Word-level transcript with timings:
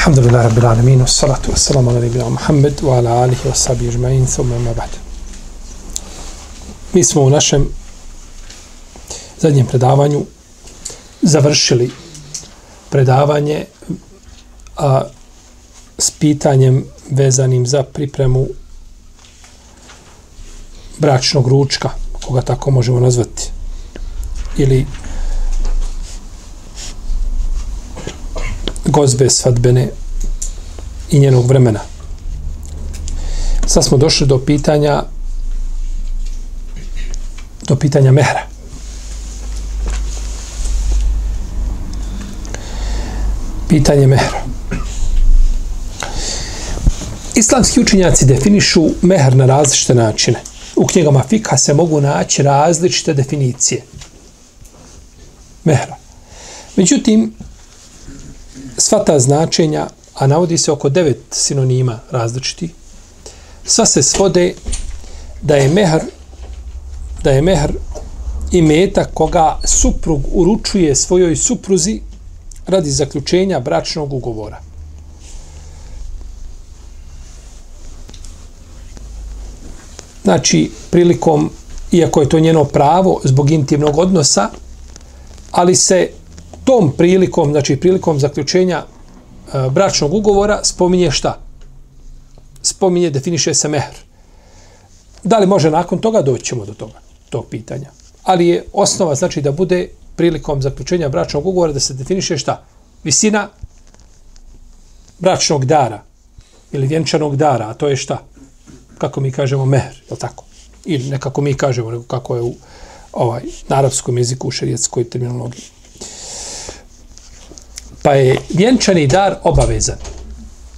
Alhamdulillah 0.00 0.44
Rabbil 0.44 0.64
Alamin 0.66 1.06
Salatu 1.06 1.50
wassalamu 1.50 1.90
ala 1.90 2.00
nabina 2.00 2.30
Muhammed 2.30 2.80
wa 2.80 2.98
ala 2.98 3.22
alihi 3.22 3.48
wa 3.48 3.54
sahbihi 3.54 3.88
ajma'in 3.90 4.26
thumma 4.26 4.58
ma 4.58 4.72
ba'd. 4.72 4.88
Mi 6.94 7.04
smo 7.04 7.22
u 7.22 7.30
našem 7.30 7.68
zadnjem 9.38 9.66
predavanju 9.66 10.24
završili 11.22 11.90
predavanje 12.90 13.66
a, 14.76 15.02
s 15.98 16.10
pitanjem 16.10 16.84
vezanim 17.10 17.66
za 17.66 17.82
pripremu 17.82 18.46
bračnog 20.98 21.48
ručka, 21.48 21.90
koga 22.24 22.42
tako 22.42 22.70
možemo 22.70 23.00
nazvati, 23.00 23.50
ili 24.56 24.86
gozbe 28.90 29.30
svadbene 29.30 29.88
i 31.10 31.18
njenog 31.18 31.46
vremena. 31.46 31.80
Sad 33.66 33.84
smo 33.84 33.98
došli 33.98 34.26
do 34.26 34.38
pitanja 34.38 35.02
do 37.70 37.76
pitanja 37.76 38.12
mehra. 38.12 38.46
Pitanje 43.68 44.06
mehra. 44.06 44.42
Islamski 47.34 47.80
učinjaci 47.80 48.26
definišu 48.26 48.84
mehr 49.02 49.36
na 49.36 49.46
različite 49.46 49.94
načine. 49.94 50.40
U 50.76 50.86
knjigama 50.86 51.22
Fika 51.28 51.56
se 51.56 51.74
mogu 51.74 52.00
naći 52.00 52.42
različite 52.42 53.14
definicije 53.14 53.82
mehra. 55.64 55.96
Međutim, 56.76 57.34
sva 58.76 59.04
ta 59.04 59.18
značenja, 59.18 59.86
a 60.14 60.26
navodi 60.26 60.58
se 60.58 60.72
oko 60.72 60.88
devet 60.88 61.20
sinonima 61.30 62.00
različiti, 62.10 62.70
sva 63.64 63.86
se 63.86 64.02
svode 64.02 64.54
da 65.42 65.56
je 65.56 65.68
mehr 65.68 66.00
da 67.22 67.30
je 67.30 67.42
mehr 67.42 67.72
i 68.52 68.62
meta 68.62 69.04
koga 69.04 69.58
suprug 69.64 70.22
uručuje 70.32 70.96
svojoj 70.96 71.36
supruzi 71.36 72.00
radi 72.66 72.90
zaključenja 72.90 73.60
bračnog 73.60 74.12
ugovora. 74.12 74.70
znači 80.30 80.70
prilikom, 80.90 81.50
iako 81.92 82.20
je 82.20 82.28
to 82.28 82.40
njeno 82.40 82.64
pravo 82.64 83.20
zbog 83.24 83.50
intimnog 83.50 83.98
odnosa, 83.98 84.48
ali 85.50 85.74
se 85.76 86.08
tom 86.70 86.92
prilikom, 86.96 87.50
znači 87.50 87.76
prilikom 87.76 88.20
zaključenja 88.20 88.82
e, 88.82 89.70
bračnog 89.70 90.14
ugovora 90.14 90.60
spominje 90.64 91.10
šta? 91.10 91.38
Spominje, 92.62 93.10
definiše 93.10 93.54
se 93.54 93.68
mehr. 93.68 93.94
Da 95.24 95.38
li 95.38 95.46
može 95.46 95.70
nakon 95.70 95.98
toga 95.98 96.22
doćemo 96.22 96.66
do 96.66 96.74
toga, 96.74 97.00
tog 97.30 97.46
pitanja. 97.50 97.90
Ali 98.22 98.46
je 98.46 98.64
osnova, 98.72 99.14
znači 99.14 99.42
da 99.42 99.52
bude 99.52 99.88
prilikom 100.16 100.62
zaključenja 100.62 101.08
bračnog 101.08 101.46
ugovora 101.46 101.72
da 101.72 101.80
se 101.80 101.94
definiše 101.94 102.38
šta? 102.38 102.62
Visina 103.04 103.48
bračnog 105.18 105.64
dara 105.64 106.02
ili 106.72 106.86
vjenčanog 106.86 107.36
dara, 107.36 107.68
a 107.68 107.74
to 107.74 107.88
je 107.88 107.96
šta? 107.96 108.22
kako 109.00 109.20
mi 109.20 109.32
kažemo 109.32 109.66
mehr, 109.66 110.02
je 110.10 110.16
tako? 110.16 110.44
Ili 110.84 111.10
nekako 111.10 111.40
mi 111.40 111.54
kažemo, 111.54 111.90
nego 111.90 112.02
kako 112.02 112.36
je 112.36 112.42
u 112.42 112.54
ovaj, 113.12 113.42
na 113.68 113.76
arapskom 113.76 114.18
jeziku, 114.18 114.48
u 114.48 114.50
šerijetskoj 114.50 115.04
terminologiji. 115.04 115.64
Pa 118.02 118.14
je 118.14 118.36
vjenčani 118.48 119.06
dar 119.06 119.36
obavezan. 119.42 119.96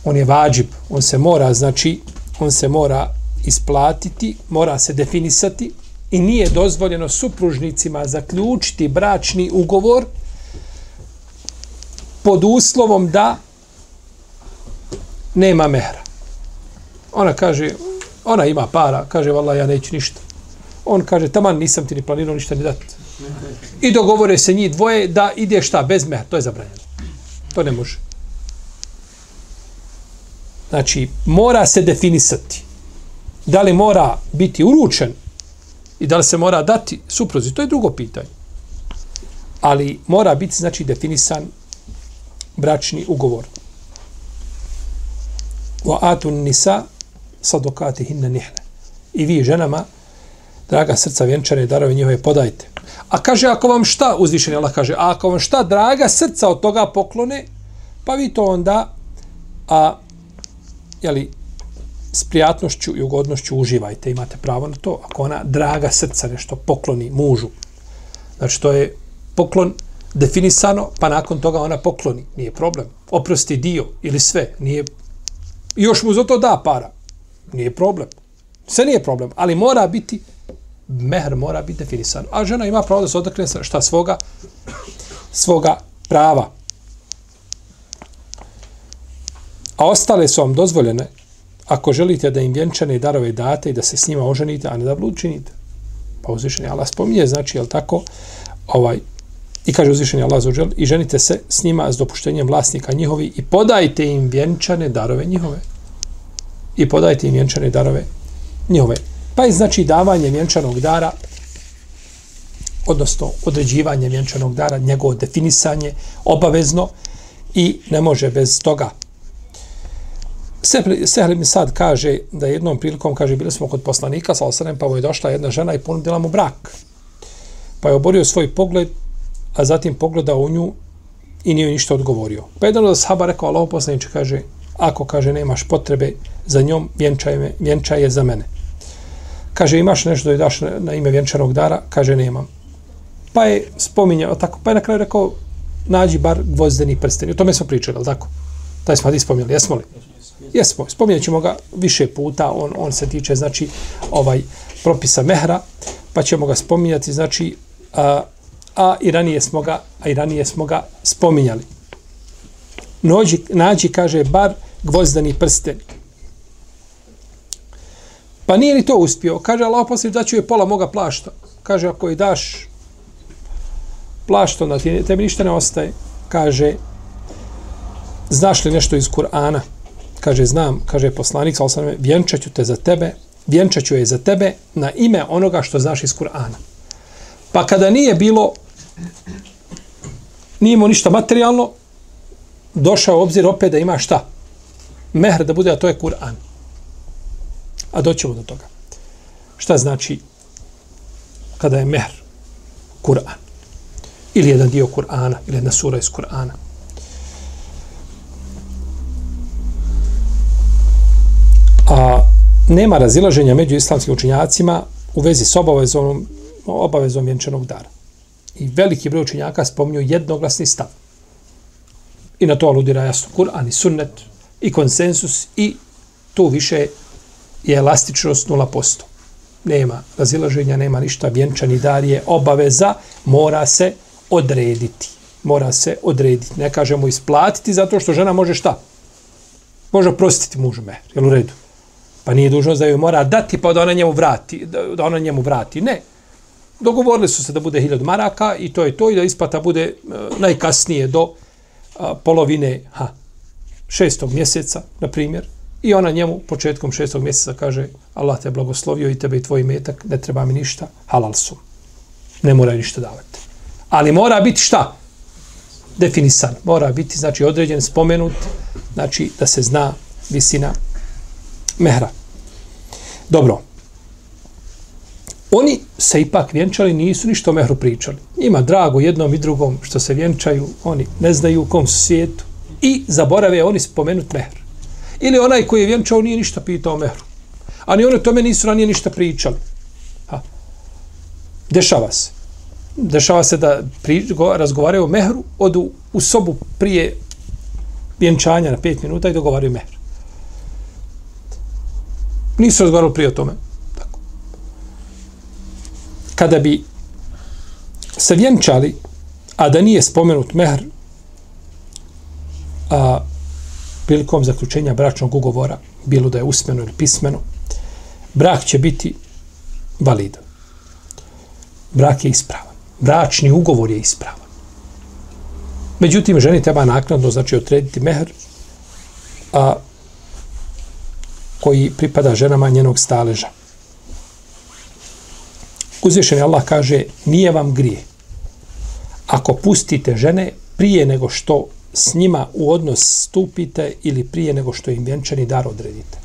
On 0.05 0.17
je 0.17 0.25
vađib, 0.25 0.67
on 0.91 1.03
se 1.03 1.19
mora, 1.19 1.55
znači, 1.55 2.01
on 2.41 2.53
se 2.53 2.69
mora 2.69 3.15
isplatiti, 3.45 4.37
mora 4.49 4.79
se 4.79 4.93
definisati 4.93 5.73
i 6.11 6.21
nije 6.21 6.49
dozvoljeno 6.49 7.09
supružnicima 7.09 8.07
zaključiti 8.07 8.89
bračni 8.89 9.51
ugovor 9.53 10.05
pod 12.23 12.45
uslovom 12.45 13.11
da 13.11 13.37
nema 15.35 15.69
mehra. 15.69 16.03
Ona 17.13 17.33
kaže, 17.33 17.71
Ona 18.25 18.47
ima 18.47 18.67
para, 18.67 19.05
kaže, 19.09 19.33
valla, 19.33 19.55
ja 19.55 19.67
neću 19.67 19.95
ništa. 19.95 20.21
On 20.85 21.05
kaže, 21.05 21.29
taman 21.29 21.59
nisam 21.59 21.87
ti 21.87 21.95
ni 21.95 22.03
planirao 22.03 22.35
ništa 22.35 22.55
ni 22.55 22.63
dati. 22.63 22.87
I 23.81 23.93
dogovore 23.93 24.39
se 24.39 24.53
njih 24.53 24.73
dvoje 24.73 25.09
da 25.09 25.33
ide 25.37 25.63
šta, 25.63 25.83
bez 25.83 26.07
mehra, 26.07 26.25
to 26.31 26.37
je 26.37 26.43
zabranjeno. 26.43 26.92
To 27.55 27.63
ne 27.63 27.73
može. 27.73 27.99
Znači, 30.71 31.09
mora 31.27 31.67
se 31.67 31.83
definisati. 31.83 32.65
Da 33.47 33.63
li 33.63 33.73
mora 33.73 34.19
biti 34.33 34.65
uručen 34.65 35.13
i 36.01 36.07
da 36.07 36.17
li 36.17 36.25
se 36.25 36.37
mora 36.37 36.63
dati 36.63 37.01
supruzi, 37.09 37.55
to 37.55 37.63
je 37.63 37.69
drugo 37.69 37.91
pitanje. 37.91 38.29
Ali 39.61 40.01
mora 40.07 40.35
biti, 40.35 40.57
znači, 40.57 40.85
definisan 40.85 41.47
bračni 42.57 43.05
ugovor. 43.09 43.45
Wa 45.85 45.99
atun 46.01 46.35
nisa 46.35 46.85
sadokatihinna 47.43 48.29
nihle. 48.29 48.63
I 49.15 49.25
vi 49.27 49.45
ženama, 49.45 49.85
draga 50.69 50.97
srca 50.97 51.25
vjenčane 51.25 51.67
darove 51.67 51.95
njihove 51.95 52.23
podajte. 52.23 52.72
A 53.13 53.21
kaže, 53.21 53.47
ako 53.49 53.69
vam 53.69 53.85
šta, 53.85 54.17
uzvišen 54.19 54.55
Allah 54.57 54.73
kaže, 54.73 54.95
a 54.97 55.11
ako 55.13 55.31
vam 55.31 55.41
šta, 55.41 55.63
draga 55.63 56.09
srca 56.09 56.49
od 56.49 56.61
toga 56.61 56.87
poklone, 56.95 57.45
pa 58.05 58.15
vi 58.15 58.29
to 58.35 58.45
onda, 58.45 58.95
a, 59.69 59.97
jeli, 61.03 61.31
s 62.13 62.25
prijatnošću 62.25 62.97
i 62.97 63.03
ugodnošću 63.03 63.57
uživajte, 63.57 64.11
imate 64.11 64.37
pravo 64.37 64.69
na 64.69 64.77
to. 64.77 65.01
Ako 65.05 65.23
ona 65.23 65.41
draga 65.45 65.91
srca 65.91 66.29
nešto 66.29 66.57
pokloni 66.57 67.11
mužu, 67.11 67.49
znači 68.39 68.61
to 68.61 68.73
je 68.73 68.97
poklon 69.35 69.75
definisano, 70.15 70.91
pa 71.01 71.09
nakon 71.09 71.41
toga 71.41 71.61
ona 71.61 71.77
pokloni, 71.79 72.25
nije 72.37 72.51
problem. 72.51 72.87
Oprosti 73.11 73.57
dio 73.57 73.87
ili 74.03 74.21
sve, 74.21 74.55
nije 74.59 74.85
još 75.77 76.03
mu 76.03 76.13
za 76.13 76.25
to 76.25 76.39
da 76.39 76.61
para. 76.65 76.91
Nije 77.53 77.75
problem. 77.75 78.09
Sve 78.67 78.85
nije 78.85 79.03
problem, 79.03 79.31
ali 79.37 79.55
mora 79.55 79.87
biti 79.87 80.21
mehr 81.01 81.37
mora 81.37 81.63
biti 81.63 81.79
definisan. 81.79 82.25
A 82.31 82.45
žena 82.45 82.67
ima 82.67 82.83
pravo 82.83 83.03
da 83.03 83.09
se 83.09 83.19
odakne 83.19 83.47
šta 83.63 83.83
svoga 83.83 84.19
svoga 85.33 85.79
prava. 86.09 86.51
A 89.77 89.87
ostale 89.87 90.29
su 90.29 90.41
vam 90.41 90.55
dozvoljene 90.55 91.07
ako 91.67 91.93
želite 91.93 92.31
da 92.31 92.41
im 92.41 92.53
vjenčane 92.53 92.99
darove 92.99 93.33
date 93.33 93.71
i 93.71 93.73
da 93.73 93.83
se 93.83 93.97
s 93.97 94.09
njima 94.09 94.25
oženite, 94.25 94.69
a 94.69 94.77
ne 94.77 94.85
da 94.85 94.95
blud 94.95 95.17
činite. 95.17 95.53
Pa 96.23 96.33
uzvišeni 96.33 96.69
Allah 96.69 96.89
spominje, 96.89 97.27
znači, 97.27 97.59
je 97.59 97.69
tako, 97.69 98.03
ovaj, 98.67 98.99
i 99.67 99.73
kaže 99.73 99.91
uzvišeni 99.91 100.23
Allah 100.23 100.43
zaođel, 100.43 100.69
i 100.77 100.87
ženite 100.87 101.19
se 101.19 101.41
s 101.49 101.65
njima 101.65 101.93
s 101.93 101.97
dopuštenjem 101.97 102.47
vlasnika 102.47 102.93
njihovi 102.93 103.33
i 103.37 103.43
podajte 103.43 104.07
im 104.07 104.29
vjenčane 104.29 104.89
darove 104.89 105.25
njihove 105.25 105.59
i 106.77 106.89
podajte 106.89 107.29
im 107.29 107.35
vjenčane 107.35 107.71
darove 107.71 108.05
njihove. 108.69 108.97
Pa 109.35 109.45
je 109.45 109.53
znači 109.53 109.85
davanje 109.85 110.31
vjenčanog 110.31 110.81
dara, 110.81 111.13
odnosno 112.87 113.31
određivanje 113.45 114.09
vjenčanog 114.09 114.55
dara, 114.55 114.79
njegovo 114.79 115.15
definisanje, 115.15 115.95
obavezno 116.25 116.89
i 117.55 117.81
ne 117.91 118.01
može 118.01 118.31
bez 118.31 118.61
toga. 118.61 118.91
Sehli 121.07 121.35
mi 121.35 121.45
sad 121.45 121.73
kaže 121.73 122.19
da 122.33 122.47
jednom 122.47 122.79
prilikom, 122.79 123.15
kaže, 123.15 123.37
bili 123.37 123.51
smo 123.51 123.69
kod 123.69 123.83
poslanika, 123.83 124.35
sa 124.35 124.45
osanem, 124.45 124.79
pa 124.79 124.89
mu 124.89 124.97
je 124.97 125.03
došla 125.03 125.31
jedna 125.31 125.51
žena 125.51 125.75
i 125.75 125.79
ponudila 125.79 126.19
mu 126.19 126.29
brak. 126.29 126.75
Pa 127.81 127.89
je 127.89 127.95
oborio 127.95 128.25
svoj 128.25 128.55
pogled, 128.55 128.89
a 129.57 129.65
zatim 129.65 129.95
pogledao 129.95 130.39
u 130.39 130.49
nju 130.49 130.73
i 131.45 131.55
nije 131.55 131.71
ništa 131.71 131.95
odgovorio. 131.95 132.45
Pa 132.59 132.67
jedan 132.67 132.87
od 132.87 132.99
sahaba 132.99 133.27
rekao, 133.27 133.49
Allah 133.49 133.69
poslaniče, 133.71 134.09
kaže, 134.13 134.43
ako 134.79 135.05
kaže 135.05 135.33
nemaš 135.33 135.69
potrebe 135.69 136.13
za 136.47 136.63
njom, 136.63 136.89
vjenčaj, 136.99 137.39
me, 137.39 137.53
vjenčaj 137.59 138.03
je 138.03 138.11
za 138.11 138.23
mene. 138.23 138.45
Kaže, 139.55 139.79
imaš 139.79 140.05
nešto 140.05 140.31
da 140.31 140.37
daš 140.37 140.61
na, 140.61 140.95
ime 140.95 141.11
vjenčanog 141.11 141.53
dara? 141.53 141.83
Kaže, 141.89 142.17
nemam. 142.17 142.49
Pa 143.33 143.45
je 143.45 143.69
spominjao 143.77 144.35
tako, 144.35 144.59
pa 144.65 144.71
je 144.71 144.75
na 144.75 144.81
kraju 144.81 144.99
rekao, 144.99 145.33
nađi 145.87 146.19
bar 146.19 146.43
gvozdeni 146.45 146.97
prsten. 146.97 147.31
O 147.31 147.35
tome 147.35 147.55
smo 147.55 147.67
pričali, 147.67 147.97
ali 147.97 148.05
tako? 148.05 148.29
Taj 148.85 148.97
smo 148.97 149.11
ti 149.11 149.19
spominjali, 149.19 149.53
jesmo 149.53 149.77
li? 149.77 149.83
Jesmo, 150.53 150.87
spominjat 150.89 151.23
ćemo 151.23 151.41
ga 151.41 151.57
više 151.77 152.07
puta, 152.07 152.51
on, 152.51 152.73
on 152.77 152.93
se 152.93 153.07
tiče, 153.07 153.35
znači, 153.35 153.69
ovaj 154.11 154.43
propisa 154.83 155.23
mehra, 155.23 155.61
pa 156.13 156.23
ćemo 156.23 156.47
ga 156.47 156.55
spominjati, 156.55 157.13
znači, 157.13 157.57
a, 157.93 158.23
a 158.77 158.97
i 159.01 159.11
ranije 159.11 159.41
smo 159.41 159.63
ga, 159.63 159.83
a 160.01 160.09
i 160.09 160.15
ranije 160.15 160.45
smo 160.45 160.65
ga 160.65 160.87
spominjali. 161.03 161.63
Nođi, 163.03 163.39
nađi, 163.49 163.89
kaže, 163.89 164.25
bar 164.25 164.55
gvozdani 164.83 165.35
prsten. 165.35 165.79
Pa 168.53 168.57
nije 168.57 168.75
ni 168.75 168.85
to 168.85 168.97
uspio? 168.97 169.39
Kaže, 169.39 169.65
Allah 169.65 169.87
poslije 169.89 170.11
da 170.11 170.25
ću 170.25 170.37
je 170.37 170.47
pola 170.47 170.65
moga 170.65 170.91
plašta. 170.91 171.31
Kaže, 171.63 171.89
ako 171.89 172.09
je 172.09 172.17
daš 172.17 172.69
plašta, 174.27 174.65
onda 174.65 174.79
ti, 174.79 175.03
tebi 175.07 175.23
ništa 175.23 175.45
ne 175.45 175.51
ostaje. 175.51 175.93
Kaže, 176.29 176.75
znaš 178.31 178.65
li 178.65 178.71
nešto 178.71 178.97
iz 178.97 179.09
Kur'ana? 179.09 179.61
Kaže, 180.21 180.47
znam, 180.47 180.83
kaže 180.87 181.11
poslanik, 181.11 181.57
sal 181.57 181.69
sam 181.69 181.95
vjenčaću 181.99 182.51
te 182.51 182.65
za 182.65 182.77
tebe, 182.77 183.15
vjenčaću 183.47 183.97
je 183.97 184.07
za 184.07 184.19
tebe 184.19 184.53
na 184.75 184.91
ime 184.91 185.25
onoga 185.29 185.63
što 185.63 185.79
znaš 185.79 186.05
iz 186.05 186.15
Kur'ana. 186.15 186.61
Pa 187.53 187.67
kada 187.67 187.91
nije 187.91 188.15
bilo, 188.15 188.53
nije 190.61 190.75
imao 190.75 190.89
ništa 190.89 191.11
materijalno, 191.11 191.71
došao 192.75 193.23
obzir 193.23 193.47
opet 193.47 193.73
da 193.73 193.79
ima 193.79 193.99
šta? 193.99 194.25
Mehr 195.13 195.45
da 195.45 195.53
bude, 195.53 195.71
a 195.71 195.77
to 195.77 195.89
je 195.89 195.99
Kur'an. 195.99 196.52
A 197.93 198.03
doćemo 198.03 198.35
do 198.35 198.43
toga. 198.43 198.65
Šta 199.57 199.79
znači 199.79 200.21
kada 201.59 201.79
je 201.79 201.85
mehr? 201.85 202.23
Kur'an. 203.03 203.39
Ili 204.35 204.49
jedan 204.49 204.71
dio 204.71 204.87
Kur'ana, 204.87 205.37
ili 205.47 205.57
jedna 205.57 205.73
sura 205.73 205.99
iz 205.99 206.11
Kur'ana. 206.11 206.53
A 211.89 212.29
nema 212.69 212.99
razilaženja 212.99 213.55
među 213.55 213.77
islamskim 213.77 214.15
učinjacima 214.15 214.83
u 215.15 215.21
vezi 215.21 215.45
s 215.45 215.57
obavezom, 215.57 216.27
obavezom 216.67 217.25
vjenčanog 217.25 217.67
dara. 217.67 217.89
I 218.55 218.69
veliki 218.69 219.09
broj 219.09 219.23
učinjaka 219.23 219.65
spominju 219.65 220.01
jednoglasni 220.01 220.67
stav. 220.67 220.87
I 222.39 222.47
na 222.47 222.57
to 222.57 222.67
aludira 222.67 223.05
jasno 223.05 223.29
Kur'an 223.37 223.69
i 223.69 223.73
sunnet 223.73 224.11
i 224.61 224.73
konsensus 224.73 225.47
i 225.57 225.77
tu 226.35 226.49
više 226.49 226.87
je 227.65 227.77
elastičnost 227.77 228.49
0%. 228.49 229.03
Nema 229.65 230.03
razilaženja, 230.19 230.77
nema 230.77 231.01
ništa, 231.01 231.29
vjenčani 231.29 231.79
dar 231.79 232.05
je 232.05 232.23
obaveza, 232.27 232.95
mora 233.25 233.67
se 233.67 233.93
odrediti. 234.31 235.09
Mora 235.43 235.73
se 235.73 235.97
odrediti. 236.03 236.61
Ne 236.61 236.71
kažemo 236.71 237.09
isplatiti 237.09 237.73
zato 237.73 238.01
što 238.01 238.13
žena 238.13 238.33
može 238.33 238.55
šta? 238.55 238.79
Može 239.93 240.17
prostiti 240.17 240.59
mužu 240.59 240.83
mehr, 240.83 240.99
jel 241.15 241.27
u 241.27 241.31
redu? 241.31 241.53
Pa 242.25 242.35
nije 242.35 242.51
dužnost 242.51 242.79
da 242.79 242.87
joj 242.87 242.97
mora 242.97 243.25
dati 243.25 243.59
pa 243.59 243.73
da 243.73 243.83
ona 243.83 243.93
njemu 243.93 244.13
vrati. 244.13 244.67
Da 244.97 245.05
ona 245.05 245.19
njemu 245.19 245.43
vrati. 245.43 245.81
Ne. 245.81 246.01
Dogovorili 246.81 247.29
su 247.29 247.45
se 247.45 247.53
da 247.53 247.61
bude 247.61 247.81
1000 247.81 248.03
maraka 248.03 248.57
i 248.57 248.73
to 248.73 248.85
je 248.85 248.97
to 248.97 249.11
i 249.11 249.15
da 249.15 249.23
isplata 249.23 249.61
bude 249.61 249.83
e, 249.83 249.95
najkasnije 250.39 251.07
do 251.07 251.35
polovine 252.25 252.81
ha, 252.93 253.09
šestog 253.89 254.33
mjeseca, 254.33 254.83
na 255.01 255.09
primjer. 255.09 255.47
I 255.83 255.95
ona 255.95 256.11
njemu 256.11 256.39
početkom 256.39 256.93
šestog 256.93 257.23
mjeseca 257.23 257.55
kaže 257.55 257.89
Allah 258.15 258.41
te 258.41 258.51
blagoslovio 258.51 259.11
i 259.11 259.19
tebe 259.19 259.37
i 259.37 259.43
tvoj 259.43 259.63
metak, 259.63 260.05
ne 260.05 260.21
treba 260.21 260.45
mi 260.45 260.53
ništa, 260.53 260.89
halal 261.07 261.33
su. 261.33 261.57
Ne 262.43 262.55
mora 262.55 262.75
ništa 262.75 263.01
davati. 263.01 263.39
Ali 263.91 264.13
mora 264.13 264.41
biti 264.41 264.61
šta? 264.61 264.97
Definisan. 265.97 266.55
Mora 266.65 266.93
biti, 266.93 267.19
znači, 267.19 267.45
određen, 267.45 267.83
spomenut, 267.83 268.33
znači, 268.95 269.31
da 269.39 269.47
se 269.47 269.63
zna 269.63 269.93
visina 270.31 270.73
mehra. 271.79 272.09
Dobro. 273.29 273.61
Oni 275.51 275.81
se 275.99 276.21
ipak 276.21 276.53
vjenčali, 276.53 276.95
nisu 276.95 277.29
ništa 277.29 277.51
o 277.51 277.55
mehru 277.55 277.75
pričali. 277.75 278.17
Ima 278.39 278.63
drago 278.63 279.01
jednom 279.01 279.35
i 279.35 279.39
drugom 279.39 279.79
što 279.83 280.01
se 280.01 280.15
vjenčaju, 280.15 280.69
oni 280.85 281.07
ne 281.21 281.33
znaju 281.33 281.63
u 281.63 281.67
kom 281.67 281.87
su 281.87 281.99
svijetu 281.99 282.45
i 282.81 283.05
zaborave 283.09 283.65
oni 283.65 283.81
spomenut 283.81 284.33
mehr. 284.33 284.62
Ili 285.23 285.39
onaj 285.39 285.67
koji 285.67 285.81
je 285.81 285.87
vjenčao 285.87 286.23
nije 286.23 286.37
ništa 286.37 286.61
pitao 286.61 286.99
mehru. 286.99 287.25
A 287.85 287.97
ni 287.97 288.05
oni 288.05 288.23
tome 288.23 288.43
nisu 288.43 288.67
ranije 288.67 288.87
ništa 288.87 289.11
pričali. 289.11 289.57
Ha. 290.27 290.41
Dešava 291.71 292.13
se. 292.13 292.31
Dešava 292.97 293.45
se 293.45 293.57
da 293.57 293.81
pri, 294.03 294.27
go, 294.35 294.53
razgovaraju 294.57 295.05
o 295.05 295.09
mehru, 295.09 295.45
odu 295.59 295.91
u 296.13 296.21
sobu 296.21 296.57
prije 296.79 297.17
vjenčanja 298.19 298.71
na 298.71 298.77
pet 298.77 299.03
minuta 299.03 299.29
i 299.29 299.33
dogovaraju 299.33 299.73
mehr. 299.73 299.99
Nisu 302.59 302.83
razgovarali 302.83 303.15
prije 303.15 303.29
o 303.29 303.39
tome. 303.39 303.53
Tako. 303.99 304.19
Kada 306.35 306.59
bi 306.59 306.85
se 308.17 308.35
vjenčali, 308.35 308.97
a 309.57 309.69
da 309.69 309.81
nije 309.81 310.03
spomenut 310.03 310.55
mehr, 310.55 310.83
a 312.91 313.21
prilikom 314.07 314.45
zaključenja 314.45 314.95
bračnog 314.95 315.35
ugovora, 315.35 315.79
bilo 316.05 316.29
da 316.29 316.39
je 316.39 316.45
usmeno 316.45 316.83
ili 316.83 316.93
pismeno, 316.93 317.39
brak 318.35 318.65
će 318.65 318.79
biti 318.79 319.15
validan. 320.01 320.43
Brak 321.93 322.25
je 322.25 322.31
ispravan. 322.31 322.75
Bračni 323.01 323.51
ugovor 323.51 323.91
je 323.91 323.99
ispravan. 323.99 324.41
Međutim, 325.99 326.41
ženi 326.41 326.63
treba 326.63 326.85
naknadno, 326.85 327.31
znači, 327.31 327.57
odrediti 327.57 328.01
mehr, 328.01 328.33
a 329.53 329.75
koji 331.61 331.91
pripada 331.91 332.35
ženama 332.35 332.69
njenog 332.69 332.99
staleža. 332.99 333.49
Uzvišen 336.03 336.43
Allah 336.43 336.65
kaže, 336.65 337.05
nije 337.25 337.51
vam 337.51 337.75
grije. 337.75 338.03
Ako 339.27 339.55
pustite 339.55 340.17
žene 340.17 340.53
prije 340.77 341.07
nego 341.07 341.29
što 341.29 341.67
s 341.93 342.15
njima 342.15 342.47
u 342.55 342.73
odnos 342.73 343.01
stupite 343.23 343.93
ili 344.03 344.25
prije 344.25 344.55
nego 344.55 344.73
što 344.73 344.91
im 344.91 345.05
vjenčani 345.05 345.47
dar 345.47 345.69
odredite. 345.69 346.19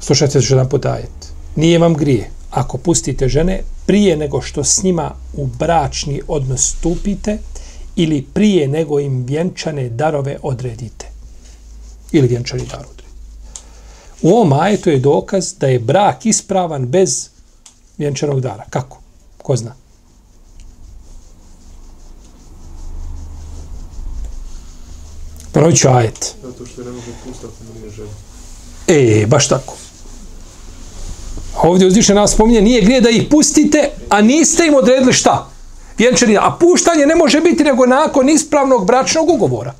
Slušajte 0.00 0.42
se 0.42 0.54
jedan 0.54 0.68
podajet. 0.68 1.32
Nije 1.56 1.78
vam 1.78 1.94
grije. 1.94 2.30
Ako 2.50 2.78
pustite 2.78 3.28
žene 3.28 3.62
prije 3.86 4.16
nego 4.16 4.42
što 4.42 4.64
s 4.64 4.82
njima 4.82 5.14
u 5.36 5.46
bračni 5.46 6.22
odnos 6.28 6.74
stupite 6.78 7.38
ili 7.96 8.22
prije 8.22 8.68
nego 8.68 9.00
im 9.00 9.24
vjenčane 9.24 9.88
darove 9.88 10.36
odredite. 10.42 11.06
Ili 12.12 12.28
vjenčani 12.28 12.66
dar 12.66 12.80
odredite. 12.80 13.02
U 14.22 14.30
ovom 14.30 14.52
ajetu 14.52 14.90
je 14.90 14.98
dokaz 14.98 15.54
da 15.60 15.66
je 15.66 15.78
brak 15.78 16.26
ispravan 16.26 16.86
bez 16.86 17.28
vjenčanog 17.98 18.40
dara. 18.40 18.64
Kako? 18.70 18.98
Ko 19.42 19.56
zna? 19.56 19.74
Ponovit 25.52 25.78
ću 25.78 25.88
ajet. 25.88 26.34
Zato 26.42 26.66
što 26.66 26.84
ne 26.84 26.90
može 26.90 27.10
pustati 27.24 27.54
nije. 28.88 29.22
E, 29.22 29.26
baš 29.26 29.48
tako. 29.48 29.74
Ovdje 31.62 31.86
uzviše 31.86 32.14
nas 32.14 32.32
spominje, 32.32 32.60
nije 32.60 32.82
grije 32.82 33.00
da 33.00 33.10
ih 33.10 33.22
pustite, 33.30 33.90
a 34.08 34.20
niste 34.22 34.66
im 34.66 34.74
odredili 34.74 35.12
šta? 35.12 35.48
Vjenčani, 35.98 36.36
a 36.36 36.56
puštanje 36.60 37.06
ne 37.06 37.14
može 37.14 37.40
biti 37.40 37.64
nego 37.64 37.86
nakon 37.86 38.28
ispravnog 38.28 38.86
bračnog 38.86 39.28
ugovora. 39.28 39.74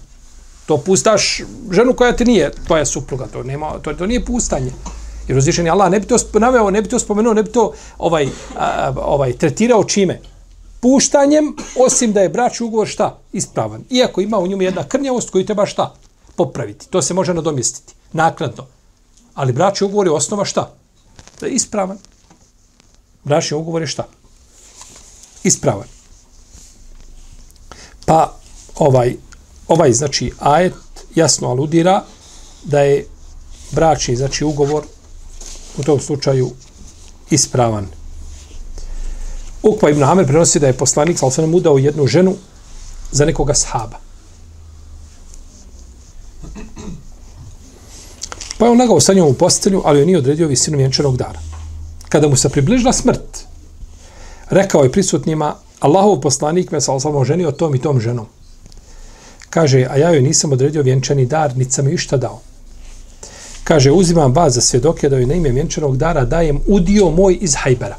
To 0.66 0.78
pustaš 0.78 1.40
ženu 1.70 1.92
koja 1.92 2.16
ti 2.16 2.24
nije 2.24 2.50
tvoja 2.66 2.84
supruga, 2.84 3.26
to 3.26 3.42
nema, 3.42 3.70
to, 3.82 3.92
to 3.92 4.06
nije 4.06 4.24
pustanje. 4.24 4.72
Jer 5.28 5.38
uzvišeni 5.38 5.70
Allah 5.70 5.90
ne 5.90 6.00
bi 6.00 6.06
to 6.06 6.16
naveo, 6.38 6.70
ne 6.70 6.82
bi 6.82 6.88
to 6.88 6.98
spomenuo, 6.98 7.34
ne 7.34 7.42
bi 7.42 7.50
to 7.50 7.72
ovaj, 7.98 8.28
a, 8.58 8.92
ovaj, 8.96 9.32
tretirao 9.32 9.84
čime? 9.84 10.20
Puštanjem, 10.82 11.56
osim 11.76 12.12
da 12.12 12.20
je 12.20 12.28
brač 12.28 12.60
ugovor 12.60 12.88
šta? 12.88 13.18
Ispravan. 13.32 13.84
Iako 13.90 14.20
ima 14.20 14.38
u 14.38 14.46
njemu 14.46 14.62
jedna 14.62 14.88
krnjavost 14.88 15.30
koju 15.30 15.46
treba 15.46 15.66
šta? 15.66 15.94
Popraviti. 16.36 16.88
To 16.88 17.02
se 17.02 17.14
može 17.14 17.34
nadomjestiti. 17.34 17.94
Nakladno. 18.12 18.66
Ali 19.34 19.52
brač 19.52 19.82
ugovor 19.82 20.06
je 20.06 20.12
osnova 20.12 20.44
šta? 20.44 20.74
Da 21.40 21.46
je 21.46 21.52
ispravan. 21.52 21.98
Brač 23.24 23.52
ugovor 23.52 23.82
je 23.82 23.86
šta? 23.86 24.08
Ispravan. 25.44 25.86
Pa, 28.06 28.34
ovaj, 28.74 29.16
ovaj 29.68 29.92
znači 29.92 30.32
ajet 30.38 30.74
jasno 31.14 31.48
aludira 31.48 32.04
da 32.64 32.80
je 32.80 33.06
bračni 33.70 34.16
znači 34.16 34.44
ugovor 34.44 34.84
u 35.78 35.82
tom 35.82 36.00
slučaju 36.00 36.50
ispravan. 37.30 38.01
Ukva 39.62 39.90
ibn 39.90 40.02
Amer 40.02 40.26
prenosi 40.26 40.58
da 40.58 40.66
je 40.66 40.72
poslanik 40.72 41.18
sa 41.18 41.26
osanem 41.26 41.54
udao 41.54 41.78
jednu 41.78 42.06
ženu 42.06 42.34
za 43.12 43.24
nekoga 43.24 43.54
sahaba. 43.54 43.98
Pa 48.58 48.66
je 48.66 48.70
on 48.70 48.80
legao 48.80 49.00
sa 49.00 49.12
njom 49.12 49.28
u 49.28 49.34
postelju, 49.34 49.82
ali 49.84 49.98
joj 49.98 50.06
nije 50.06 50.18
odredio 50.18 50.48
visinu 50.48 50.78
vjenčanog 50.78 51.16
dara. 51.16 51.40
Kada 52.08 52.28
mu 52.28 52.36
se 52.36 52.48
približila 52.48 52.92
smrt, 52.92 53.44
rekao 54.50 54.82
je 54.82 54.92
prisutnima, 54.92 55.54
Allahov 55.80 56.20
poslanik 56.20 56.70
me 56.70 56.80
sa 56.80 56.92
osanem 56.92 57.24
ženio 57.24 57.50
tom 57.50 57.74
i 57.74 57.80
tom 57.80 58.00
ženom. 58.00 58.26
Kaže, 59.50 59.86
a 59.90 59.96
ja 59.96 60.10
joj 60.10 60.22
nisam 60.22 60.52
odredio 60.52 60.82
vjenčani 60.82 61.26
dar, 61.26 61.56
niti 61.56 61.72
sam 61.72 61.88
išta 61.88 62.16
dao. 62.16 62.40
kaže, 63.64 63.90
uzimam 63.90 64.32
vas 64.32 64.54
za 64.54 64.60
svjedoke 64.60 65.08
da 65.08 65.16
joj 65.16 65.26
na 65.26 65.34
ime 65.34 65.50
vjenčanog 65.50 65.96
dara 65.96 66.24
dajem 66.24 66.60
udio 66.66 67.10
moj 67.10 67.38
iz 67.40 67.54
Hajbera. 67.54 67.96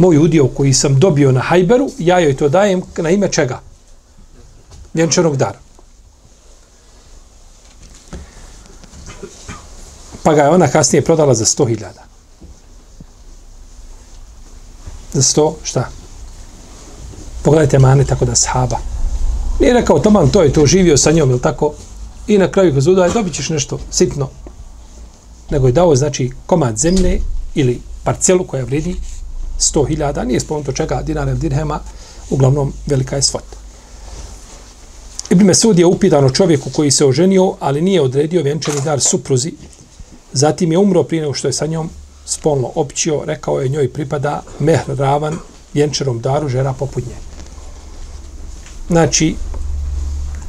Moj 0.00 0.18
udio 0.18 0.48
koji 0.48 0.72
sam 0.72 0.98
dobio 0.98 1.32
na 1.32 1.40
Hajberu, 1.40 1.90
ja 1.98 2.18
joj 2.18 2.36
to 2.36 2.48
dajem 2.48 2.82
na 2.96 3.10
ime 3.10 3.28
čega? 3.28 3.60
Vjenčanog 4.94 5.36
dara. 5.36 5.58
Pa 10.22 10.34
ga 10.34 10.42
je 10.42 10.48
ona 10.48 10.68
kasnije 10.68 11.04
prodala 11.04 11.34
za 11.34 11.44
100.000. 11.44 11.84
Za 15.12 15.22
100, 15.22 15.52
šta? 15.62 15.88
Pogledajte 17.42 17.78
mane 17.78 18.04
tako 18.04 18.24
da 18.24 18.34
sahaba. 18.34 18.78
Nije 19.60 19.72
rekao, 19.72 19.98
taman, 19.98 20.30
to 20.30 20.42
je 20.42 20.52
to, 20.52 20.66
živio 20.66 20.96
sa 20.96 21.10
njom, 21.10 21.30
ili 21.30 21.42
tako? 21.42 21.72
I 22.26 22.38
na 22.38 22.48
kraju 22.48 22.74
kad 22.74 22.86
udaj, 22.86 23.10
dobit 23.10 23.34
ćeš 23.34 23.48
nešto 23.48 23.78
sitno. 23.90 24.28
Nego 25.50 25.66
je 25.66 25.72
dao, 25.72 25.96
znači, 25.96 26.30
komad 26.46 26.76
zemlje 26.78 27.20
ili 27.54 27.80
parcelu 28.04 28.46
koja 28.46 28.64
vredi 28.64 28.96
100.000, 29.60 30.24
nije 30.24 30.40
spomenuto 30.40 30.72
čega, 30.72 31.02
dinara 31.02 31.30
ili 31.30 31.40
dirhema, 31.40 31.80
uglavnom 32.30 32.72
velika 32.86 33.16
je 33.16 33.22
svota. 33.22 33.56
Ibn 35.30 35.44
Mesud 35.44 35.78
je 35.78 35.86
upitano 35.86 36.30
čovjeku 36.30 36.70
koji 36.70 36.90
se 36.90 37.06
oženio, 37.06 37.54
ali 37.60 37.80
nije 37.80 38.02
odredio 38.02 38.42
vjenčani 38.42 38.80
dar 38.84 39.00
supruzi. 39.00 39.52
Zatim 40.32 40.72
je 40.72 40.78
umro 40.78 41.02
prije 41.02 41.20
nego 41.20 41.34
što 41.34 41.48
je 41.48 41.52
sa 41.52 41.66
njom 41.66 41.90
spolno 42.24 42.70
općio, 42.74 43.22
rekao 43.24 43.60
je 43.60 43.68
njoj 43.68 43.92
pripada 43.92 44.42
mehr 44.58 44.80
ravan 44.98 45.38
vjenčanom 45.74 46.20
daru 46.20 46.48
žena 46.48 46.72
poput 46.72 47.06
nje. 47.06 47.14
Znači, 48.88 49.36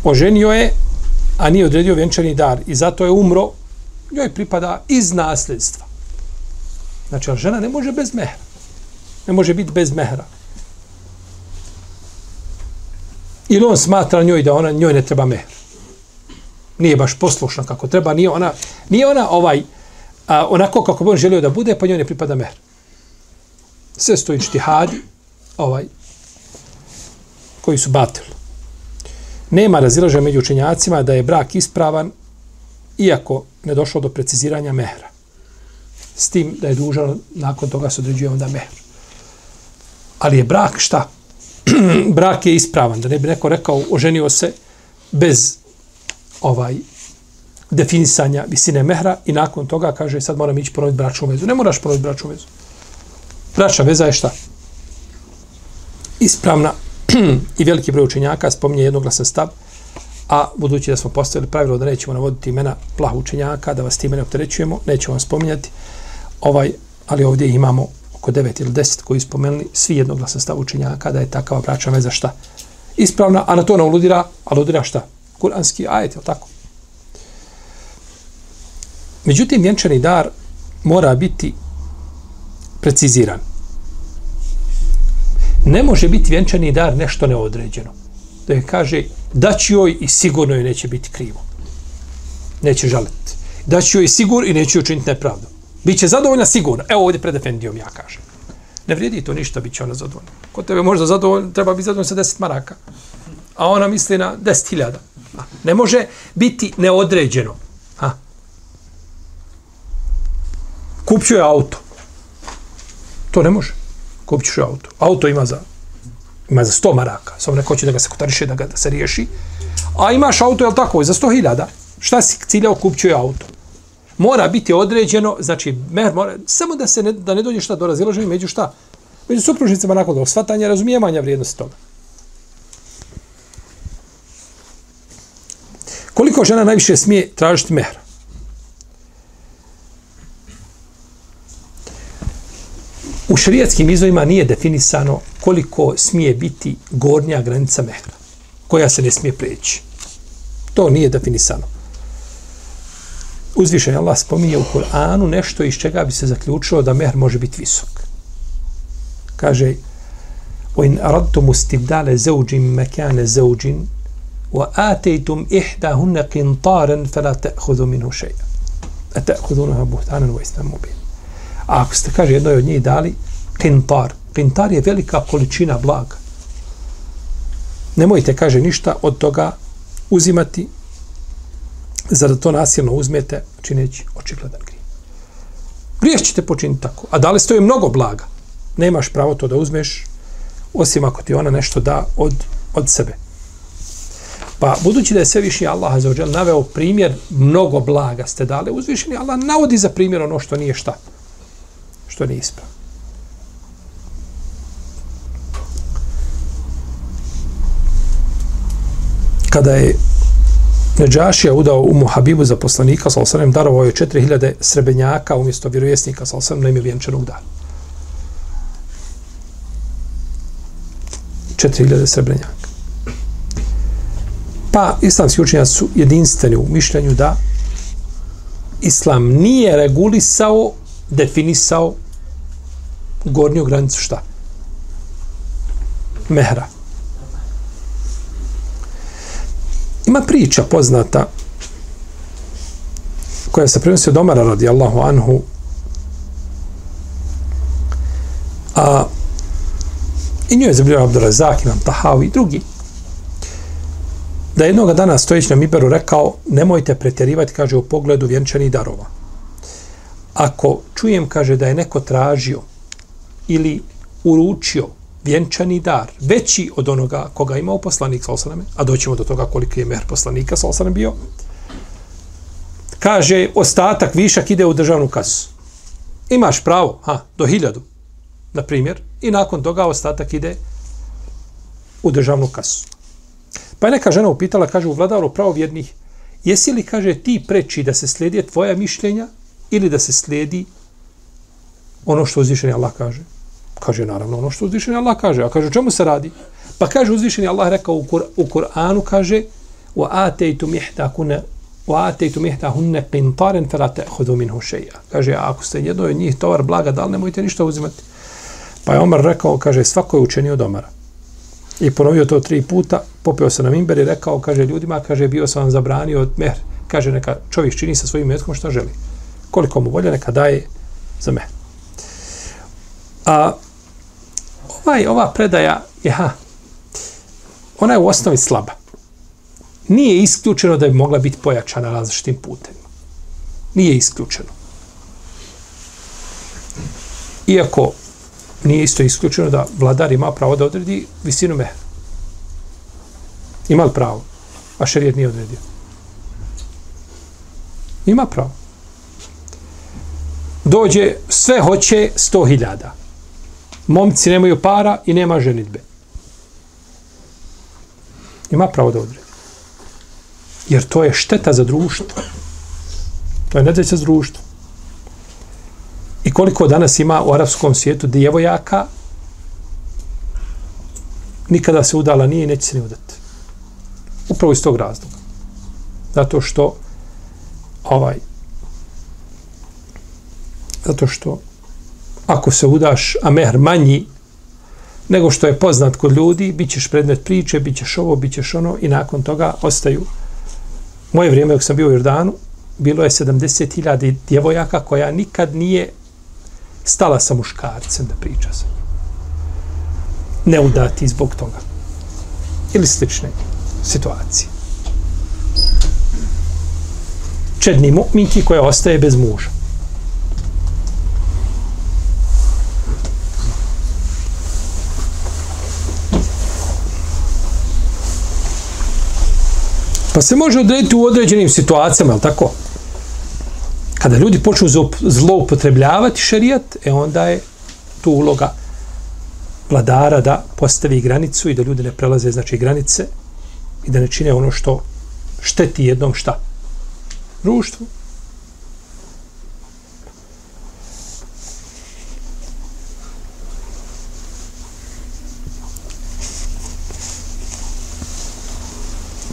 oženio 0.04 0.52
je, 0.52 0.74
a 1.38 1.50
nije 1.50 1.66
odredio 1.66 1.96
vjenčani 1.96 2.36
dar 2.36 2.60
i 2.68 2.76
zato 2.76 3.06
je 3.06 3.12
umro, 3.12 3.52
njoj 4.12 4.34
pripada 4.34 4.84
iz 4.88 5.14
nasljedstva. 5.14 5.86
Znači, 7.10 7.30
ali 7.30 7.40
žena 7.40 7.60
ne 7.60 7.70
može 7.70 7.92
bez 7.92 8.14
mehra. 8.14 8.51
Ne 9.28 9.34
može 9.34 9.54
biti 9.54 9.72
bez 9.72 9.92
mehra. 9.92 10.26
Ili 13.50 13.66
on 13.66 13.78
smatra 13.78 14.24
njoj 14.24 14.44
da 14.44 14.54
ona 14.54 14.72
njoj 14.72 14.94
ne 14.94 15.02
treba 15.02 15.26
mehr. 15.26 15.52
Nije 16.78 16.96
baš 16.96 17.20
poslušna 17.20 17.64
kako 17.64 17.88
treba, 17.88 18.14
nije 18.14 18.30
ona, 18.30 18.54
nije 18.90 19.08
ona 19.08 19.30
ovaj, 19.30 19.64
a, 20.28 20.48
onako 20.48 20.84
kako 20.84 21.04
bi 21.04 21.10
on 21.10 21.18
želio 21.18 21.42
da 21.42 21.50
bude, 21.50 21.76
pa 21.80 21.88
njoj 21.88 21.98
ne 21.98 22.06
pripada 22.06 22.36
mehr. 22.36 22.56
Sve 23.98 24.18
stoji 24.18 24.40
štihadi, 24.40 25.02
ovaj, 25.58 25.86
koji 27.62 27.78
su 27.78 27.90
batil. 27.90 28.24
Nema 29.50 29.80
razilaže 29.80 30.22
među 30.22 30.40
učenjacima 30.40 31.04
da 31.04 31.14
je 31.14 31.24
brak 31.24 31.56
ispravan, 31.56 32.12
iako 32.98 33.44
ne 33.64 33.76
došlo 33.76 34.02
do 34.02 34.10
preciziranja 34.10 34.74
mehra. 34.74 35.10
S 36.16 36.30
tim 36.30 36.58
da 36.62 36.68
je 36.68 36.76
dužan, 36.76 37.20
nakon 37.36 37.70
toga 37.70 37.90
se 37.90 38.02
određuje 38.02 38.30
onda 38.30 38.48
mehr. 38.48 38.81
Ali 40.22 40.38
je 40.38 40.44
brak 40.44 40.80
šta? 40.80 41.10
brak 42.18 42.46
je 42.46 42.56
ispravan, 42.56 43.02
da 43.02 43.10
ne 43.10 43.20
bi 43.20 43.28
neko 43.28 43.50
rekao 43.50 43.82
oženio 43.92 44.30
se 44.30 44.54
bez 45.12 45.58
ovaj 46.42 46.76
definisanja 47.70 48.46
visine 48.48 48.84
mehra 48.84 49.18
i 49.26 49.32
nakon 49.32 49.68
toga 49.68 49.92
kaže 49.92 50.22
sad 50.22 50.38
moram 50.38 50.58
ići 50.58 50.74
ponoviti 50.74 50.98
bračnu 50.98 51.28
vezu. 51.28 51.46
Ne 51.46 51.56
moraš 51.56 51.80
ponoviti 51.82 52.04
bračnu 52.04 52.30
vezu. 52.30 52.46
Bračna 53.56 53.86
veza 53.86 54.06
je 54.06 54.14
šta? 54.14 54.32
Ispravna 56.20 56.74
i 57.60 57.64
veliki 57.64 57.92
broj 57.92 58.04
učenjaka 58.04 58.52
spominje 58.52 58.84
jednoglasan 58.84 59.26
stav, 59.26 59.48
a 60.30 60.50
budući 60.58 60.92
da 60.92 60.98
smo 60.98 61.10
postavili 61.10 61.52
pravilo 61.52 61.78
da 61.78 61.86
nećemo 61.86 62.14
navoditi 62.14 62.50
imena 62.50 62.76
plahu 62.98 63.20
učenjaka, 63.20 63.74
da 63.74 63.84
vas 63.84 63.98
time 63.98 64.16
ne 64.16 64.22
opterećujemo, 64.22 64.80
nećemo 64.86 65.14
vam 65.14 65.20
spominjati, 65.20 65.70
ovaj, 66.42 66.72
ali 67.08 67.24
ovdje 67.24 67.50
imamo 67.50 67.88
oko 68.22 68.32
9 68.32 68.62
ili 68.62 68.72
10 68.72 69.02
koji 69.02 69.20
spomenuli 69.20 69.68
svi 69.74 69.98
jednoglasan 69.98 70.42
stav 70.42 70.60
učenjaka 70.60 71.12
da 71.12 71.20
je 71.20 71.30
takava 71.30 71.62
bračna 71.62 71.92
veza 71.92 72.10
šta? 72.10 72.34
Ispravna, 72.98 73.44
a 73.48 73.56
na 73.56 73.64
to 73.64 73.78
ne 73.78 73.84
uludira, 73.84 74.24
aludira 74.46 74.84
šta? 74.84 75.06
Kuranski 75.40 75.88
ajet, 75.88 76.16
je 76.16 76.22
tako? 76.22 76.48
Međutim, 79.26 79.62
vjenčani 79.62 80.00
dar 80.00 80.30
mora 80.84 81.16
biti 81.16 81.54
preciziran. 82.82 83.40
Ne 85.66 85.84
može 85.84 86.08
biti 86.08 86.32
vjenčani 86.32 86.72
dar 86.72 86.98
nešto 86.98 87.28
neodređeno. 87.28 87.94
Da 88.48 88.54
je 88.54 88.66
kaže, 88.66 89.04
da 89.34 89.58
joj 89.70 89.98
i 90.00 90.08
sigurno 90.08 90.56
joj 90.56 90.64
neće 90.64 90.88
biti 90.88 91.10
krivo. 91.10 91.42
Neće 92.62 92.88
žaliti. 92.88 93.34
Da 93.66 93.80
joj 93.94 94.04
i 94.04 94.08
sigurno 94.08 94.50
i 94.50 94.54
neće 94.54 94.80
učiniti 94.80 95.10
nepravdu. 95.10 95.51
Biće 95.84 96.08
zadovoljna 96.08 96.46
sigurno. 96.46 96.84
Evo 96.90 97.04
ovdje 97.04 97.22
pred 97.22 97.36
Efendijom 97.36 97.78
ja 97.78 97.86
kažem. 97.86 98.22
Ne 98.88 98.96
vrijedi 98.96 99.22
to 99.22 99.34
ništa, 99.34 99.60
bit 99.60 99.74
će 99.74 99.84
ona 99.84 99.94
zadovoljna. 99.94 100.32
Kod 100.52 100.66
tebe 100.66 100.82
možda 100.82 101.06
zadovoljna, 101.06 101.54
treba 101.54 101.74
biti 101.74 101.84
zadovoljna 101.84 102.08
sa 102.08 102.16
10 102.16 102.40
maraka. 102.40 102.76
A 103.56 103.68
ona 103.68 103.88
misli 103.88 104.18
na 104.18 104.36
10.000. 104.44 104.92
Ne 105.64 105.74
može 105.74 106.06
biti 106.36 106.74
neodređeno. 106.78 107.56
Ha. 107.98 108.12
Kupću 111.06 111.36
je 111.36 111.42
auto. 111.42 111.78
To 113.32 113.44
ne 113.44 113.50
može. 113.50 113.74
Kupću 114.26 114.62
je 114.62 114.66
auto. 114.66 114.90
Auto 115.00 115.28
ima 115.28 115.46
za 115.46 115.60
ima 116.50 116.64
za 116.64 116.72
100 116.72 116.96
maraka. 116.96 117.34
Samo 117.38 117.58
neko 117.58 117.76
će 117.76 117.86
da 117.86 117.92
ga 117.92 118.00
se 118.00 118.10
kotariše, 118.10 118.46
da 118.46 118.56
ga 118.56 118.68
da 118.68 118.78
se 118.78 118.90
riješi. 118.90 119.28
A 120.00 120.12
imaš 120.12 120.42
auto, 120.42 120.64
je 120.64 120.70
li 120.70 120.76
tako, 120.76 121.04
za 121.04 121.14
100.000. 121.14 121.66
Šta 122.00 122.22
si 122.22 122.40
ciljao, 122.48 122.76
kupću 122.76 123.08
je 123.08 123.14
auto 123.14 123.46
mora 124.22 124.48
biti 124.48 124.74
određeno, 124.74 125.38
znači, 125.40 125.76
mehr 125.92 126.14
mora, 126.14 126.38
samo 126.46 126.76
da 126.76 126.88
se 126.88 127.04
ne, 127.04 127.12
da 127.12 127.34
ne 127.34 127.44
dođe 127.44 127.62
šta 127.62 127.76
do 127.76 127.88
razilaženja 127.88 128.28
među 128.28 128.48
šta? 128.48 128.74
Među 129.30 129.42
supružnicama 129.42 129.94
nakon 129.94 130.16
do 130.16 130.26
shvatanja, 130.26 130.68
razumijevanja 130.68 131.22
vrijednosti 131.22 131.58
toga. 131.58 131.74
Koliko 136.14 136.46
žena 136.46 136.64
najviše 136.64 136.98
smije 136.98 137.30
tražiti 137.36 137.74
mehr? 137.74 137.98
U 143.30 143.38
šarijetskim 143.38 143.90
izvojima 143.90 144.26
nije 144.26 144.46
definisano 144.46 145.20
koliko 145.40 145.94
smije 145.98 146.34
biti 146.34 146.76
gornja 146.92 147.42
granica 147.42 147.82
mehra, 147.82 148.14
koja 148.68 148.90
se 148.90 149.02
ne 149.02 149.12
smije 149.12 149.34
preći. 149.34 149.82
To 150.74 150.90
nije 150.90 151.10
definisano 151.10 151.81
uzvišen 153.61 153.97
Allah 153.97 154.19
spominje 154.19 154.59
u 154.59 154.65
Kur'anu 154.73 155.27
nešto 155.27 155.65
iz 155.65 155.75
čega 155.75 156.05
bi 156.05 156.13
se 156.13 156.27
zaključilo 156.27 156.83
da 156.83 156.93
mehr 156.93 157.17
može 157.17 157.39
biti 157.39 157.61
visok. 157.61 157.89
Kaže 159.37 159.75
وَإِنْ 160.77 160.99
أَرَدْتُمُ 161.01 161.51
اسْتِبْدَالَ 161.51 162.17
زَوْجٍ 162.17 162.55
مَكَانَ 162.55 163.27
زَوْجٍ 163.27 163.63
وَآتَيْتُمْ 164.53 165.47
إِحْدَهُنَّ 165.59 166.17
قِنْطَارًا 166.33 167.05
فَلَا 167.13 167.33
تَأْخُذُوا 167.33 167.87
مِنْهُ 167.87 168.11
شَيْئًا 168.11 168.47
أَتَأْخُذُونَهَا 169.17 169.85
بُهْتَانًا 169.85 170.33
وَإِسْنًا 170.33 170.63
مُبِينًا 170.63 171.07
A 171.67 171.83
ako 171.83 171.95
ste, 171.95 172.11
kaže, 172.17 172.33
jednoj 172.33 172.57
od 172.57 172.65
njih 172.65 172.83
dali 172.83 173.15
kintar. 173.59 174.13
Kintar 174.33 174.73
je 174.73 174.81
velika 174.81 175.25
količina 175.31 175.79
blaga. 175.79 176.17
Nemojte, 177.97 178.37
kaže, 178.37 178.61
ništa 178.61 178.95
od 179.03 179.19
toga 179.19 179.57
uzimati 180.11 180.69
zar 182.10 182.36
to 182.36 182.52
nasilno 182.52 182.92
uzmete, 182.92 183.44
čineći 183.62 184.06
očigledan 184.16 184.62
grije. 184.66 184.82
Grijeh 186.02 186.22
ćete 186.22 186.42
počiniti 186.42 186.82
tako. 186.82 187.08
A 187.12 187.20
da 187.20 187.32
li 187.32 187.40
stoji 187.40 187.60
mnogo 187.62 187.90
blaga? 187.90 188.26
Nemaš 188.78 189.10
pravo 189.10 189.36
to 189.36 189.48
da 189.48 189.56
uzmeš, 189.56 190.06
osim 190.74 191.04
ako 191.04 191.22
ti 191.22 191.34
ona 191.34 191.50
nešto 191.50 191.80
da 191.80 192.08
od, 192.18 192.34
od 192.74 192.90
sebe. 192.90 193.14
Pa 194.60 194.76
budući 194.84 195.14
da 195.14 195.20
je 195.20 195.26
sve 195.26 195.42
Allah 195.68 196.02
za 196.02 196.26
naveo 196.26 196.62
primjer 196.62 197.14
mnogo 197.30 197.80
blaga 197.80 198.28
ste 198.28 198.46
dali, 198.46 198.72
uzvišeni 198.72 199.18
Allah 199.18 199.40
navodi 199.40 199.78
za 199.78 199.90
primjer 199.90 200.22
ono 200.22 200.40
što 200.40 200.56
nije 200.56 200.74
šta. 200.74 200.98
Što 202.08 202.26
nije 202.26 202.40
ispravno. 202.40 202.72
Kada 209.50 209.76
je 209.76 209.96
Neđašija 210.98 211.54
udao 211.54 211.82
Umu 211.82 212.08
Habibu 212.08 212.46
za 212.46 212.56
poslanika, 212.56 213.10
sa 213.10 213.22
osanem 213.22 213.52
darovao 213.52 213.84
je 213.84 213.92
4000 213.92 214.54
srebenjaka 214.60 215.36
umjesto 215.36 215.70
vjerovjesnika, 215.70 216.26
sa 216.26 216.38
osanem 216.38 216.64
na 216.64 216.70
ime 216.70 216.80
vjenčanog 216.80 217.26
dana. 217.26 217.40
4000 221.56 222.06
srebenjaka. 222.06 222.48
Pa 224.72 224.98
islamski 225.02 225.42
učenjaci 225.42 225.74
su 225.74 225.90
jedinstveni 225.96 226.56
u 226.56 226.66
mišljenju 226.70 227.14
da 227.14 227.38
islam 228.82 229.28
nije 229.28 229.78
regulisao, 229.78 230.72
definisao 231.10 231.94
gornju 233.26 233.64
granicu 233.66 234.02
šta? 234.02 234.24
Mehra. 236.30 236.68
Ima 240.12 240.22
priča 240.22 240.64
poznata 240.64 241.28
koja 243.52 243.68
se 243.68 243.80
prenosi 243.80 244.10
od 244.10 244.18
Omara 244.18 244.44
radijallahu 244.44 245.00
anhu 245.00 245.42
a 248.76 249.06
i 250.50 250.58
nju 250.58 250.68
je 250.68 250.74
zabrio 250.74 251.04
Abdurazak, 251.04 251.66
Imam 251.66 251.80
Tahavi 251.86 252.26
i 252.26 252.30
drugi 252.30 252.62
da 254.56 254.66
jednog 254.66 254.94
dana 254.94 255.18
stojić 255.18 255.50
na 255.50 255.56
Miberu 255.56 255.90
rekao 255.90 256.34
nemojte 256.50 256.96
pretjerivati, 256.96 257.54
kaže, 257.54 257.76
u 257.76 257.84
pogledu 257.84 258.28
vjenčanih 258.28 258.72
darova. 258.72 259.06
Ako 260.34 260.80
čujem, 260.96 261.30
kaže, 261.30 261.56
da 261.56 261.68
je 261.68 261.74
neko 261.74 262.00
tražio 262.00 262.62
ili 263.48 263.82
uručio 264.24 264.88
vjenčani 265.24 265.80
dar, 265.80 266.12
veći 266.20 266.72
od 266.76 266.90
onoga 266.90 267.30
koga 267.34 267.58
imao 267.58 267.78
poslanik 267.78 268.24
sa 268.24 268.32
osaname, 268.32 268.64
a 268.76 268.84
doćemo 268.84 269.16
do 269.16 269.24
toga 269.24 269.46
koliko 269.46 269.80
je 269.80 269.86
mehr 269.86 270.06
poslanika 270.08 270.56
sa 270.56 270.68
osaname 270.68 270.94
bio, 270.94 271.14
kaže, 273.00 273.50
ostatak, 273.56 274.16
višak 274.16 274.52
ide 274.52 274.66
u 274.66 274.74
državnu 274.74 275.08
kasu. 275.08 275.50
Imaš 276.30 276.64
pravo, 276.64 277.00
ha, 277.04 277.20
do 277.38 277.46
hiljadu, 277.46 277.82
na 278.54 278.64
primjer, 278.64 279.02
i 279.22 279.32
nakon 279.32 279.64
toga 279.64 279.86
ostatak 279.86 280.34
ide 280.34 280.56
u 282.04 282.12
državnu 282.12 282.48
kasu. 282.48 282.88
Pa 283.80 283.88
je 283.88 283.92
neka 283.92 284.12
žena 284.12 284.30
upitala, 284.30 284.68
kaže, 284.68 284.88
u 284.88 284.94
vladaru 284.94 285.34
pravovjernih, 285.34 285.94
jesi 286.44 286.72
li, 286.72 286.84
kaže, 286.84 287.14
ti 287.14 287.44
preči 287.48 287.84
da 287.84 287.94
se 287.94 288.08
slijedi 288.08 288.44
tvoja 288.44 288.76
mišljenja 288.76 289.28
ili 289.72 289.90
da 289.90 290.00
se 290.00 290.12
slijedi 290.12 290.66
ono 292.06 292.26
što 292.26 292.42
uzvišenje 292.42 292.74
Allah 292.74 292.92
kaže? 292.98 293.22
Kaže, 293.82 294.06
naravno, 294.06 294.38
ono 294.38 294.52
što 294.52 294.66
uzvišeni 294.66 294.98
Allah 294.98 295.18
kaže. 295.18 295.44
A 295.44 295.50
kaže, 295.50 295.68
o 295.68 295.74
čemu 295.74 295.92
se 295.92 296.04
radi? 296.04 296.32
Pa 296.78 296.88
kaže, 296.88 297.12
uzvišeni 297.12 297.48
Allah 297.48 297.70
rekao 297.70 297.96
u, 297.96 298.04
Kur 298.04 298.24
u 298.38 298.46
Kur'anu, 298.46 299.02
kaže, 299.02 299.44
wa 299.96 300.08
atejtu 300.12 300.68
mihta 300.68 301.10
kune 301.14 301.42
wa 301.88 302.08
atejtu 302.08 302.40
mihta 302.40 302.70
hunne 302.70 303.04
qintaren 303.12 303.70
fela 303.70 303.88
te'hudu 303.90 304.36
minhu 304.36 304.62
šeja. 304.62 305.02
Kaže, 305.12 305.34
ako 305.34 305.64
ste 305.64 305.82
jedno 305.82 306.04
od 306.04 306.16
njih 306.16 306.36
tovar 306.36 306.64
blaga, 306.64 306.92
da 306.92 307.06
li 307.06 307.12
nemojte 307.12 307.44
ništa 307.44 307.66
uzimati? 307.66 308.02
Pa 308.86 308.94
je 308.94 309.00
Omar 309.00 309.22
rekao, 309.22 309.58
kaže, 309.58 309.84
svako 309.84 310.18
je 310.18 310.22
učenio 310.22 310.54
od 310.54 310.62
Omara. 310.62 310.90
I 311.80 311.92
ponovio 311.92 312.26
to 312.26 312.40
tri 312.40 312.62
puta, 312.62 313.04
popeo 313.24 313.50
se 313.50 313.64
na 313.64 313.70
mimber 313.70 313.98
i 313.98 314.06
rekao, 314.06 314.40
kaže 314.40 314.66
ljudima, 314.66 315.00
kaže, 315.00 315.28
bio 315.28 315.48
sam 315.48 315.62
vam 315.64 315.72
zabranio 315.72 316.22
od 316.22 316.32
mehr. 316.38 316.58
Kaže, 316.88 317.12
neka 317.12 317.36
čovjek 317.50 317.76
čini 317.76 317.96
sa 317.96 318.08
svojim 318.08 318.28
metkom 318.28 318.56
šta 318.56 318.70
želi. 318.70 318.90
Koliko 319.52 319.80
mu 319.80 319.90
volja, 319.90 320.12
neka 320.12 320.32
daje 320.32 320.68
za 321.20 321.32
mehr. 321.32 321.46
A 323.26 323.52
ovaj, 324.86 325.08
ova 325.08 325.32
predaja 325.32 325.84
ja, 326.04 326.36
ona 327.80 327.94
je 327.94 328.00
u 328.00 328.08
osnovi 328.08 328.38
slaba. 328.38 328.74
Nije 329.88 330.24
isključeno 330.24 330.78
da 330.78 330.88
bi 330.88 330.94
mogla 330.94 331.20
biti 331.20 331.38
pojačana 331.38 331.92
različitim 331.92 332.36
putem. 332.36 332.74
Nije 333.74 333.96
isključeno. 333.98 334.50
Iako 337.48 337.92
nije 338.64 338.84
isto 338.84 339.04
isključeno 339.04 339.50
da 339.50 339.66
vladar 339.80 340.12
ima 340.12 340.32
pravo 340.32 340.56
da 340.56 340.66
odredi 340.66 341.08
visinu 341.24 341.56
mehra. 341.56 341.76
Ima 343.70 343.84
li 343.84 343.94
pravo? 343.94 344.24
A 344.80 344.86
šerijet 344.86 345.16
nije 345.16 345.28
odredio. 345.28 345.58
Ima 348.06 348.26
pravo. 348.26 348.52
Dođe, 350.64 351.16
sve 351.30 351.62
hoće 351.62 352.12
sto 352.16 352.46
hiljada. 352.46 353.01
Momci 353.88 354.30
nemaju 354.30 354.62
para 354.62 354.98
i 355.06 355.14
nema 355.14 355.40
ženitbe. 355.40 355.80
Ima 358.52 358.68
pravo 358.68 358.92
da 358.92 359.00
odredi. 359.00 359.26
Jer 360.70 360.84
to 360.84 361.04
je 361.04 361.14
šteta 361.14 361.54
za 361.54 361.64
društvo. 361.64 362.22
To 363.50 363.58
je 363.58 363.64
nedeća 363.64 363.96
za 363.96 364.04
društvo. 364.04 364.44
I 366.24 366.32
koliko 366.34 366.68
danas 366.68 367.00
ima 367.00 367.24
u 367.24 367.34
arapskom 367.34 367.76
svijetu 367.76 368.08
djevojaka, 368.08 368.86
nikada 371.50 371.84
se 371.84 371.98
udala 371.98 372.28
nije 372.28 372.44
i 372.44 372.48
neće 372.48 372.62
se 372.62 372.78
ni 372.78 372.86
udati. 372.86 373.14
Upravo 374.30 374.54
iz 374.54 374.64
tog 374.64 374.76
razloga. 374.76 375.16
Zato 376.14 376.42
što 376.42 376.76
ovaj 377.84 378.18
zato 380.86 381.08
što 381.08 381.40
ako 382.32 382.52
se 382.52 382.68
udaš, 382.68 383.16
a 383.24 383.30
mehr 383.30 383.58
manji 383.58 384.06
nego 385.10 385.32
što 385.32 385.48
je 385.48 385.60
poznat 385.60 385.96
kod 385.96 386.12
ljudi, 386.12 386.52
bit 386.52 386.70
ćeš 386.70 386.88
predmet 386.88 387.24
priče, 387.24 387.60
bit 387.60 387.78
ćeš 387.78 387.98
ovo, 387.98 388.16
bit 388.16 388.34
ćeš 388.34 388.56
ono 388.56 388.78
i 388.82 388.88
nakon 388.88 389.24
toga 389.24 389.54
ostaju. 389.62 390.02
Moje 391.14 391.30
vrijeme, 391.30 391.54
dok 391.54 391.64
sam 391.64 391.76
bio 391.76 391.88
u 391.88 391.92
Jordanu, 391.92 392.34
bilo 392.78 393.04
je 393.04 393.10
70.000 393.10 394.16
djevojaka 394.30 394.80
koja 394.80 395.12
nikad 395.12 395.56
nije 395.56 395.90
stala 396.84 397.20
sa 397.20 397.34
muškarcem 397.34 398.06
da 398.06 398.16
priča 398.22 398.54
sa 398.54 398.66
njim. 398.66 398.86
Ne 400.46 400.60
udati 400.60 401.08
zbog 401.08 401.36
toga. 401.36 401.60
Ili 402.74 402.88
slične 402.88 403.30
situacije. 403.84 404.50
Čedni 407.60 407.92
mu'minki 407.92 408.44
koja 408.44 408.62
ostaje 408.62 409.00
bez 409.00 409.16
muža. 409.16 409.61
Pa 420.14 420.22
se 420.22 420.36
može 420.36 420.60
odrediti 420.60 420.96
u 420.96 421.04
određenim 421.04 421.50
situacijama, 421.50 422.12
je 422.12 422.16
li 422.16 422.22
tako? 422.22 422.52
Kada 423.94 424.18
ljudi 424.18 424.44
počnu 424.44 424.68
zloupotrebljavati 425.00 426.22
šerijat, 426.22 426.78
e 426.86 426.92
onda 426.92 427.28
je 427.28 427.42
tu 428.02 428.12
uloga 428.12 428.54
vladara 429.70 430.22
da 430.22 430.44
postavi 430.56 431.02
granicu 431.02 431.50
i 431.50 431.54
da 431.54 431.64
ljudi 431.64 431.84
ne 431.84 431.92
prelaze 431.92 432.32
znači 432.32 432.58
granice 432.58 433.06
i 433.86 433.92
da 433.92 434.00
ne 434.00 434.08
čine 434.08 434.34
ono 434.34 434.52
što 434.52 434.84
šteti 435.42 435.86
jednom 435.86 436.14
šta? 436.14 436.40
Društvu. 437.44 437.88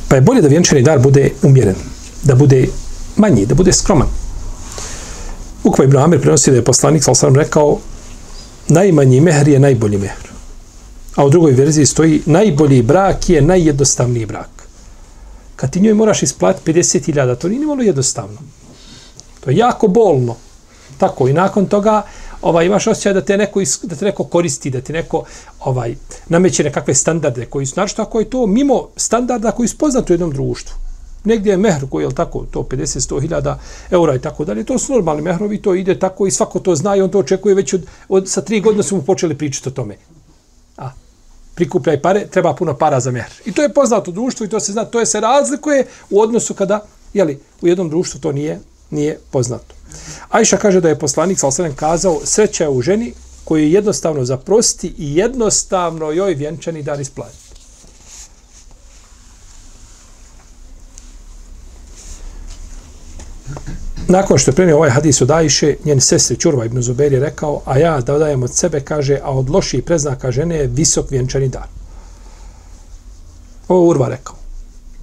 Pa 0.09 0.17
je 0.17 0.21
bolje 0.21 0.43
da 0.43 0.49
vjenčani 0.49 0.83
dar 0.83 0.99
bude 0.99 1.31
umjeren, 1.43 1.77
da 2.23 2.35
bude 2.35 2.67
manji, 3.17 3.47
da 3.47 3.55
bude 3.55 3.73
skroman. 3.73 4.09
Ukva 5.65 5.85
ibn 5.85 5.97
Amir 5.97 6.21
prenosi 6.21 6.51
da 6.51 6.57
je 6.57 6.65
poslanik 6.65 7.05
sa 7.05 7.11
osram 7.11 7.37
rekao 7.37 7.79
najmanji 8.69 9.21
mehr 9.21 9.49
je 9.49 9.59
najbolji 9.59 9.99
mehr. 9.99 10.29
A 11.17 11.25
u 11.25 11.31
drugoj 11.31 11.53
verziji 11.53 11.87
stoji 11.87 12.23
najbolji 12.27 12.83
brak 12.83 13.29
je 13.29 13.43
najjednostavniji 13.43 14.27
brak. 14.27 14.69
Kad 15.57 15.71
ti 15.71 15.81
njoj 15.81 15.95
moraš 15.95 16.23
isplatiti 16.23 16.73
50.000, 16.73 17.37
to 17.37 17.49
nije 17.49 17.67
malo 17.67 17.83
jednostavno. 17.83 18.39
To 19.41 19.51
je 19.51 19.57
jako 19.57 19.89
bolno. 19.89 20.37
Tako, 20.99 21.29
i 21.29 21.33
nakon 21.33 21.67
toga 21.67 22.03
ovaj, 22.43 22.67
imaš 22.67 22.87
osjećaj 22.87 23.13
da 23.13 23.21
te, 23.21 23.37
neko, 23.37 23.61
da 23.83 23.97
te 23.97 24.05
neko 24.05 24.25
koristi, 24.25 24.71
da 24.71 24.81
ti 24.81 24.93
neko 24.93 25.25
ovaj, 25.61 25.95
nameće 26.29 26.65
nekakve 26.65 26.95
standarde 26.95 27.47
koji 27.47 27.67
su, 27.67 27.75
znači 27.75 27.95
ako 27.99 28.21
je 28.21 28.31
to 28.31 28.47
mimo 28.47 28.89
standarda 28.97 29.51
koji 29.51 29.69
su 29.69 29.79
poznati 29.79 30.13
u 30.13 30.15
jednom 30.15 30.31
društvu 30.31 30.89
negdje 31.25 31.51
je 31.51 31.57
mehr 31.57 31.83
koji 31.91 32.05
je 32.05 32.15
tako, 32.15 32.45
to 32.51 32.61
50-100 32.61 33.21
hiljada 33.21 33.59
eura 33.91 34.15
i 34.15 34.21
tako 34.21 34.45
dalje, 34.45 34.65
to 34.65 34.79
su 34.79 34.93
normalni 34.93 35.23
mehrovi, 35.23 35.63
to 35.63 35.75
ide 35.75 35.99
tako 35.99 36.27
i 36.27 36.31
svako 36.31 36.61
to 36.61 36.75
zna 36.75 36.97
i 36.97 37.01
on 37.01 37.11
to 37.11 37.19
očekuje 37.19 37.55
već 37.55 37.75
od, 37.75 37.87
od 38.09 38.29
sa 38.29 38.41
tri 38.41 38.61
godine 38.61 38.83
su 38.83 38.97
mu 38.97 39.03
počeli 39.03 39.39
pričati 39.39 39.69
o 39.69 39.73
tome. 39.73 39.97
A, 40.77 40.91
prikupljaj 41.55 42.03
pare, 42.03 42.27
treba 42.27 42.55
puno 42.55 42.75
para 42.75 43.01
za 43.01 43.11
mehr. 43.11 43.31
I 43.45 43.53
to 43.53 43.63
je 43.63 43.75
poznato 43.75 44.11
društvo 44.11 44.47
i 44.47 44.49
to 44.49 44.61
se 44.61 44.73
zna, 44.73 44.85
to 44.85 45.01
je 45.01 45.07
se 45.07 45.21
razlikuje 45.21 45.87
u 46.11 46.21
odnosu 46.21 46.55
kada, 46.55 46.81
jeli, 47.15 47.41
u 47.61 47.69
jednom 47.69 47.91
društvu 47.91 48.21
to 48.21 48.33
nije, 48.33 48.61
nije 48.91 49.19
poznato. 49.31 49.75
Ajša 50.29 50.57
kaže 50.57 50.81
da 50.81 50.89
je 50.89 50.99
poslanik 50.99 51.39
Salsanem 51.39 51.75
kazao, 51.75 52.21
sreća 52.25 52.65
je 52.65 52.71
u 52.71 52.83
ženi 52.83 53.13
koji 53.45 53.63
je 53.63 53.73
jednostavno 53.73 54.25
zaprosti 54.25 54.95
i 54.99 55.17
jednostavno 55.17 56.11
joj 56.11 56.35
vjenčani 56.35 56.83
dar 56.83 57.01
isplati. 57.01 57.49
Nakon 64.09 64.39
što 64.39 64.51
je 64.51 64.55
prenio 64.55 64.77
ovaj 64.77 64.91
hadis 64.91 65.21
od 65.23 65.31
Ajše, 65.31 65.77
njen 65.85 66.01
sestri 66.01 66.37
Čurva 66.37 66.65
ibn 66.65 66.83
Zubair 66.83 67.13
je 67.13 67.21
rekao, 67.21 67.63
a 67.65 67.79
ja 67.79 68.01
da 68.01 68.15
odajem 68.15 68.43
od 68.43 68.55
sebe, 68.55 68.81
kaže, 68.81 69.21
a 69.23 69.31
od 69.31 69.51
loših 69.51 69.83
preznaka 69.83 70.31
žene 70.31 70.57
je 70.57 70.67
visok 70.67 71.11
vjenčani 71.11 71.49
dan. 71.49 71.69
Ovo 73.69 73.89
Urva 73.89 74.09
rekao. 74.09 74.38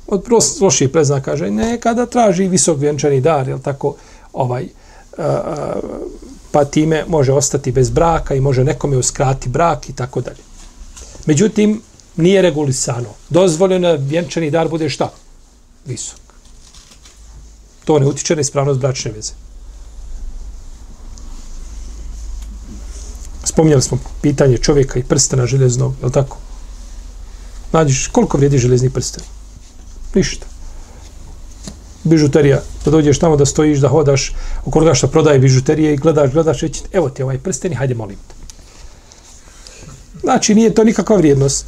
Od 0.07 0.25
loših 0.61 0.89
preznaka 0.89 1.31
kaže, 1.31 1.51
ne, 1.51 1.79
kada 1.79 2.05
traži 2.05 2.47
visok 2.47 2.79
vjenčani 2.79 3.21
dar, 3.21 3.47
jel 3.47 3.59
tako, 3.59 3.95
ovaj, 4.33 4.63
e, 4.63 4.69
e, 5.17 5.31
pa 6.51 6.65
time 6.65 7.05
može 7.07 7.33
ostati 7.33 7.71
bez 7.71 7.89
braka 7.89 8.35
i 8.35 8.39
može 8.39 8.63
nekome 8.63 8.97
uskrati 8.97 9.49
brak 9.49 9.89
i 9.89 9.93
tako 9.93 10.21
dalje. 10.21 10.43
Međutim, 11.25 11.81
nije 12.15 12.41
regulisano. 12.41 13.09
Dozvoljeno 13.29 13.93
vjenčani 13.99 14.51
dar 14.51 14.67
bude 14.67 14.89
šta? 14.89 15.11
Visok. 15.85 16.19
To 17.85 17.99
ne 17.99 18.05
utiče 18.05 18.35
na 18.35 18.41
ispravnost 18.41 18.79
bračne 18.79 19.11
veze. 19.11 19.33
Spominjali 23.43 23.81
smo 23.81 23.97
pitanje 24.21 24.57
čovjeka 24.57 24.99
i 24.99 25.03
prstena 25.03 25.45
železnog, 25.45 25.93
je 25.99 26.05
li 26.05 26.11
tako? 26.11 26.37
Nađeš, 27.71 28.07
koliko 28.07 28.37
vrijedi 28.37 28.57
železni 28.57 28.89
prsten? 28.89 29.23
Ništa. 30.15 30.45
Bižuterija, 32.04 32.62
da 32.86 32.91
dođeš 32.91 33.19
tamo 33.19 33.36
da 33.36 33.45
stojiš, 33.45 33.80
da 33.80 33.88
hodaš 33.88 34.34
oko 34.65 34.80
onoga 34.80 34.93
što 34.93 35.08
prodaje 35.08 35.39
bižuterije 35.39 35.93
i 35.93 35.97
gledaš, 35.97 36.32
gledaš, 36.32 36.60
reći, 36.60 36.84
evo 36.91 37.10
ti 37.10 37.23
ovaj 37.23 37.38
prsten 37.38 37.71
i 37.71 37.75
hajde 37.75 37.95
molim 37.95 38.17
te. 38.28 38.36
Znači, 40.21 40.56
nije 40.56 40.73
to 40.73 40.84
nikakva 40.84 41.17
vrijednost. 41.17 41.65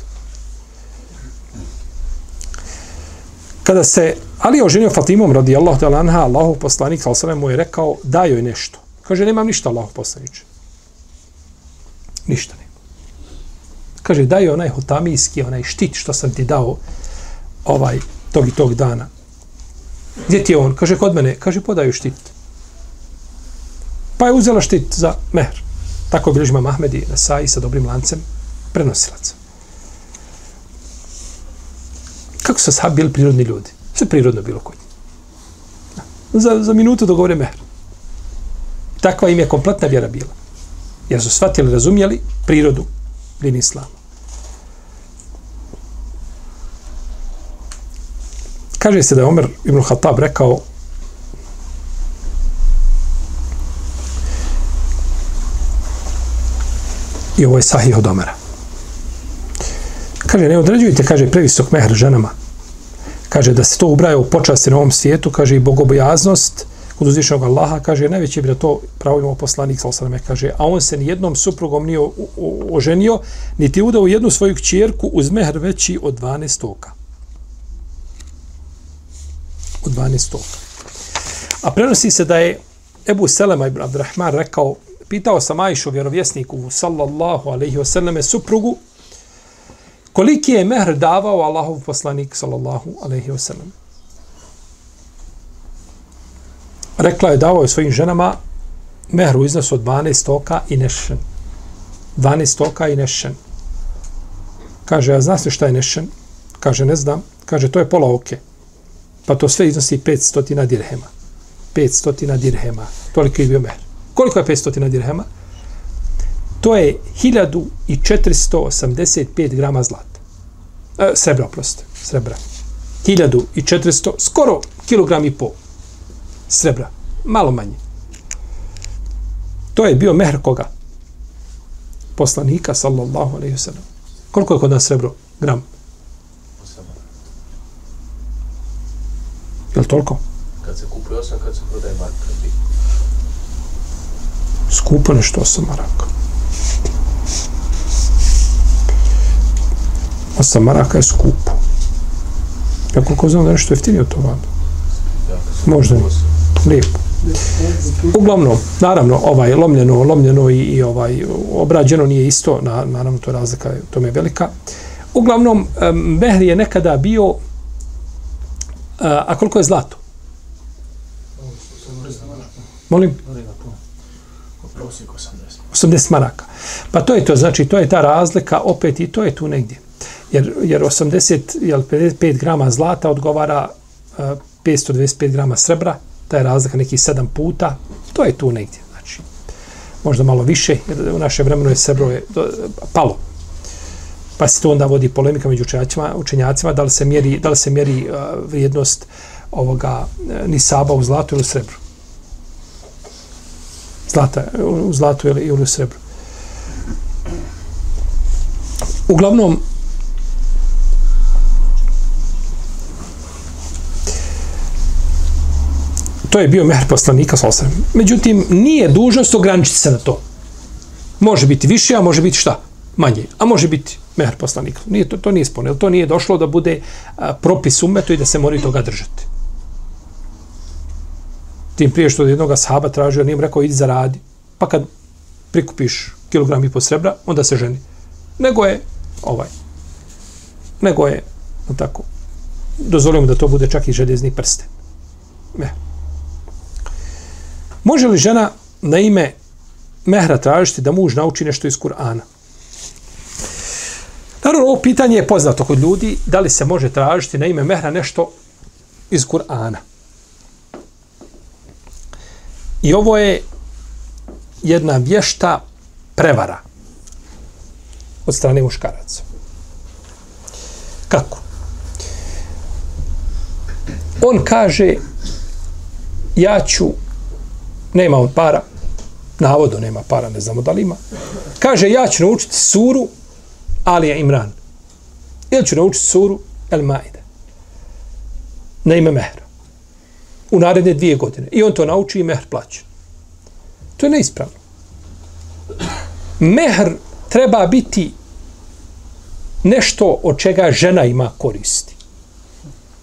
Kada 3.64 3.84
se 3.84 4.16
Ali 4.40 4.58
je 4.58 4.64
oženio 4.64 4.90
Fatimom 4.90 5.32
radi 5.32 5.56
Allah 5.56 5.80
te 5.80 5.90
lanha, 5.90 6.20
Allahu 6.20 6.56
poslanik 6.56 7.02
sa 7.02 7.36
mu 7.36 7.50
je 7.50 7.58
rekao 7.58 7.96
daj 8.04 8.30
joj 8.30 8.42
nešto. 8.42 8.80
Kaže 9.02 9.26
nemam 9.26 9.48
ništa 9.48 9.70
Allahu 9.70 9.90
poslaniče. 9.94 10.44
Ništa 12.28 12.56
nema. 12.56 12.72
Kaže 14.04 14.24
daj 14.24 14.46
joj 14.46 14.54
onaj 14.54 14.70
hotamijski, 14.70 15.42
onaj 15.42 15.64
štit 15.64 15.96
što 15.96 16.14
sam 16.14 16.32
ti 16.32 16.46
dao 16.46 16.78
ovaj 17.66 18.00
tog 18.32 18.48
i 18.48 18.52
tog 18.52 18.76
dana. 18.76 19.08
Gdje 20.28 20.44
ti 20.44 20.52
je 20.52 20.58
on? 20.58 20.76
Kaže 20.76 20.98
kod 20.98 21.16
mene. 21.16 21.36
Kaže 21.36 21.62
podaju 21.62 21.94
štit. 21.94 22.14
Pa 24.18 24.28
je 24.28 24.34
uzela 24.34 24.62
štit 24.62 24.96
za 24.96 25.16
mehr. 25.34 25.62
Tako 26.10 26.32
bilježima 26.32 26.62
Mahmedi 26.62 27.06
na 27.10 27.18
saji 27.18 27.48
sa 27.48 27.60
dobrim 27.60 27.86
lancem 27.86 28.20
prenosilaca. 28.74 29.34
Kako 32.44 32.60
su 32.60 32.72
sahabi 32.72 32.96
bili 32.96 33.14
prirodni 33.14 33.44
ljudi? 33.44 33.70
Sve 33.94 34.08
prirodno 34.08 34.42
bilo 34.42 34.60
kod 34.60 34.76
njih. 34.76 34.88
Za, 36.44 36.64
za 36.64 36.74
minutu 36.74 37.06
dogovore 37.06 37.36
mehr. 37.36 37.58
Takva 39.02 39.30
im 39.30 39.40
je 39.40 39.50
kompletna 39.50 39.88
vjera 39.88 40.08
bila. 40.08 40.34
Jer 41.10 41.22
su 41.22 41.30
shvatili, 41.30 41.72
razumjeli 41.72 42.22
prirodu 42.46 42.86
din 43.42 43.56
islama. 43.56 43.97
Kaže 48.78 49.04
se 49.04 49.16
da 49.16 49.22
je 49.22 49.28
Omer 49.28 49.48
ibn 49.66 49.84
Khattab 49.84 50.20
rekao 50.20 50.60
i 57.38 57.46
ovo 57.46 57.58
je 57.58 57.62
sahih 57.62 57.98
od 57.98 58.08
Omera. 58.08 58.34
Kaže, 60.18 60.50
ne 60.50 60.58
određujte, 60.58 61.04
kaže, 61.04 61.32
previsok 61.32 61.72
mehr 61.72 61.94
ženama, 61.94 62.30
kaže 63.30 63.54
da 63.54 63.64
se 63.64 63.78
to 63.78 63.88
ubraja 63.88 64.18
u 64.18 64.26
počasti 64.26 64.70
na 64.70 64.78
ovom 64.78 64.92
svijetu, 64.92 65.32
kaže 65.32 65.56
i 65.56 65.60
bogobojaznost 65.60 66.66
kod 66.98 67.08
uzvišenog 67.08 67.44
Allaha, 67.44 67.80
kaže 67.80 68.10
najveće 68.10 68.42
bi 68.42 68.48
da 68.48 68.56
to 68.56 68.82
pravo 68.98 69.20
imao 69.20 69.36
poslanik, 69.36 69.80
sal 69.80 69.92
kaže, 70.28 70.52
a 70.58 70.66
on 70.66 70.82
se 70.82 70.98
ni 70.98 71.08
jednom 71.08 71.36
suprugom 71.36 71.86
nije 71.86 72.00
oženio, 72.72 73.20
niti 73.58 73.82
udao 73.82 74.08
jednu 74.08 74.30
svoju 74.30 74.56
kćerku 74.56 75.08
uz 75.08 75.32
mehr 75.32 75.58
veći 75.58 76.00
od 76.02 76.20
12 76.20 76.66
oka. 76.68 76.97
Od 79.86 79.92
12. 79.92 80.38
A 81.62 81.72
prenosi 81.72 82.12
se 82.12 82.26
da 82.26 82.38
je 82.38 82.60
Ebu 83.08 83.28
Selema 83.28 83.68
ibn 83.68 83.82
Abdurrahman 83.82 84.34
rekao, 84.34 84.76
pitao 85.08 85.42
sam 85.42 85.60
Ajšu 85.60 85.92
vjerovjesniku, 85.92 86.58
sallallahu 86.70 87.50
alaihi 87.50 87.78
wasallame, 87.78 88.22
suprugu, 88.22 88.78
koliki 90.14 90.52
je 90.52 90.66
mehr 90.66 90.96
davao 90.96 91.42
Allahov 91.42 91.80
poslanik 91.86 92.36
sallallahu 92.36 92.90
alejhi 93.02 93.32
ve 93.32 93.40
sellem 93.40 93.72
rekla 96.98 97.30
je 97.30 97.38
davao 97.38 97.62
je 97.62 97.68
svojim 97.68 97.92
ženama 97.92 98.36
mehr 99.12 99.38
u 99.38 99.46
iznosu 99.46 99.76
od 99.76 99.82
12 99.82 100.26
toka 100.26 100.62
i 100.70 100.78
nešen. 100.78 101.18
12 102.18 102.58
toka 102.58 102.88
i 102.88 102.96
nešen. 102.96 103.36
Kaže 104.86 105.14
a 105.14 105.22
znaš 105.22 105.42
šta 105.56 105.66
je 105.66 105.72
nešen? 105.72 106.08
Kaže 106.60 106.86
ne 106.86 106.96
znam. 106.96 107.24
Kaže 107.46 107.72
to 107.72 107.80
je 107.80 107.90
pola 107.90 108.14
oke 108.14 108.40
pa 109.28 109.36
to 109.36 109.50
sve 109.50 109.68
iznosi 109.68 109.98
500 109.98 110.66
dirhema 110.66 111.08
500 111.76 112.38
dirhema 112.38 112.88
toliko 113.14 113.42
je 113.42 113.48
bio 113.48 113.60
mehr 113.60 113.78
koliko 114.14 114.40
je 114.40 114.46
500 114.46 114.90
dirhema 114.90 115.24
to 116.62 116.76
je 116.76 116.98
1485 117.24 119.56
grama 119.56 119.84
zlata. 119.84 120.20
E, 120.98 121.12
srebra, 121.16 121.46
oprosti. 121.46 121.84
srebra. 122.04 122.36
1400, 123.06 124.12
skoro 124.18 124.62
kilogram 124.86 125.26
i 125.26 125.32
pol 125.32 125.50
srebra. 126.48 126.90
Malo 127.26 127.52
manje. 127.52 127.76
To 129.74 129.86
je 129.86 129.96
bio 129.96 130.14
mehr 130.14 130.42
koga? 130.42 130.70
Poslanika, 132.16 132.74
sallallahu 132.74 133.36
alaihi 133.36 133.54
wa 133.54 133.58
sallam. 133.58 133.84
Koliko 134.32 134.54
je 134.54 134.60
kod 134.60 134.72
nas 134.72 134.86
srebro? 134.86 135.14
Gram. 135.40 135.64
Je 139.78 139.82
li 139.82 139.88
toliko? 139.88 140.18
Kad 140.66 140.78
se 140.78 140.86
kupuje 140.90 141.20
8, 141.20 141.30
kad 141.46 141.56
se 141.56 141.62
prodaje 141.72 141.94
marka. 142.00 142.28
Skupo 144.70 145.14
nešto 145.14 145.42
8 145.42 145.68
maraka. 145.68 146.06
Osam 150.40 150.64
maraka 150.64 150.98
je 150.98 151.04
skupo. 151.04 151.52
Ja 152.96 153.04
koliko 153.04 153.30
znam 153.30 153.46
da 153.46 153.52
nešto 153.52 153.74
jeftinije 153.74 154.02
od 154.02 154.08
toga. 154.08 154.36
Možda 155.66 155.96
ne. 155.96 156.02
Lijepo. 156.66 157.00
Uglavnom, 158.18 158.58
naravno, 158.80 159.20
ovaj 159.24 159.54
lomljeno, 159.54 160.04
lomljeno 160.04 160.50
i, 160.50 160.60
i 160.60 160.84
ovaj 160.84 161.26
obrađeno 161.54 162.06
nije 162.06 162.28
isto, 162.28 162.60
na, 162.62 162.86
naravno 162.86 163.20
to 163.20 163.32
razlika, 163.32 163.70
to 163.90 164.00
je 164.00 164.12
velika. 164.12 164.50
Uglavnom, 165.14 165.68
mehr 165.94 166.42
je 166.42 166.56
nekada 166.56 166.98
bio 166.98 167.36
a, 169.00 169.26
a 169.28 169.38
koliko 169.38 169.60
je 169.60 169.64
zlato? 169.64 169.98
Molim? 172.90 173.18
80 175.74 176.12
maraka. 176.12 176.46
Pa 176.92 177.02
to 177.02 177.16
je 177.16 177.26
to, 177.26 177.36
znači 177.36 177.66
to 177.66 177.78
je 177.78 177.90
ta 177.90 178.02
razlika, 178.02 178.60
opet 178.60 179.00
i 179.00 179.08
to 179.08 179.24
je 179.24 179.36
tu 179.36 179.48
negdje 179.48 179.88
jer, 180.32 180.54
jer 180.64 180.82
80, 180.82 181.58
jel, 181.62 181.82
55 181.92 182.38
grama 182.38 182.72
zlata 182.72 183.10
odgovara 183.10 183.70
uh, 184.18 184.26
525 184.64 185.32
grama 185.32 185.56
srebra, 185.56 186.00
ta 186.28 186.38
je 186.38 186.44
razlika 186.44 186.78
neki 186.78 186.98
7 186.98 187.26
puta, 187.34 187.78
to 188.14 188.24
je 188.24 188.38
tu 188.38 188.52
negdje, 188.52 188.80
znači, 188.92 189.22
možda 190.04 190.24
malo 190.24 190.44
više, 190.44 190.78
jer 190.88 191.16
u 191.16 191.20
naše 191.20 191.44
vremeno 191.44 191.70
je 191.70 191.76
srebro 191.76 192.12
je 192.12 192.24
do, 192.30 192.50
palo. 192.94 193.18
Pa 194.38 194.48
se 194.48 194.62
to 194.62 194.72
onda 194.72 194.86
vodi 194.86 195.10
polemika 195.10 195.50
među 195.50 195.64
učenjacima, 195.64 196.16
učenjacima 196.16 196.74
da 196.74 196.84
li 196.84 196.90
se 196.90 197.06
mjeri, 197.06 197.40
da 197.40 197.50
li 197.50 197.56
se 197.56 197.70
mjeri 197.70 198.10
uh, 198.10 198.16
vrijednost 198.50 199.08
ovoga 199.52 200.06
uh, 200.06 200.48
nisaba 200.48 200.94
u 200.94 201.04
zlatu 201.04 201.36
ili 201.36 201.42
u 201.42 201.46
srebru. 201.46 201.76
Zlata, 204.10 204.44
u 204.64 204.94
zlatu 204.94 205.28
ili, 205.28 205.42
ili 205.42 205.64
u 205.64 205.66
srebru. 205.66 205.98
Uglavnom, 209.08 209.60
to 216.30 216.40
je 216.40 216.48
bio 216.48 216.64
mehr 216.64 216.88
poslanika 216.90 217.38
sa 217.38 217.48
osrem. 217.48 217.72
Međutim, 217.94 218.46
nije 218.50 218.88
dužnost 218.88 219.36
ograničiti 219.36 219.78
se 219.78 219.92
na 219.92 219.98
to. 219.98 220.20
Može 221.20 221.48
biti 221.48 221.68
više, 221.68 221.96
a 221.96 222.02
može 222.02 222.22
biti 222.22 222.38
šta? 222.38 222.67
Manje. 222.98 223.26
A 223.38 223.46
može 223.46 223.68
biti 223.68 223.98
mehr 224.16 224.36
poslanik. 224.36 224.80
Nije, 224.86 225.10
to, 225.10 225.18
to 225.18 225.32
nije 225.32 225.46
spone. 225.46 225.74
To 225.80 225.90
nije 225.90 226.06
došlo 226.06 226.38
da 226.38 226.48
bude 226.48 226.82
a, 227.18 227.34
propis 227.34 227.84
umetu 227.84 228.14
i 228.14 228.18
da 228.18 228.26
se 228.26 228.40
mori 228.40 228.62
toga 228.62 228.82
držati. 228.82 229.28
Tim 231.76 231.92
prije 231.92 232.10
što 232.10 232.24
od 232.24 232.30
jednog 232.30 232.52
sahaba 232.56 232.90
tražio, 232.90 233.24
nije 233.24 233.42
rekao, 233.42 233.64
idi 233.64 233.74
zaradi. 233.74 234.20
Pa 234.58 234.70
kad 234.70 234.86
prikupiš 235.52 236.16
kilogram 236.30 236.64
i 236.64 236.70
po 236.70 236.82
srebra, 236.82 237.16
onda 237.26 237.44
se 237.44 237.58
ženi. 237.58 237.80
Nego 238.40 238.66
je 238.66 238.82
ovaj. 239.24 239.48
Nego 240.82 241.08
je, 241.08 241.24
tako, 241.76 242.04
dozvolimo 242.78 243.28
da 243.28 243.36
to 243.36 243.48
bude 243.48 243.68
čak 243.70 243.88
i 243.88 243.94
željezni 243.94 244.32
prsten. 244.32 244.66
Ne. 245.58 245.74
Može 247.84 248.08
li 248.08 248.18
žena 248.18 248.52
na 248.82 249.00
ime 249.00 249.34
mehra 250.06 250.38
tražiti 250.38 250.82
da 250.82 250.92
muž 250.92 251.16
nauči 251.16 251.46
nešto 251.46 251.68
iz 251.68 251.80
Kur'ana? 251.80 252.22
Naravno, 254.48 254.68
ovo 254.68 254.82
pitanje 254.82 255.16
je 255.16 255.28
poznato 255.28 255.66
kod 255.66 255.80
ljudi, 255.80 256.18
da 256.26 256.40
li 256.40 256.50
se 256.50 256.66
može 256.66 256.90
tražiti 256.90 257.38
na 257.38 257.46
ime 257.46 257.64
mehra 257.64 257.92
nešto 257.92 258.32
iz 259.12 259.26
Kur'ana. 259.26 259.78
I 262.82 262.94
ovo 262.94 263.18
je 263.18 263.44
jedna 264.64 264.98
vješta 264.98 265.64
prevara 266.16 266.60
od 268.26 268.36
strane 268.36 268.62
muškaraca. 268.62 269.24
Kako? 271.08 271.38
On 274.22 274.44
kaže 274.44 274.96
ja 276.36 276.60
ću, 276.60 276.88
nema 277.94 278.18
on 278.18 278.32
para, 278.36 278.62
navodno 279.40 279.80
nema 279.80 280.04
para, 280.08 280.30
ne 280.30 280.40
znamo 280.40 280.62
da 280.62 280.72
li 280.72 280.82
ima, 280.82 280.96
kaže, 281.60 281.90
ja 281.90 282.08
ću 282.08 282.24
naučiti 282.24 282.56
suru 282.56 283.08
Alija 283.88 284.16
Imran. 284.16 284.52
Ili 285.52 285.66
ću 285.66 285.76
naučiti 285.76 286.06
suru 286.06 286.40
El 286.72 286.82
Maide. 286.82 287.20
Na 288.84 288.96
ime 288.96 289.12
Mehra. 289.12 289.42
U 290.52 290.60
naredne 290.60 290.94
dvije 290.94 291.16
godine. 291.16 291.48
I 291.52 291.64
on 291.64 291.74
to 291.74 291.86
nauči 291.86 292.20
i 292.20 292.24
Mehr 292.24 292.46
plaća. 292.50 292.82
To 293.98 294.06
je 294.06 294.10
neispravno. 294.10 294.54
Mehr 296.40 296.92
treba 297.30 297.68
biti 297.68 298.12
nešto 299.64 300.20
od 300.24 300.38
čega 300.38 300.72
žena 300.72 301.04
ima 301.04 301.32
koristi. 301.38 301.96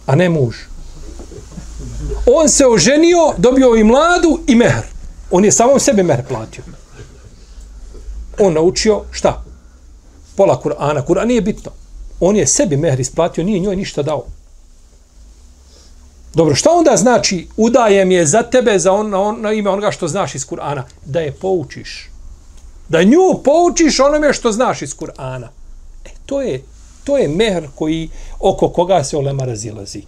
A 0.06 0.14
ne 0.14 0.28
muž. 0.28 0.56
On 2.26 2.48
se 2.48 2.66
oženio, 2.66 3.34
dobio 3.38 3.76
i 3.76 3.84
mladu 3.84 4.40
i 4.46 4.54
mehr. 4.54 4.82
On 5.30 5.44
je 5.44 5.52
samom 5.52 5.80
sebe 5.80 6.02
mehr 6.02 6.22
platio. 6.28 6.64
On 8.38 8.52
naučio 8.52 9.02
šta? 9.10 9.53
Pola 10.36 10.60
Kur'ana. 10.64 11.02
Kur'an 11.06 11.26
nije 11.26 11.40
bitno. 11.40 11.70
On 12.20 12.36
je 12.36 12.46
sebi 12.46 12.76
mehr 12.76 13.00
isplatio, 13.00 13.44
nije 13.44 13.60
njoj 13.60 13.76
ništa 13.76 14.02
dao. 14.02 14.24
Dobro, 16.34 16.54
šta 16.54 16.70
onda 16.70 16.96
znači 16.96 17.48
udajem 17.56 18.10
je 18.10 18.26
za 18.26 18.42
tebe, 18.42 18.78
za 18.78 18.92
on, 18.92 19.14
on, 19.14 19.40
na 19.40 19.52
ime 19.52 19.70
onoga 19.70 19.90
što 19.90 20.08
znaš 20.08 20.34
iz 20.34 20.46
Kur'ana? 20.46 20.82
Da 21.04 21.20
je 21.20 21.32
poučiš. 21.32 22.10
Da 22.88 23.02
nju 23.02 23.42
poučiš 23.44 24.00
onome 24.00 24.32
što 24.32 24.52
znaš 24.52 24.82
iz 24.82 24.96
Kur'ana. 24.96 25.48
E, 26.04 26.08
to 26.26 26.42
je, 26.42 26.62
to 27.04 27.18
je 27.18 27.28
mehr 27.28 27.68
koji, 27.74 28.08
oko 28.40 28.68
koga 28.68 29.04
se 29.04 29.16
olema 29.16 29.44
razilazi. 29.44 30.02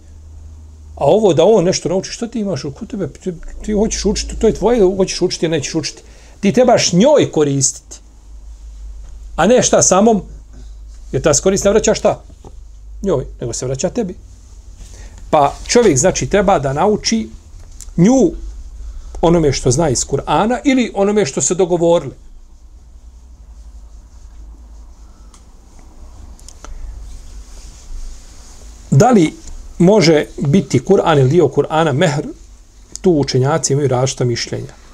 A 0.95 1.05
ovo 1.05 1.33
da 1.33 1.45
on 1.45 1.63
nešto 1.63 1.89
nauči, 1.89 2.11
što 2.11 2.27
ti 2.27 2.39
imaš 2.39 2.65
oko 2.65 2.85
tebe? 2.85 3.07
Ti, 3.07 3.33
ti 3.65 3.73
hoćeš 3.73 4.05
učiti, 4.05 4.39
to 4.39 4.47
je 4.47 4.53
tvoje, 4.53 4.95
hoćeš 4.97 5.21
učiti, 5.21 5.47
nećeš 5.47 5.75
učiti. 5.75 6.01
Ti 6.39 6.53
trebaš 6.53 6.93
njoj 6.93 7.31
koristiti. 7.31 7.97
A 9.37 9.47
ne 9.47 9.61
šta 9.61 9.81
samom, 9.81 10.21
jer 11.11 11.21
ta 11.21 11.33
korist 11.33 11.65
ne 11.65 11.71
vraća 11.71 11.93
šta? 11.93 12.23
Njoj, 13.01 13.25
nego 13.41 13.53
se 13.53 13.65
vraća 13.65 13.89
tebi. 13.89 14.15
Pa 15.29 15.53
čovjek 15.67 15.97
znači 15.97 16.27
treba 16.27 16.59
da 16.59 16.73
nauči 16.73 17.29
nju 17.97 18.31
onome 19.21 19.51
što 19.51 19.71
zna 19.71 19.89
iz 19.89 20.05
Kur'ana 20.05 20.59
ili 20.63 20.91
onome 20.95 21.25
što 21.25 21.41
se 21.41 21.55
dogovorili. 21.55 22.13
Da 28.91 29.11
li 29.11 29.33
može 29.77 30.25
biti 30.37 30.79
Kur'an 30.79 31.19
ili 31.19 31.29
dio 31.29 31.47
Kur'ana 31.47 31.93
mehr, 31.93 32.27
tu 33.01 33.11
učenjaci 33.11 33.73
imaju 33.73 33.87
različita 33.87 34.25
mišljenja. 34.25 34.86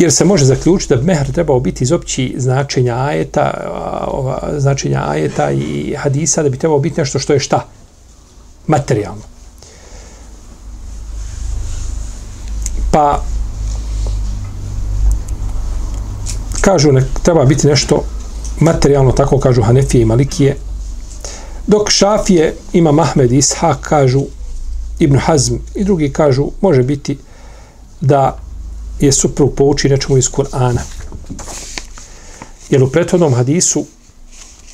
Jer 0.00 0.12
se 0.12 0.24
može 0.24 0.44
zaključiti 0.44 0.96
da 0.96 1.02
mehr 1.02 1.32
trebao 1.32 1.60
biti 1.60 1.84
iz 1.84 1.92
opći 1.92 2.34
značenja 2.38 2.96
ajeta, 2.96 3.50
ova, 4.06 4.48
značenja 4.58 5.04
ajeta 5.08 5.50
i 5.50 5.94
hadisa, 5.98 6.42
da 6.42 6.48
bi 6.48 6.58
trebao 6.58 6.78
biti 6.78 7.00
nešto 7.00 7.18
što 7.18 7.32
je 7.32 7.40
šta? 7.40 7.66
Materijalno. 8.66 9.22
Pa 12.90 13.22
kažu 16.60 16.92
ne 16.92 17.02
treba 17.22 17.44
biti 17.44 17.66
nešto 17.66 18.04
materijalno, 18.60 19.12
tako 19.12 19.38
kažu 19.38 19.62
Hanefije 19.62 20.02
i 20.02 20.04
Malikije. 20.04 20.56
Dok 21.66 21.90
Šafije 21.90 22.54
ima 22.72 22.92
Mahmed 22.92 23.32
i 23.32 23.38
Ishak 23.38 23.80
kažu 23.80 24.22
Ibn 24.98 25.18
Hazm 25.18 25.54
i 25.74 25.84
drugi 25.84 26.12
kažu 26.12 26.50
može 26.60 26.82
biti 26.82 27.18
da 28.00 28.38
je 29.00 29.12
suprug 29.12 29.54
pouči 29.54 29.88
nečemu 29.88 30.18
iz 30.18 30.30
Kur'ana. 30.30 30.80
Jer 32.70 32.82
u 32.82 32.90
prethodnom 32.90 33.34
hadisu 33.34 33.86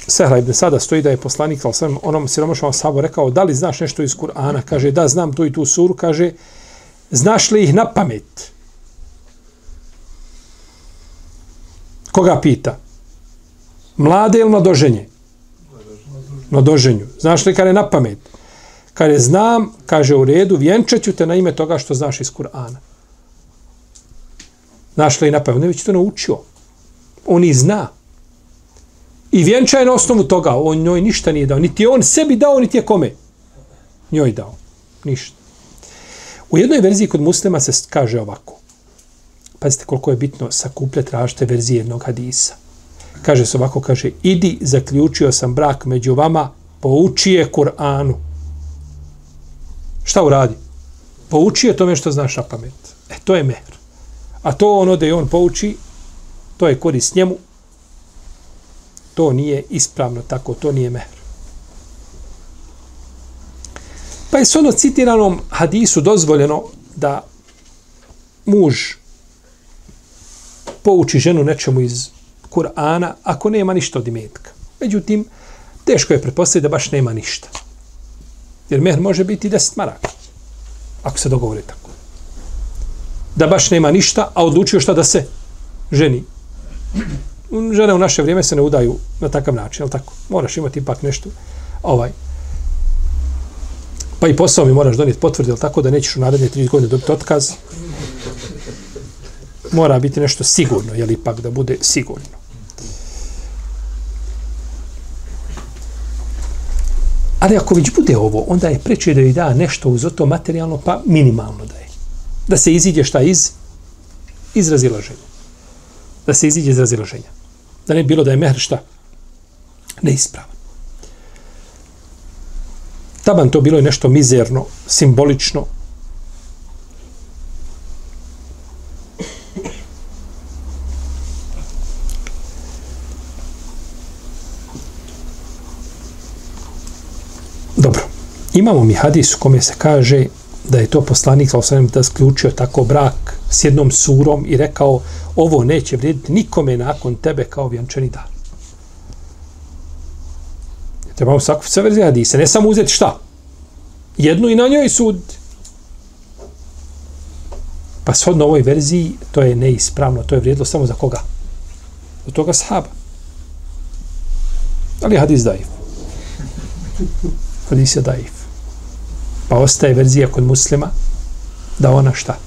Sehra 0.08 0.38
ibn 0.38 0.54
Sada 0.54 0.80
stoji 0.80 1.02
da 1.02 1.10
je 1.10 1.16
poslanik 1.16 1.64
al 1.64 1.72
sam 1.72 1.98
onom 2.02 2.28
siromašnom 2.28 2.72
sabo 2.72 3.00
rekao 3.00 3.30
da 3.30 3.42
li 3.42 3.54
znaš 3.54 3.80
nešto 3.80 4.02
iz 4.02 4.16
Kur'ana? 4.16 4.62
Kaže 4.62 4.90
da 4.90 5.08
znam 5.08 5.32
tu 5.32 5.46
i 5.46 5.52
tu 5.52 5.64
suru. 5.64 5.94
Kaže 5.94 6.32
znaš 7.10 7.50
li 7.50 7.62
ih 7.62 7.74
na 7.74 7.92
pamet? 7.92 8.52
Koga 12.12 12.40
pita? 12.40 12.78
Mlade 13.96 14.38
ili 14.38 14.50
mladoženje? 14.50 15.08
Mladoženju. 16.50 17.06
Znaš 17.18 17.46
li 17.46 17.54
kada 17.54 17.68
je 17.68 17.74
na 17.74 17.90
pamet? 17.90 18.18
Kada 18.94 19.18
znam, 19.18 19.72
kaže 19.86 20.14
u 20.14 20.24
redu, 20.24 20.56
vjenčat 20.56 21.02
te 21.16 21.26
na 21.26 21.34
ime 21.34 21.52
toga 21.52 21.78
što 21.78 21.94
znaš 21.94 22.20
iz 22.20 22.32
Kur'ana 22.32 22.76
našla 24.96 25.28
i 25.28 25.30
napravila. 25.30 25.58
On 25.58 25.62
je 25.62 25.68
već 25.68 25.84
to 25.84 25.92
naučio. 25.92 26.38
On 27.26 27.44
i 27.44 27.54
zna. 27.54 27.88
I 29.32 29.44
vjenča 29.44 29.78
je 29.78 29.86
na 29.86 29.92
osnovu 29.92 30.24
toga. 30.24 30.54
On 30.54 30.78
njoj 30.78 31.00
ništa 31.00 31.32
nije 31.32 31.46
dao. 31.46 31.58
Niti 31.58 31.86
on 31.86 32.02
sebi 32.02 32.36
dao, 32.36 32.60
niti 32.60 32.76
je 32.76 32.86
kome. 32.86 33.12
Njoj 34.10 34.32
dao. 34.32 34.54
Ništa. 35.04 35.36
U 36.50 36.58
jednoj 36.58 36.80
verziji 36.80 37.08
kod 37.08 37.20
muslima 37.20 37.60
se 37.60 37.72
kaže 37.90 38.20
ovako. 38.20 38.56
Pazite 39.58 39.84
koliko 39.84 40.10
je 40.10 40.16
bitno 40.16 40.50
sakupljati 40.50 41.10
različite 41.12 41.44
verzije 41.44 41.78
jednog 41.78 42.04
hadisa. 42.04 42.54
Kaže 43.22 43.46
se 43.46 43.56
ovako, 43.56 43.80
kaže, 43.80 44.10
idi, 44.22 44.58
zaključio 44.60 45.32
sam 45.32 45.54
brak 45.54 45.84
među 45.84 46.14
vama, 46.14 46.50
pouči 46.80 47.32
je 47.32 47.52
Kur'anu. 47.52 48.14
Šta 50.04 50.22
uradi? 50.22 50.54
Pouči 51.28 51.66
je 51.66 51.76
tome 51.76 51.96
što 51.96 52.12
znaš 52.12 52.36
na 52.36 52.42
pamet. 52.42 52.94
E, 53.10 53.14
to 53.24 53.36
je 53.36 53.42
mehr. 53.42 53.75
A 54.42 54.52
to 54.52 54.78
ono 54.78 54.96
da 54.96 55.06
je 55.06 55.14
on 55.14 55.28
pouči, 55.28 55.76
to 56.56 56.68
je 56.68 56.80
korist 56.80 57.14
njemu, 57.14 57.36
to 59.14 59.32
nije 59.32 59.62
ispravno 59.70 60.22
tako, 60.22 60.54
to 60.54 60.72
nije 60.72 60.90
mehr. 60.90 61.16
Pa 64.30 64.38
je 64.38 64.44
s 64.44 64.56
ono 64.56 64.72
citiranom 64.72 65.40
hadisu 65.50 66.00
dozvoljeno 66.00 66.62
da 66.96 67.26
muž 68.46 68.76
pouči 70.82 71.18
ženu 71.18 71.44
nečemu 71.44 71.80
iz 71.80 72.08
Kur'ana 72.50 73.12
ako 73.22 73.50
nema 73.50 73.74
ništa 73.74 73.98
od 73.98 74.08
imetka. 74.08 74.50
Međutim, 74.80 75.24
teško 75.84 76.12
je 76.12 76.22
pretpostaviti 76.22 76.62
da 76.62 76.68
baš 76.68 76.90
nema 76.92 77.12
ništa. 77.12 77.48
Jer 78.70 78.80
mehr 78.80 79.00
može 79.00 79.24
biti 79.24 79.48
deset 79.48 79.76
maraka. 79.76 80.08
Ako 81.02 81.18
se 81.18 81.28
dogovore 81.28 81.62
tako. 81.62 81.85
Da 83.36 83.46
baš 83.46 83.70
nema 83.70 83.90
ništa, 83.90 84.30
a 84.34 84.44
odlučio 84.44 84.80
šta 84.80 84.94
da 84.94 85.04
se 85.04 85.26
ženi. 85.92 86.24
Žene 87.72 87.94
u 87.94 87.98
naše 87.98 88.22
vrijeme 88.22 88.42
se 88.42 88.56
ne 88.56 88.62
udaju 88.62 88.96
na 89.20 89.28
takav 89.28 89.54
način, 89.54 89.86
je 89.86 89.90
tako? 89.90 90.12
Moraš 90.28 90.56
imati 90.56 90.78
ipak 90.78 91.02
nešto. 91.02 91.28
Ovaj. 91.82 92.10
Pa 94.20 94.28
i 94.28 94.36
posao 94.36 94.64
mi 94.64 94.72
moraš 94.72 94.96
donijeti 94.96 95.20
potvrdi, 95.20 95.50
je 95.50 95.56
tako? 95.56 95.82
Da 95.82 95.90
nećeš 95.90 96.16
u 96.16 96.20
naredne 96.20 96.48
tri 96.48 96.66
godine 96.66 96.88
dobiti 96.88 97.12
otkaz. 97.12 97.50
Mora 99.72 99.98
biti 99.98 100.20
nešto 100.20 100.44
sigurno, 100.44 100.94
je 100.94 101.06
li 101.06 101.12
ipak 101.12 101.40
da 101.40 101.50
bude 101.50 101.76
sigurno. 101.80 102.36
Ali 107.40 107.56
ako 107.56 107.74
već 107.74 107.94
bude 107.94 108.16
ovo, 108.16 108.44
onda 108.48 108.68
je 108.68 108.78
preče 108.78 109.14
da 109.14 109.20
joj 109.20 109.32
da 109.32 109.54
nešto 109.54 109.88
uz 109.88 110.06
to 110.14 110.26
materijalno, 110.26 110.78
pa 110.78 111.02
minimalno 111.06 111.66
da 111.66 111.74
je. 111.74 111.85
Da 112.48 112.56
se 112.56 112.74
iziđe 112.74 113.04
šta 113.04 113.20
iz? 113.20 113.50
Iz 114.54 114.68
razilaženja. 114.68 115.26
Da 116.26 116.34
se 116.34 116.48
iziđe 116.48 116.70
iz 116.70 116.78
razilaženja. 116.78 117.30
Da 117.86 117.94
ne 117.94 118.02
bilo 118.02 118.24
da 118.24 118.30
je 118.30 118.36
mehr 118.36 118.58
šta? 118.58 118.82
Neispravan. 120.02 120.56
Taban 123.24 123.50
to 123.50 123.60
bilo 123.60 123.78
je 123.78 123.82
nešto 123.82 124.08
mizerno, 124.08 124.66
simbolično, 124.86 125.66
Dobro. 137.76 138.02
Imamo 138.54 138.84
mi 138.84 138.94
hadis 138.94 139.34
u 139.34 139.38
kome 139.38 139.60
se 139.60 139.74
kaže 139.78 140.26
da 140.68 140.78
je 140.78 140.86
to 140.86 141.00
poslanik 141.00 141.50
sa 141.50 141.58
osvijem 141.58 141.86
da 141.86 142.02
sključio 142.02 142.50
tako 142.50 142.84
brak 142.84 143.38
s 143.50 143.64
jednom 143.64 143.90
surom 143.90 144.44
i 144.48 144.56
rekao 144.56 145.00
ovo 145.36 145.64
neće 145.64 145.96
vrijediti 145.96 146.32
nikome 146.32 146.76
nakon 146.76 147.14
tebe 147.14 147.44
kao 147.44 147.68
vjenčani 147.68 148.10
dar. 148.10 148.28
Trebamo 151.14 151.40
sakupiti 151.40 151.72
sve 151.72 151.82
verzije 151.82 152.04
hadise, 152.04 152.38
ne 152.38 152.46
samo 152.46 152.68
uzeti 152.68 152.92
šta? 152.92 153.18
Jednu 154.16 154.48
i 154.48 154.54
na 154.54 154.68
njoj 154.68 154.88
sud. 154.88 155.20
Pa 158.04 158.14
shodno 158.14 158.44
ovoj 158.44 158.62
verziji 158.62 159.12
to 159.32 159.42
je 159.42 159.56
neispravno, 159.56 160.22
to 160.22 160.34
je 160.34 160.40
vrijedilo 160.40 160.64
samo 160.64 160.86
za 160.86 160.94
koga? 160.94 161.20
Za 162.26 162.32
toga 162.32 162.52
sahaba. 162.52 162.88
Ali 165.02 165.16
hadis 165.16 165.42
daif. 165.42 165.66
Hadis 167.68 167.96
je 167.96 168.02
daif. 168.02 168.35
Pa 169.48 169.56
ostaje 169.56 169.94
verzija 169.94 170.28
kod 170.28 170.44
muslima 170.44 170.90
da 171.78 171.90
ona 171.90 172.14
šta? 172.14 172.38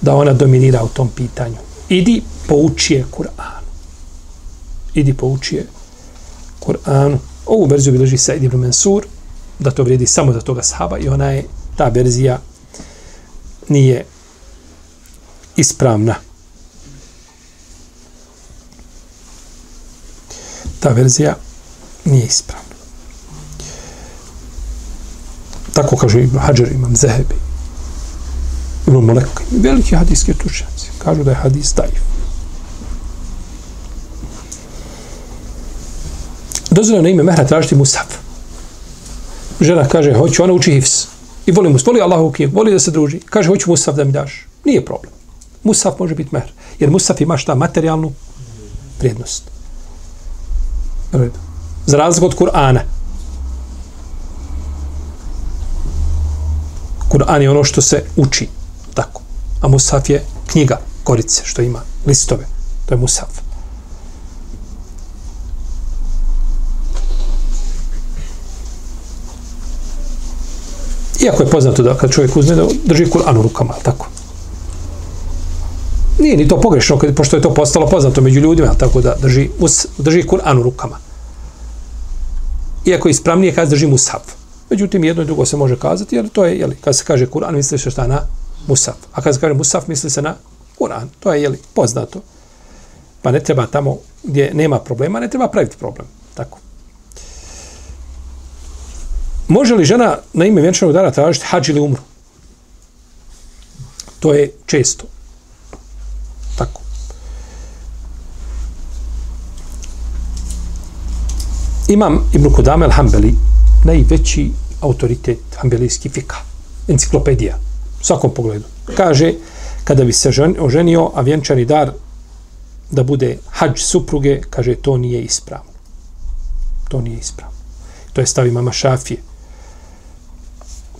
Da 0.00 0.14
ona 0.14 0.32
dominira 0.32 0.82
u 0.82 0.88
tom 0.88 1.10
pitanju. 1.16 1.56
Idi 1.88 2.22
pouči 2.46 2.94
je 2.94 3.04
Kur'an. 3.10 3.62
Idi 4.94 5.14
pouči 5.14 5.56
je 5.56 5.66
Kur'anu. 6.60 7.18
Ovu 7.46 7.66
verziju 7.66 7.92
bilježi 7.92 8.18
Said 8.18 8.42
ibn 8.42 8.56
Mansur, 8.56 9.06
da 9.58 9.70
to 9.70 9.82
vrijedi 9.82 10.06
samo 10.06 10.32
za 10.32 10.40
toga 10.40 10.62
sahaba 10.62 10.98
i 10.98 11.08
ona 11.08 11.30
je, 11.30 11.44
ta 11.76 11.88
verzija 11.88 12.38
nije 13.68 14.04
ispravna. 15.56 16.14
Ta 20.80 20.88
verzija 20.88 21.36
nije 22.04 22.26
ispravna. 22.26 22.65
Tako 25.76 25.96
kaže 25.96 26.22
Ibn 26.22 26.38
Hajar, 26.38 26.72
imam 26.72 26.96
Zehebi, 26.96 27.34
Ibn 28.86 28.96
Malek, 29.04 29.42
veliki 29.50 29.96
hadijski 29.96 30.34
tučnjaci. 30.34 30.90
Kažu 30.98 31.24
da 31.24 31.30
je 31.30 31.36
hadis 31.36 31.74
dajiv. 31.74 32.00
Dozvoljeno 36.70 37.02
na 37.02 37.08
ime 37.08 37.22
Mehra 37.22 37.44
tražiti 37.44 37.74
Musaf. 37.74 38.06
Žena 39.60 39.88
kaže, 39.88 40.14
hoću, 40.14 40.42
ona 40.44 40.52
uči 40.52 40.72
hifs. 40.72 41.06
I 41.46 41.52
voli 41.52 41.68
Musaf, 41.68 41.86
voli 41.86 42.00
Allahu 42.00 42.32
knjigu, 42.32 42.56
voli 42.56 42.72
da 42.72 42.78
se 42.78 42.90
druži. 42.90 43.20
Kaže, 43.20 43.48
hoću 43.48 43.70
Musaf 43.70 43.94
da 43.96 44.04
mi 44.04 44.12
daš. 44.12 44.46
Nije 44.64 44.84
problem. 44.84 45.12
Musaf 45.64 45.98
može 45.98 46.14
biti 46.14 46.30
Mehr. 46.32 46.52
Jer 46.78 46.90
Musaf 46.90 47.20
ima 47.20 47.36
šta? 47.36 47.54
Materijalnu 47.54 48.12
vrijednost. 48.98 49.42
Za 51.86 51.96
razliku 51.96 52.26
od 52.26 52.36
Kur'ana. 52.36 52.95
Kur'an 57.08 57.42
je 57.42 57.50
ono 57.50 57.64
što 57.64 57.80
se 57.80 58.04
uči. 58.16 58.48
Tako. 58.94 59.22
A 59.60 59.68
Musaf 59.68 60.10
je 60.10 60.24
knjiga, 60.46 60.80
korice, 61.04 61.42
što 61.44 61.62
ima 61.62 61.80
listove. 62.06 62.46
To 62.86 62.94
je 62.94 62.98
Musaf. 62.98 63.46
Iako 71.20 71.42
je 71.42 71.50
poznato 71.50 71.82
da 71.82 71.94
kad 71.94 72.10
čovjek 72.10 72.36
uzme 72.36 72.54
da 72.54 72.66
drži 72.84 73.06
Kur'an 73.06 73.38
u 73.38 73.42
rukama, 73.42 73.74
tako. 73.82 74.08
Nije 76.18 76.36
ni 76.36 76.48
to 76.48 76.60
pogrešno, 76.60 76.98
pošto 77.16 77.36
je 77.36 77.42
to 77.42 77.54
postalo 77.54 77.86
poznato 77.86 78.20
među 78.20 78.40
ljudima, 78.40 78.74
tako 78.74 79.00
da 79.00 79.16
drži, 79.22 79.50
drži 79.98 80.22
Kur'an 80.22 80.60
u 80.60 80.62
rukama. 80.62 80.98
Iako 82.84 83.08
je 83.08 83.10
ispravnije 83.10 83.54
kada 83.54 83.70
drži 83.70 83.86
Musaf. 83.86 84.22
Međutim, 84.70 85.04
jedno 85.04 85.22
i 85.22 85.26
drugo 85.26 85.46
se 85.46 85.56
može 85.56 85.78
kazati, 85.78 86.16
jer 86.16 86.28
to 86.28 86.44
je, 86.44 86.58
jeli, 86.58 86.76
kad 86.76 86.96
se 86.96 87.04
kaže 87.04 87.26
Kur'an, 87.26 87.54
misli 87.54 87.78
se 87.78 87.90
šta 87.90 88.06
na 88.06 88.20
Musaf. 88.66 88.96
A 89.12 89.22
kad 89.22 89.34
se 89.34 89.40
kaže 89.40 89.54
Musaf, 89.54 89.86
misli 89.88 90.10
se 90.10 90.22
na 90.22 90.34
Kur'an. 90.78 91.08
To 91.20 91.32
je, 91.32 91.42
jeli, 91.42 91.58
poznato. 91.74 92.20
Pa 93.22 93.30
ne 93.30 93.40
treba 93.40 93.66
tamo 93.66 93.98
gdje 94.22 94.54
nema 94.54 94.78
problema, 94.78 95.20
ne 95.20 95.30
treba 95.30 95.48
praviti 95.48 95.76
problem. 95.76 96.06
Tako. 96.34 96.58
Može 99.48 99.74
li 99.74 99.84
žena 99.84 100.18
na 100.32 100.44
ime 100.44 100.60
vjenčanog 100.60 100.94
dana 100.94 101.10
tražiti 101.10 101.46
hađ 101.46 101.68
ili 101.68 101.80
umru? 101.80 102.02
To 104.20 104.34
je 104.34 104.52
često. 104.66 105.04
Tako. 106.58 106.80
Imam 111.88 112.30
Ibn 112.34 112.52
Kudame 112.52 112.86
al-Hambeli, 112.86 113.34
najveći 113.84 114.50
autoritet 114.80 115.38
hambelijski 115.56 116.08
fika, 116.08 116.36
enciklopedija, 116.88 117.58
u 118.00 118.04
svakom 118.04 118.34
pogledu. 118.34 118.64
Kaže, 118.96 119.32
kada 119.84 120.04
bi 120.04 120.12
se 120.12 120.30
žen, 120.30 120.56
oženio, 120.60 121.10
a 121.14 121.20
vjenčani 121.20 121.64
dar 121.64 121.92
da 122.90 123.02
bude 123.02 123.38
hađ 123.50 123.78
supruge, 123.80 124.40
kaže, 124.50 124.74
to 124.74 124.96
nije 124.96 125.22
ispravno. 125.22 125.70
To 126.88 127.00
nije 127.00 127.18
ispravno. 127.18 127.56
To 128.12 128.20
je 128.20 128.26
stavi 128.26 128.50
mama 128.50 128.72
Šafije. 128.72 129.20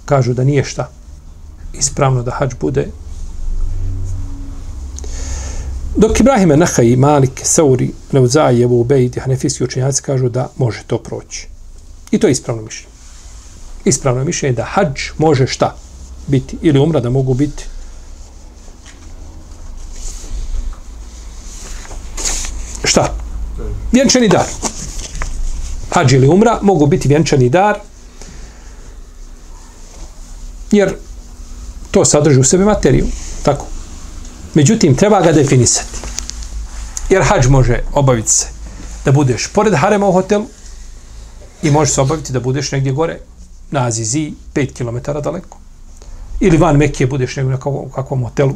Kažu 0.04 0.34
da 0.34 0.44
nije 0.44 0.64
šta 0.64 0.90
ispravno 1.78 2.22
da 2.22 2.30
hađ 2.30 2.54
bude 2.60 2.86
Dok 5.96 6.20
Ibrahime 6.20 6.56
Nahaj, 6.56 6.96
Malik, 6.96 7.40
Sauri, 7.42 7.90
Neuzaj, 8.12 8.62
Ebu 8.62 8.80
Ubejdi, 8.80 9.20
Hanefijski 9.20 9.64
učenjaci 9.64 10.02
kažu 10.02 10.28
da 10.28 10.48
može 10.56 10.82
to 10.86 10.98
proći. 10.98 11.48
I 12.10 12.18
to 12.18 12.26
je 12.26 12.32
ispravno 12.32 12.62
mišljenje. 12.62 12.92
Ispravno 13.84 14.24
mišljenje 14.24 14.56
da 14.56 14.64
hađ 14.64 15.00
može 15.18 15.46
šta 15.46 15.76
biti 16.26 16.58
ili 16.62 16.78
umra 16.78 17.00
da 17.00 17.10
mogu 17.10 17.34
biti 17.34 17.64
šta? 22.84 23.14
Vjenčani 23.92 24.28
dar. 24.28 24.46
Hađ 25.90 26.12
ili 26.12 26.28
umra 26.28 26.58
mogu 26.62 26.86
biti 26.86 27.08
vjenčani 27.08 27.48
dar 27.48 27.78
jer 30.70 30.94
to 31.90 32.04
sadrži 32.04 32.40
u 32.40 32.44
sebi 32.44 32.64
materiju. 32.64 33.06
Tako. 33.42 33.66
Međutim, 34.54 34.96
treba 34.96 35.20
ga 35.20 35.32
definisati. 35.32 35.98
Jer 37.10 37.22
hađ 37.22 37.46
može 37.46 37.82
obaviti 37.92 38.30
se 38.30 38.46
da 39.04 39.12
budeš 39.12 39.46
pored 39.46 39.74
harema 39.74 40.06
u 40.06 40.12
hotelu 40.12 40.46
i 41.62 41.70
možeš 41.70 41.94
se 41.94 42.00
obaviti 42.00 42.32
da 42.32 42.40
budeš 42.40 42.72
negdje 42.72 42.92
gore 42.92 43.18
na 43.70 43.86
Azizi, 43.86 44.32
5 44.54 44.72
km 44.72 45.20
daleko. 45.20 45.58
Ili 46.40 46.56
van 46.56 46.76
Mekije 46.76 47.06
budeš 47.06 47.36
negdje 47.36 47.58
u 47.64 47.88
kakvom 47.88 48.24
hotelu, 48.24 48.54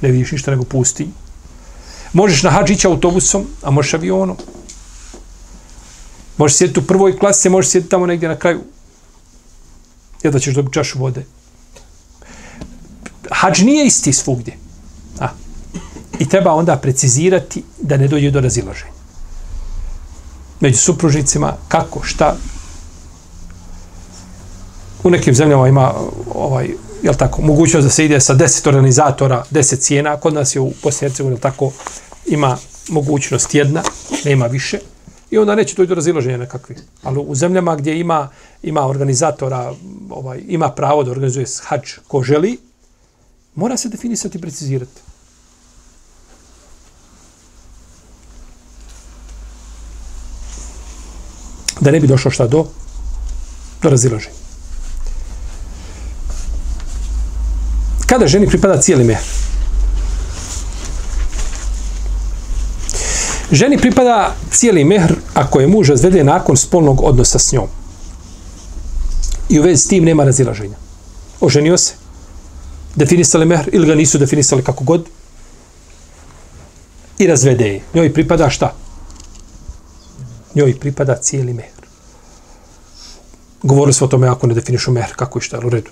ne 0.00 0.10
vidiš 0.10 0.32
ništa 0.32 0.50
nego 0.50 0.64
pusti. 0.64 1.08
Možeš 2.12 2.42
na 2.42 2.50
Hadžića 2.50 2.88
autobusom, 2.88 3.46
a 3.62 3.70
možeš 3.70 3.94
avionom. 3.94 4.36
Možeš 6.36 6.56
sjediti 6.56 6.80
u 6.80 6.86
prvoj 6.86 7.18
klasi, 7.18 7.48
možeš 7.48 7.70
sjediti 7.70 7.90
tamo 7.90 8.06
negdje 8.06 8.28
na 8.28 8.36
kraju. 8.36 8.60
Jedva 10.22 10.40
ćeš 10.40 10.54
dobiti 10.54 10.74
čašu 10.74 10.98
vode. 10.98 11.24
Hađ 13.30 13.62
nije 13.62 13.86
isti 13.86 14.12
svugdje. 14.12 14.56
A. 15.20 15.28
I 16.18 16.28
treba 16.28 16.52
onda 16.52 16.76
precizirati 16.76 17.62
da 17.80 17.96
ne 17.96 18.08
dođe 18.08 18.30
do 18.30 18.40
razilaženja. 18.40 19.01
Među 20.62 20.78
supružnicima, 20.78 21.56
kako, 21.68 22.02
šta. 22.02 22.36
U 25.04 25.10
nekim 25.10 25.34
zemljama 25.34 25.68
ima 25.68 25.92
ovaj, 26.34 26.68
jel 27.02 27.14
tako, 27.14 27.42
mogućnost 27.42 27.84
da 27.84 27.90
se 27.90 28.04
ide 28.04 28.20
sa 28.20 28.34
deset 28.34 28.66
organizatora, 28.66 29.44
deset 29.50 29.80
cijena. 29.80 30.16
Kod 30.16 30.34
nas 30.34 30.54
je 30.56 30.60
u 30.60 30.72
Bosni 30.82 31.08
jel 31.18 31.38
tako, 31.38 31.72
ima 32.26 32.56
mogućnost 32.88 33.54
jedna, 33.54 33.82
nema 34.24 34.46
više. 34.46 34.78
I 35.30 35.38
onda 35.38 35.54
neće 35.54 35.74
doći 35.74 35.88
do 35.88 35.94
razilaženja 35.94 36.36
nekakvih. 36.36 36.78
Ali 37.02 37.18
u 37.26 37.34
zemljama 37.34 37.76
gdje 37.76 38.00
ima 38.00 38.28
ima 38.62 38.86
organizatora, 38.86 39.74
ovaj, 40.10 40.42
ima 40.48 40.70
pravo 40.70 41.04
da 41.04 41.10
organizuje 41.10 41.46
hađ 41.62 41.92
ko 42.08 42.22
želi, 42.22 42.58
mora 43.54 43.76
se 43.76 43.88
definisati 43.88 44.38
i 44.38 44.40
precizirati. 44.40 45.00
Da 51.82 51.90
ne 51.90 52.00
bi 52.00 52.06
došlo 52.06 52.30
šta 52.30 52.46
do, 52.46 52.66
do 53.82 53.90
razilaženja. 53.90 54.36
Kada 58.06 58.26
ženi 58.26 58.46
pripada 58.46 58.80
cijeli 58.80 59.04
mehr? 59.04 59.18
Ženi 63.52 63.78
pripada 63.78 64.34
cijeli 64.50 64.84
mehr 64.84 65.14
ako 65.34 65.60
je 65.60 65.66
muž 65.66 65.88
razvede 65.88 66.24
nakon 66.24 66.56
spolnog 66.56 67.00
odnosa 67.02 67.38
s 67.38 67.52
njom. 67.52 67.66
I 69.48 69.60
u 69.60 69.62
vezi 69.62 69.82
s 69.82 69.88
tim 69.88 70.04
nema 70.04 70.24
razilaženja. 70.24 70.76
Oženio 71.40 71.78
se, 71.78 71.94
definisali 72.94 73.46
mehr 73.46 73.68
ili 73.72 73.86
ga 73.86 73.94
nisu 73.94 74.18
definisali 74.18 74.64
kako 74.64 74.84
god 74.84 75.08
i 77.18 77.26
razvede 77.26 77.68
je. 77.68 77.80
Njoj 77.94 78.14
pripada 78.14 78.50
šta? 78.50 78.74
Njoj 80.54 80.78
pripada 80.80 81.16
cijeli 81.16 81.52
mehr. 81.52 81.71
Govorili 83.62 83.92
smo 83.92 84.04
o 84.04 84.10
tome 84.10 84.28
ako 84.28 84.46
ne 84.46 84.54
definišu 84.54 84.92
mehr, 84.92 85.14
kako 85.16 85.38
je 85.38 85.42
šta, 85.42 85.60
u 85.66 85.70
redu. 85.70 85.90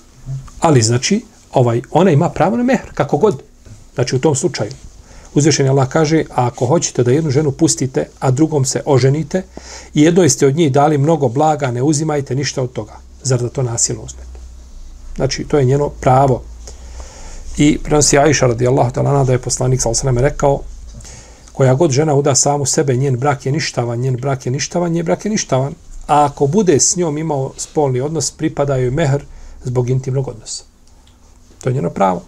Ali 0.60 0.82
znači, 0.82 1.24
ovaj, 1.52 1.82
ona 1.90 2.10
ima 2.10 2.28
pravo 2.28 2.56
na 2.56 2.62
mehr, 2.62 2.94
kako 2.94 3.16
god. 3.16 3.42
Znači 3.94 4.16
u 4.16 4.18
tom 4.18 4.34
slučaju. 4.34 4.70
Uzvišen 5.34 5.68
Allah 5.68 5.88
kaže, 5.88 6.24
a 6.30 6.46
ako 6.46 6.66
hoćete 6.66 7.02
da 7.02 7.10
jednu 7.10 7.30
ženu 7.30 7.52
pustite, 7.52 8.08
a 8.18 8.30
drugom 8.30 8.64
se 8.64 8.82
oženite, 8.86 9.42
i 9.94 10.02
jednoj 10.02 10.28
ste 10.28 10.46
od 10.46 10.56
njih 10.56 10.72
dali 10.72 10.98
mnogo 10.98 11.28
blaga, 11.28 11.70
ne 11.70 11.82
uzimajte 11.82 12.34
ništa 12.34 12.62
od 12.62 12.72
toga. 12.72 12.96
Zar 13.22 13.42
da 13.42 13.48
to 13.48 13.62
nasilno 13.62 14.02
uzmete? 14.02 14.38
Znači, 15.16 15.44
to 15.44 15.58
je 15.58 15.64
njeno 15.64 15.88
pravo. 15.88 16.42
I 17.56 17.78
prenosi 17.78 18.18
Aisha 18.18 18.46
radijallahu 18.46 18.90
ta'ala 18.90 19.24
da 19.24 19.32
je 19.32 19.38
poslanik 19.38 19.80
sa 19.80 19.88
osanem 19.88 20.18
rekao 20.18 20.60
koja 21.52 21.74
god 21.74 21.90
žena 21.90 22.14
uda 22.14 22.34
samu 22.34 22.66
sebe, 22.66 22.96
njen 22.96 23.16
brak 23.16 23.46
je 23.46 23.52
ništavan, 23.52 23.98
njen 23.98 24.16
brak 24.16 24.46
je 24.46 24.52
ništavan, 24.52 24.92
njen 24.92 25.04
brak 25.04 25.24
je 25.24 25.30
ništavan. 25.30 25.74
A 26.10 26.24
ako 26.24 26.46
bude 26.46 26.80
s 26.80 26.96
njom 26.96 27.18
imao 27.18 27.52
spolni 27.56 28.00
odnos, 28.00 28.30
pripada 28.30 28.76
joj 28.76 28.90
mehr 28.90 29.24
zbog 29.64 29.90
intimnog 29.90 30.28
odnosa. 30.28 30.64
To 31.62 31.68
je 31.68 31.74
njeno 31.74 31.90
pravo. 31.90 32.22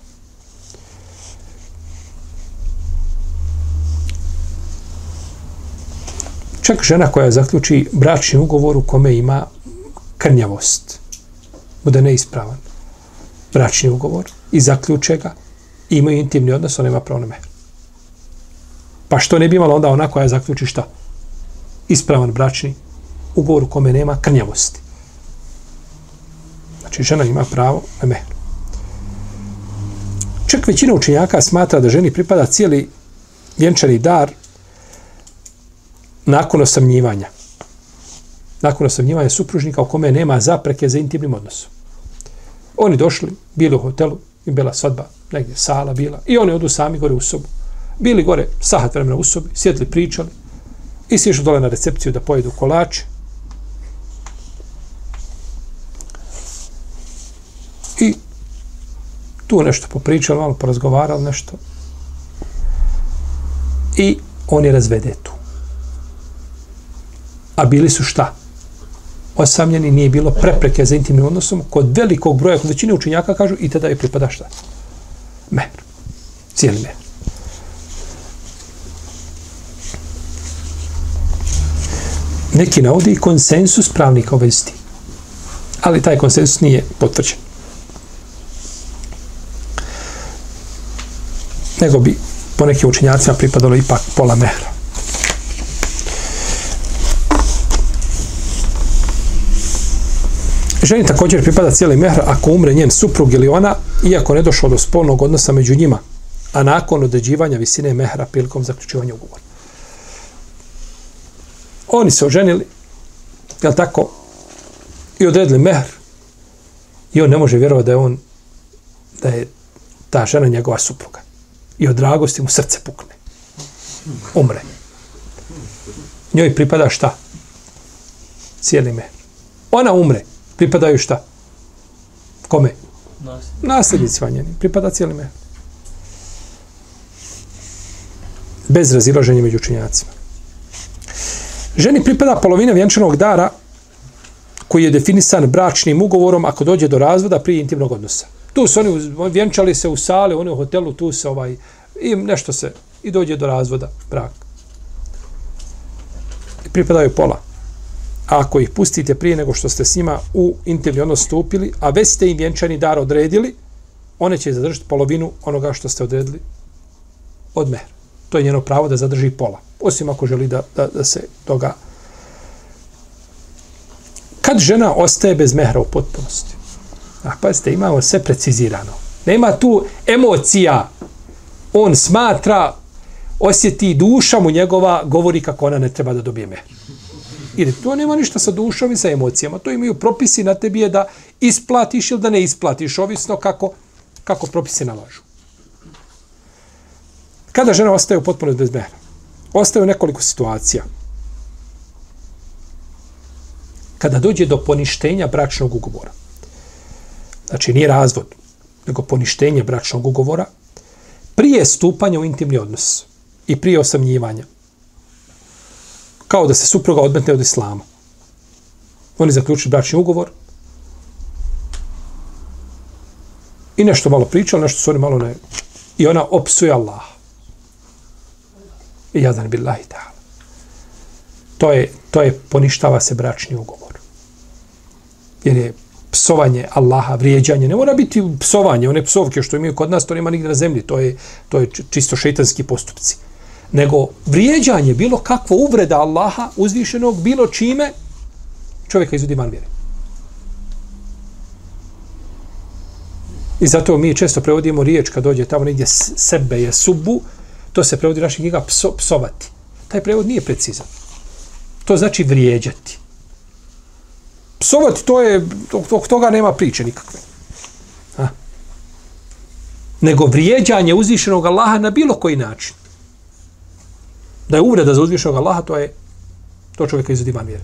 Čak 6.62 6.82
žena 6.82 7.12
koja 7.12 7.30
zaključi 7.30 7.88
bračni 7.92 8.38
ugovor 8.38 8.76
u 8.76 8.82
kome 8.82 9.16
ima 9.16 9.46
krnjavost, 10.18 11.00
bude 11.84 12.02
neispravan 12.02 12.58
bračni 13.52 13.90
ugovor 13.90 14.30
i 14.52 14.60
zaključe 14.60 15.16
ga 15.16 15.34
i 15.90 15.96
imaju 15.96 16.18
intimni 16.18 16.52
odnos, 16.52 16.78
ona 16.78 16.88
ima 16.88 17.00
pravo 17.00 17.20
na 17.20 17.26
mehr. 17.26 17.46
Pa 19.08 19.18
što 19.18 19.38
ne 19.38 19.48
bi 19.48 19.56
imala 19.56 19.74
onda 19.74 19.88
ona 19.88 20.08
koja 20.08 20.28
zaključi 20.28 20.66
šta? 20.66 20.86
Ispravan 21.88 22.32
bračni 22.32 22.74
ugovor 23.34 23.62
u 23.62 23.66
kome 23.66 23.92
nema 23.92 24.16
krnjavosti. 24.20 24.80
Znači, 26.80 27.02
žena 27.02 27.24
ima 27.24 27.44
pravo 27.44 27.82
na 28.02 28.08
mehr. 28.08 28.32
Čak 30.46 30.66
većina 30.66 30.94
učenjaka 30.94 31.40
smatra 31.40 31.80
da 31.80 31.88
ženi 31.88 32.12
pripada 32.12 32.46
cijeli 32.46 32.88
vjenčani 33.58 33.98
dar 33.98 34.30
nakon 36.26 36.60
osamnjivanja. 36.62 37.28
Nakon 38.60 38.86
osamnjivanja 38.86 39.30
supružnika 39.30 39.82
u 39.82 39.88
kome 39.88 40.12
nema 40.12 40.40
zapreke 40.40 40.88
za 40.88 40.98
intimnim 40.98 41.34
odnosom. 41.34 41.70
Oni 42.76 42.96
došli, 42.96 43.30
bili 43.54 43.76
u 43.76 43.78
hotelu, 43.78 44.18
i 44.46 44.50
bila 44.50 44.74
svadba, 44.74 45.08
negdje 45.32 45.56
sala 45.56 45.94
bila, 45.94 46.20
i 46.26 46.38
oni 46.38 46.52
odu 46.52 46.68
sami 46.68 46.98
gore 46.98 47.14
u 47.14 47.20
sobu. 47.20 47.44
Bili 47.98 48.22
gore 48.22 48.46
sahat 48.60 48.94
vremena 48.94 49.16
u 49.16 49.24
sobi, 49.24 49.50
sjedli, 49.54 49.86
pričali, 49.86 50.28
i 51.08 51.18
sišli 51.18 51.44
dole 51.44 51.60
na 51.60 51.68
recepciju 51.68 52.12
da 52.12 52.20
pojedu 52.20 52.50
kolače. 52.58 53.04
I 58.00 58.14
tu 59.46 59.62
nešto 59.62 59.86
popričali, 59.88 60.40
malo 60.40 60.54
porazgovarali 60.54 61.24
nešto. 61.24 61.52
I 63.96 64.18
oni 64.48 64.72
razvede 64.72 65.14
tu. 65.22 65.32
A 67.56 67.64
bili 67.64 67.90
su 67.90 68.02
šta? 68.02 68.34
osamljeni, 69.36 69.90
nije 69.90 70.08
bilo 70.08 70.30
prepreke 70.30 70.84
za 70.84 70.96
intimnim 70.96 71.26
odnosom, 71.26 71.62
kod 71.70 71.98
velikog 71.98 72.38
broja, 72.38 72.58
kod 72.58 72.70
većine 72.70 72.94
učinjaka 72.94 73.34
kažu, 73.34 73.54
i 73.58 73.68
tada 73.68 73.88
je 73.88 73.96
pripada 73.96 74.30
šta? 74.30 74.44
Mehr. 75.50 75.68
Cijeli 76.54 76.78
mehr. 76.82 76.94
Neki 82.54 82.82
navodi 82.82 83.16
konsensus 83.16 83.88
pravnika 83.88 84.34
u 84.36 84.38
vezi 84.38 84.72
Ali 85.82 86.02
taj 86.02 86.18
konsensus 86.18 86.60
nije 86.60 86.84
potvrđen. 86.98 87.38
Nego 91.82 91.98
bi 91.98 92.18
po 92.56 92.66
nekim 92.66 92.88
učinjacima 92.88 93.36
pripadalo 93.36 93.76
ipak 93.76 94.00
pola 94.16 94.34
mehra. 94.34 94.72
Ženi 100.82 101.06
također 101.06 101.42
pripada 101.42 101.70
cijeli 101.70 101.96
mehr 101.96 102.20
ako 102.26 102.50
umre 102.50 102.74
njen 102.74 102.90
suprug 102.90 103.34
ili 103.34 103.48
ona, 103.48 103.74
iako 104.04 104.34
ne 104.34 104.42
došlo 104.42 104.68
do 104.68 104.78
spolnog 104.78 105.22
odnosa 105.22 105.52
među 105.52 105.74
njima, 105.74 105.98
a 106.52 106.62
nakon 106.62 107.04
određivanja 107.04 107.58
visine 107.58 107.94
mehra 107.94 108.26
prilikom 108.26 108.64
zaključivanja 108.64 109.14
ugovora. 109.14 109.42
Oni 111.88 112.10
se 112.10 112.26
oženili, 112.26 112.66
je 113.62 113.74
tako, 113.76 114.10
i 115.18 115.26
odredili 115.26 115.58
mehr, 115.58 115.84
i 117.14 117.22
on 117.22 117.30
ne 117.30 117.38
može 117.38 117.58
vjerovati 117.58 117.86
da 117.86 117.92
je 117.92 117.96
on, 117.96 118.18
da 119.22 119.28
je 119.28 119.46
ta 120.10 120.26
žena 120.26 120.48
njegova 120.48 120.78
supruga. 120.78 121.21
I 121.82 121.88
od 121.88 121.96
dragosti 121.96 122.42
mu 122.42 122.48
srce 122.48 122.78
pukne. 122.84 123.14
Umre. 124.34 124.60
Njoj 126.32 126.54
pripada 126.54 126.88
šta? 126.88 127.16
Cijeli 128.60 128.92
mehr. 128.92 129.08
Ona 129.70 129.92
umre 129.92 130.24
pripadaju 130.56 130.98
šta? 130.98 131.24
Kome? 132.48 132.74
Nasljednici 133.62 134.24
vanjeni. 134.24 134.54
Pripada 134.58 134.90
cijeli 134.90 135.14
me. 135.14 135.30
Bez 138.68 138.94
razilaženja 138.94 139.42
među 139.42 139.56
učinjacima. 139.56 140.12
Ženi 141.76 142.04
pripada 142.04 142.40
polovina 142.42 142.72
vjenčanog 142.72 143.16
dara 143.16 143.50
koji 144.68 144.84
je 144.84 144.90
definisan 144.90 145.46
bračnim 145.46 146.02
ugovorom 146.02 146.44
ako 146.44 146.64
dođe 146.64 146.88
do 146.88 146.98
razvoda 146.98 147.38
prije 147.38 147.60
intimnog 147.60 147.92
odnosa. 147.92 148.26
Tu 148.52 148.66
su 148.66 148.80
oni 148.80 149.30
vjenčali 149.30 149.74
se 149.74 149.88
u 149.88 149.96
sale, 149.96 150.34
oni 150.34 150.50
u 150.50 150.56
hotelu, 150.56 150.92
tu 150.92 151.12
se 151.12 151.28
ovaj, 151.28 151.56
i 152.00 152.16
nešto 152.16 152.52
se, 152.52 152.72
i 153.02 153.10
dođe 153.10 153.36
do 153.36 153.46
razvoda 153.46 153.90
brak. 154.10 154.32
I 156.66 156.68
pripadaju 156.68 157.10
pola 157.10 157.52
A 158.32 158.38
ako 158.38 158.60
ih 158.60 158.70
pustite 158.70 159.14
prije 159.14 159.36
nego 159.36 159.54
što 159.54 159.68
ste 159.68 159.84
s 159.84 159.96
njima 159.96 160.18
u 160.34 160.56
intimni 160.64 161.00
odnos 161.00 161.24
stupili, 161.24 161.72
a 161.80 161.90
već 161.90 162.08
ste 162.08 162.30
im 162.30 162.36
vjenčani 162.36 162.78
dar 162.78 162.98
odredili, 162.98 163.54
one 164.18 164.38
će 164.38 164.52
zadržati 164.52 164.88
polovinu 164.88 165.32
onoga 165.42 165.72
što 165.72 165.88
ste 165.88 166.04
odredili 166.04 166.40
od 167.54 167.70
mehra. 167.70 167.88
To 168.28 168.38
je 168.38 168.44
njeno 168.44 168.60
pravo 168.60 168.88
da 168.88 168.96
zadrži 168.96 169.30
pola. 169.30 169.60
Osim 169.80 170.08
ako 170.08 170.26
želi 170.26 170.46
da, 170.46 170.62
da, 170.76 170.86
da 170.86 171.04
se 171.04 171.24
toga... 171.44 171.74
Kad 174.40 174.58
žena 174.58 174.94
ostaje 174.94 175.34
bez 175.34 175.54
mehra 175.54 175.80
u 175.80 175.84
potpunosti? 175.84 176.56
A 177.24 177.30
pa 177.40 177.52
ste, 177.52 177.72
imamo 177.72 178.02
sve 178.02 178.22
precizirano. 178.22 178.92
Nema 179.26 179.52
tu 179.52 179.84
emocija. 180.06 180.88
On 181.72 181.96
smatra, 181.96 182.74
osjeti 183.40 183.94
duša 183.94 184.40
mu 184.40 184.50
njegova, 184.50 185.02
govori 185.04 185.40
kako 185.40 185.66
ona 185.66 185.78
ne 185.78 185.88
treba 185.88 186.12
da 186.12 186.22
dobije 186.22 186.46
mehr. 186.46 186.62
Jer 187.56 187.72
to 187.82 187.94
nema 187.94 188.16
ništa 188.16 188.38
sa 188.38 188.50
dušom 188.50 188.92
i 188.92 188.96
sa 188.96 189.10
emocijama. 189.10 189.58
To 189.58 189.70
imaju 189.70 189.94
propisi 189.94 190.44
na 190.44 190.54
tebi 190.54 190.80
je 190.80 190.88
da 190.88 191.08
isplatiš 191.40 192.10
ili 192.10 192.20
da 192.20 192.30
ne 192.30 192.42
isplatiš, 192.42 192.98
ovisno 192.98 193.36
kako, 193.36 193.72
kako 194.24 194.46
propisi 194.46 194.84
nalažu. 194.84 195.20
Kada 197.52 197.72
žena 197.72 197.92
ostaje 197.92 198.18
u 198.18 198.24
potpunosti 198.24 198.58
bez 198.58 198.70
mehra? 198.70 198.96
Ostaje 199.52 199.82
u 199.82 199.86
nekoliko 199.86 200.22
situacija. 200.22 200.84
Kada 203.98 204.18
dođe 204.18 204.46
do 204.46 204.64
poništenja 204.64 205.26
bračnog 205.26 205.74
ugovora, 205.74 206.10
znači 207.48 207.72
nije 207.72 207.88
razvod, 207.88 208.26
nego 208.86 209.02
poništenje 209.02 209.62
bračnog 209.62 210.06
ugovora, 210.06 210.46
prije 211.34 211.64
stupanja 211.64 212.20
u 212.20 212.24
intimni 212.24 212.58
odnos 212.58 213.04
i 213.46 213.60
prije 213.60 213.80
osamljivanja. 213.80 214.44
kao 216.28 216.46
da 216.46 216.54
se 216.54 216.66
supruga 216.66 217.00
odmetne 217.00 217.34
od 217.34 217.40
islama. 217.40 217.84
Oni 219.18 219.32
zaključili 219.32 219.70
bračni 219.70 219.98
ugovor 219.98 220.30
i 223.76 223.84
nešto 223.84 224.10
malo 224.10 224.24
pričali, 224.24 224.62
nešto 224.62 224.80
su 224.80 224.90
oni 224.90 224.98
malo 224.98 225.18
ne... 225.18 225.34
I 225.98 226.06
ona 226.06 226.24
opsuje 226.30 226.72
Allah. 226.72 227.02
I 229.12 229.22
jadan 229.22 229.50
billahi 229.50 229.82
ta'ala. 229.88 230.12
To 231.58 231.72
je, 231.72 231.92
to 232.10 232.22
je, 232.22 232.40
poništava 232.48 233.00
se 233.00 233.14
bračni 233.14 233.56
ugovor. 233.56 233.98
Jer 235.44 235.56
je 235.56 235.72
psovanje 236.12 236.66
Allaha, 236.70 237.14
vrijeđanje, 237.14 237.68
ne 237.68 237.76
mora 237.76 237.94
biti 237.94 238.22
psovanje, 238.40 238.88
one 238.88 239.04
psovke 239.04 239.42
što 239.42 239.56
imaju 239.56 239.74
kod 239.74 239.90
nas, 239.90 240.06
to 240.06 240.14
nema 240.14 240.30
nigde 240.30 240.48
na 240.48 240.54
zemlji, 240.54 240.82
to 240.82 240.98
je, 240.98 241.16
to 241.48 241.60
je 241.60 241.70
čisto 241.90 242.16
šeitanski 242.16 242.62
postupci 242.62 243.16
nego 243.72 244.06
vrijeđanje, 244.26 244.94
bilo 244.94 245.18
kakvo 245.18 245.56
uvreda 245.56 246.00
Allaha 246.00 246.50
uzvišenog, 246.56 247.22
bilo 247.22 247.46
čime, 247.46 247.92
čovjeka 248.88 249.16
izvodi 249.16 249.34
van 249.34 249.50
vjere. 249.50 249.66
I 253.60 253.66
zato 253.66 253.98
mi 253.98 254.14
često 254.14 254.40
prevodimo 254.40 254.82
riječ 254.82 255.08
kad 255.08 255.24
dođe 255.24 255.44
tamo 255.44 255.64
negdje 255.64 255.86
sebe 256.16 256.62
je 256.62 256.72
subu, 256.72 257.20
to 257.72 257.84
se 257.84 257.96
prevodi 257.96 258.20
naših 258.20 258.40
knjiga 258.40 258.60
pso, 258.60 258.96
psovati. 258.96 259.46
Taj 259.88 260.00
prevod 260.00 260.26
nije 260.26 260.40
precizan. 260.40 260.86
To 261.84 261.96
znači 261.96 262.24
vrijeđati. 262.24 262.98
Psovati, 264.62 265.04
to 265.04 265.20
je, 265.20 265.46
to, 265.70 266.02
toga 266.08 266.30
nema 266.30 266.52
priče 266.52 266.84
nikakve. 266.84 267.20
Ha? 268.16 268.28
Nego 270.00 270.26
vrijeđanje 270.26 270.94
uzvišenog 270.94 271.46
Allaha 271.46 271.78
na 271.78 271.90
bilo 271.90 272.14
koji 272.14 272.36
način 272.36 272.74
da 274.48 274.56
je 274.56 274.62
uvreda 274.62 274.94
za 274.94 275.02
uzvišenog 275.02 275.36
Allaha, 275.36 275.62
to 275.62 275.76
je 275.76 275.94
to 276.76 276.86
čovjeka 276.86 277.12
izvodi 277.12 277.32
van 277.32 277.46
vjere. 277.46 277.62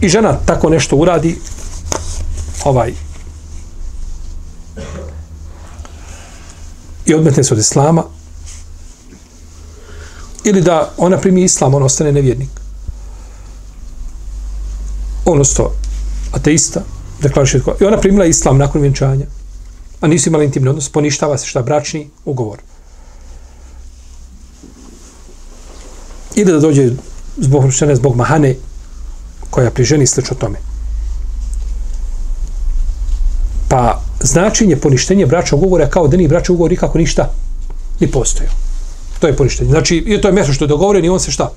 I 0.00 0.08
žena 0.08 0.38
tako 0.46 0.68
nešto 0.68 0.96
uradi, 0.96 1.38
ovaj, 2.64 2.94
i 7.06 7.14
odmetne 7.14 7.44
se 7.44 7.54
od 7.54 7.60
islama, 7.60 8.04
ili 10.44 10.60
da 10.60 10.92
ona 10.96 11.18
primi 11.18 11.42
islam, 11.42 11.74
ona 11.74 11.84
ostane 11.84 12.12
nevjernik 12.12 12.60
on 15.24 15.40
ostao 15.40 15.72
ateista, 16.32 16.80
deklariše 17.22 17.60
i 17.80 17.84
ona 17.84 18.00
primila 18.00 18.26
islam 18.26 18.58
nakon 18.58 18.80
vjenčanja, 18.80 19.26
a 20.00 20.08
nisu 20.08 20.28
imali 20.28 20.44
intimni 20.44 20.68
odnos, 20.68 20.88
poništava 20.88 21.38
se 21.38 21.46
šta 21.46 21.62
bračni 21.62 22.10
ugovor. 22.24 22.58
Ili 26.34 26.52
da 26.52 26.58
dođe 26.58 26.90
zbog 27.36 27.70
žene, 27.70 27.96
zbog 27.96 28.16
mahane, 28.16 28.54
koja 29.50 29.70
pri 29.70 29.84
ženi 29.84 30.06
slično 30.06 30.36
tome. 30.36 30.58
Pa 33.68 34.02
značenje 34.20 34.76
poništenje 34.76 35.26
bračnog 35.26 35.62
ugovora 35.62 35.88
kao 35.88 36.08
da 36.08 36.16
ni 36.16 36.28
bračnog 36.28 36.54
ugovor 36.54 36.70
nikako 36.70 36.98
ništa 36.98 37.32
ni 38.00 38.10
postoje. 38.10 38.48
To 39.18 39.26
je 39.26 39.36
poništenje. 39.36 39.70
Znači, 39.70 39.96
i 39.96 40.20
to 40.20 40.28
je 40.28 40.34
mjesto 40.34 40.52
što 40.52 40.64
je 40.64 40.68
dogovoren 40.68 41.04
i 41.04 41.08
on 41.08 41.20
se 41.20 41.30
šta? 41.30 41.52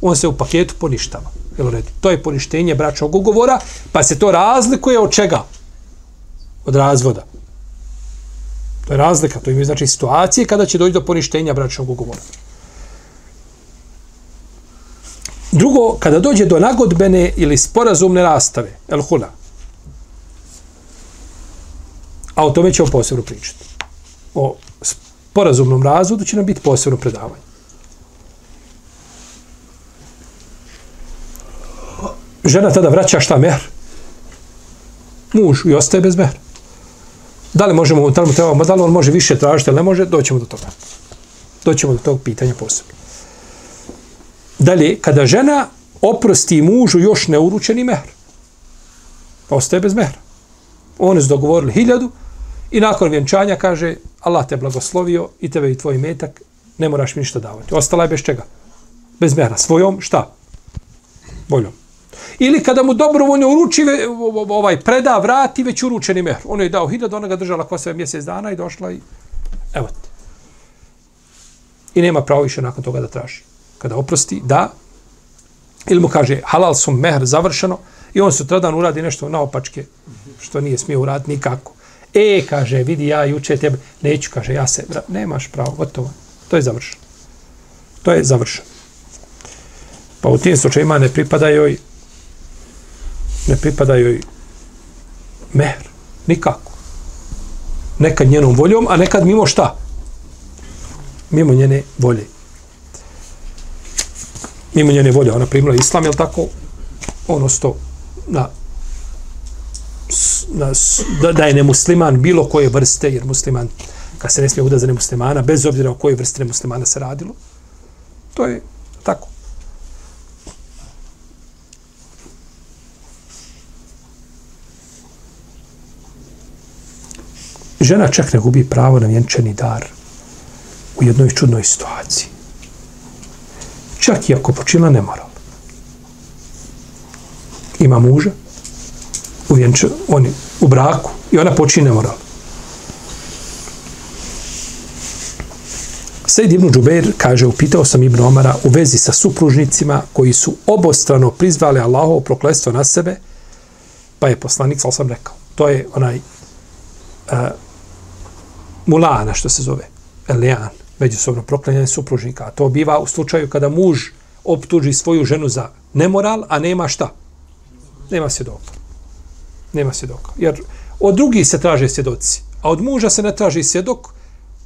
On 0.00 0.16
se 0.16 0.28
u 0.28 0.32
paketu 0.32 0.74
poništava. 0.78 1.41
Jel 1.58 1.70
redi? 1.70 1.88
To 2.00 2.10
je 2.10 2.22
poništenje 2.22 2.74
bračnog 2.74 3.14
ugovora, 3.14 3.58
pa 3.92 4.02
se 4.02 4.18
to 4.18 4.30
razlikuje 4.30 4.98
od 4.98 5.10
čega? 5.10 5.44
Od 6.64 6.76
razvoda. 6.76 7.24
To 8.86 8.92
je 8.92 8.96
razlika. 8.96 9.40
To 9.40 9.50
imaju 9.50 9.64
znači 9.64 9.86
situacije 9.86 10.46
kada 10.46 10.66
će 10.66 10.78
doći 10.78 10.92
do 10.92 11.04
poništenja 11.04 11.54
bračnog 11.54 11.90
ugovora. 11.90 12.20
Drugo, 15.52 15.96
kada 15.98 16.18
dođe 16.18 16.44
do 16.46 16.58
nagodbene 16.58 17.32
ili 17.36 17.58
sporazumne 17.58 18.22
rastave, 18.22 18.76
el 18.88 19.02
hula, 19.02 19.28
a 22.34 22.46
o 22.46 22.50
tome 22.50 22.72
ćemo 22.72 22.88
posebno 22.88 23.24
pričati. 23.24 23.64
O 24.34 24.56
sporazumnom 24.82 25.82
razvodu 25.82 26.24
će 26.24 26.36
nam 26.36 26.46
biti 26.46 26.60
posebno 26.60 26.96
predavanje. 26.98 27.51
Žena 32.44 32.70
tada 32.70 32.88
vraća 32.88 33.20
šta 33.20 33.38
mehr? 33.38 33.60
Muž 35.32 35.58
i 35.66 35.74
ostaje 35.74 36.00
bez 36.00 36.16
mehr. 36.16 36.34
Da 37.54 37.66
li 37.66 37.74
možemo, 37.74 38.10
da 38.10 38.22
li, 38.22 38.34
trebamo, 38.34 38.64
da 38.64 38.74
li 38.74 38.82
on 38.82 38.90
može 38.90 39.12
više 39.12 39.38
tražiti, 39.38 39.70
ali 39.70 39.76
ne 39.76 39.82
može, 39.82 40.04
doćemo 40.04 40.40
do 40.40 40.46
toga. 40.46 40.66
Doćemo 41.64 41.92
do 41.92 41.98
tog 41.98 42.20
pitanja 42.22 42.54
posebno. 42.58 42.92
Dalje, 44.58 44.98
kada 45.00 45.26
žena 45.26 45.66
oprosti 46.00 46.62
mužu 46.62 46.98
još 46.98 47.28
neuručeni 47.28 47.84
mehr, 47.84 48.08
pa 49.48 49.56
ostaje 49.56 49.80
bez 49.80 49.94
mehra. 49.94 50.18
Oni 50.98 51.22
su 51.22 51.28
dogovorili 51.28 51.72
hiljadu 51.72 52.10
i 52.70 52.80
nakon 52.80 53.10
vjenčanja 53.10 53.56
kaže 53.56 53.96
Allah 54.20 54.46
te 54.48 54.56
blagoslovio 54.56 55.28
i 55.40 55.50
tebe 55.50 55.70
i 55.70 55.78
tvoj 55.78 55.98
metak 55.98 56.42
ne 56.78 56.88
moraš 56.88 57.16
mi 57.16 57.20
ništa 57.20 57.38
davati. 57.38 57.74
Ostala 57.74 58.04
je 58.04 58.08
bez 58.08 58.20
čega? 58.20 58.44
Bez 59.20 59.36
mehra. 59.36 59.56
Svojom 59.56 60.00
šta? 60.00 60.34
Voljom. 61.48 61.81
Ili 62.38 62.62
kada 62.62 62.82
mu 62.82 62.94
dobrovoljno 62.94 63.48
uruči, 63.48 63.82
ovaj 64.48 64.80
preda, 64.80 65.18
vrati 65.18 65.62
već 65.62 65.82
uručeni 65.82 66.22
mehr. 66.22 66.36
On 66.44 66.60
je 66.60 66.68
dao 66.68 66.88
hiljad, 66.88 67.14
ona 67.14 67.28
ga 67.28 67.36
držala 67.36 67.64
ko 67.64 67.78
sve 67.78 67.94
mjesec 67.94 68.24
dana 68.24 68.52
i 68.52 68.56
došla 68.56 68.92
i 68.92 69.00
evo 69.74 69.86
te. 69.86 70.08
I 71.94 72.02
nema 72.02 72.22
pravo 72.22 72.42
više 72.42 72.62
nakon 72.62 72.84
toga 72.84 73.00
da 73.00 73.08
traži 73.08 73.42
kada 73.78 73.96
oprosti, 73.96 74.40
da, 74.44 74.72
ili 75.86 76.00
mu 76.00 76.08
kaže 76.08 76.40
halal 76.44 76.74
su 76.74 76.92
mehr 76.92 77.24
završeno 77.24 77.78
i 78.14 78.20
on 78.20 78.32
sutradan 78.32 78.74
uradi 78.74 79.02
nešto 79.02 79.28
naopačke, 79.28 79.84
što 80.40 80.60
nije 80.60 80.78
smio 80.78 81.00
uraditi 81.00 81.30
nikako. 81.30 81.72
E, 82.14 82.42
kaže, 82.48 82.82
vidi 82.82 83.06
ja 83.06 83.24
juče 83.24 83.56
tebe, 83.56 83.78
neću, 84.02 84.30
kaže, 84.34 84.52
ja 84.54 84.66
se, 84.66 84.84
nemaš 85.08 85.48
pravo, 85.48 85.70
gotovo. 85.70 86.10
To 86.48 86.56
je 86.56 86.62
završeno. 86.62 87.02
To 88.02 88.12
je 88.12 88.24
završeno. 88.24 88.68
Pa 90.20 90.28
u 90.28 90.38
tim 90.38 90.56
slučajima 90.56 90.98
ne 90.98 91.08
pripada 91.08 91.48
joj 91.48 91.76
ne 93.46 93.56
pripada 93.56 93.94
joj 93.94 94.20
mehr. 95.52 95.88
Nikako. 96.26 96.72
Nekad 97.98 98.28
njenom 98.28 98.54
voljom, 98.54 98.86
a 98.90 98.96
nekad 98.96 99.26
mimo 99.26 99.46
šta? 99.46 99.76
Mimo 101.30 101.54
njene 101.54 101.82
volje 101.98 102.26
mimo 104.74 104.92
njene 104.92 105.10
volje, 105.10 105.32
ona 105.32 105.46
primila 105.46 105.74
islam, 105.74 106.04
jel 106.04 106.12
tako, 106.12 106.46
ono 107.28 107.48
sto 107.48 107.76
na, 108.26 108.48
na, 110.48 110.72
da, 111.22 111.32
da 111.32 111.44
je 111.44 111.54
nemusliman 111.54 112.22
bilo 112.22 112.48
koje 112.48 112.68
vrste, 112.68 113.10
jer 113.10 113.24
musliman, 113.24 113.68
kad 114.18 114.32
se 114.32 114.42
ne 114.42 114.48
smije 114.48 114.64
udati 114.64 114.80
za 114.80 114.86
nemuslimana, 114.86 115.42
bez 115.42 115.66
obzira 115.66 115.90
o 115.90 115.94
kojoj 115.94 116.16
vrste 116.16 116.38
nemuslimana 116.38 116.86
se 116.86 117.00
radilo, 117.00 117.34
to 118.34 118.46
je 118.46 118.62
tako. 119.02 119.28
Žena 127.82 128.08
čak 128.08 128.32
ne 128.32 128.40
gubi 128.40 128.64
pravo 128.64 129.00
na 129.00 129.06
vjenčani 129.06 129.54
dar 129.54 129.84
u 130.96 131.04
jednoj 131.04 131.30
čudnoj 131.30 131.64
situaciji 131.64 132.32
čak 134.02 134.30
i 134.30 134.34
ako 134.34 134.52
počila 134.52 134.90
nemoral. 134.90 135.26
Ima 137.78 137.98
muža, 137.98 138.30
u, 139.48 139.54
vjenču, 139.54 139.88
oni, 140.08 140.30
u 140.60 140.68
braku, 140.68 141.10
i 141.30 141.38
ona 141.38 141.54
počine 141.54 141.90
nemoral. 141.90 142.14
Sejid 146.26 146.52
ibn 146.52 146.72
Džubeir 146.72 147.12
kaže, 147.16 147.46
upitao 147.46 147.84
sam 147.84 148.02
Ibn 148.02 148.20
Omara 148.20 148.54
u 148.64 148.68
vezi 148.68 148.98
sa 148.98 149.12
supružnicima 149.12 150.02
koji 150.12 150.32
su 150.32 150.54
obostrano 150.66 151.30
prizvali 151.30 151.80
Allahovo 151.80 152.20
proklestvo 152.20 152.72
na 152.72 152.84
sebe, 152.84 153.16
pa 154.18 154.28
je 154.28 154.40
poslanik, 154.40 154.80
sal 154.80 154.92
sam 154.92 155.08
rekao, 155.08 155.34
to 155.54 155.68
je 155.68 155.86
onaj 155.94 156.16
uh, 156.16 157.38
mulana, 158.86 159.34
što 159.34 159.48
se 159.48 159.62
zove, 159.62 159.88
Elijan, 160.28 160.68
međusobno 160.98 161.42
proklanjanje 161.42 161.86
supružnika. 161.86 162.50
To 162.50 162.68
biva 162.68 162.98
u 162.98 163.06
slučaju 163.06 163.50
kada 163.50 163.68
muž 163.68 164.00
optuži 164.44 164.92
svoju 164.92 165.24
ženu 165.24 165.48
za 165.48 165.68
nemoral, 165.94 166.44
a 166.48 166.58
nema 166.58 166.88
šta? 166.88 167.12
Nema 168.10 168.30
svjedoka. 168.30 168.72
Nema 169.72 169.92
svjedoka. 169.92 170.32
Jer 170.36 170.60
od 171.00 171.14
drugih 171.14 171.48
se 171.48 171.60
traže 171.60 171.88
svjedoci, 171.88 172.42
a 172.62 172.70
od 172.70 172.82
muža 172.82 173.10
se 173.10 173.22
ne 173.22 173.36
traži 173.36 173.62
svjedok 173.62 174.08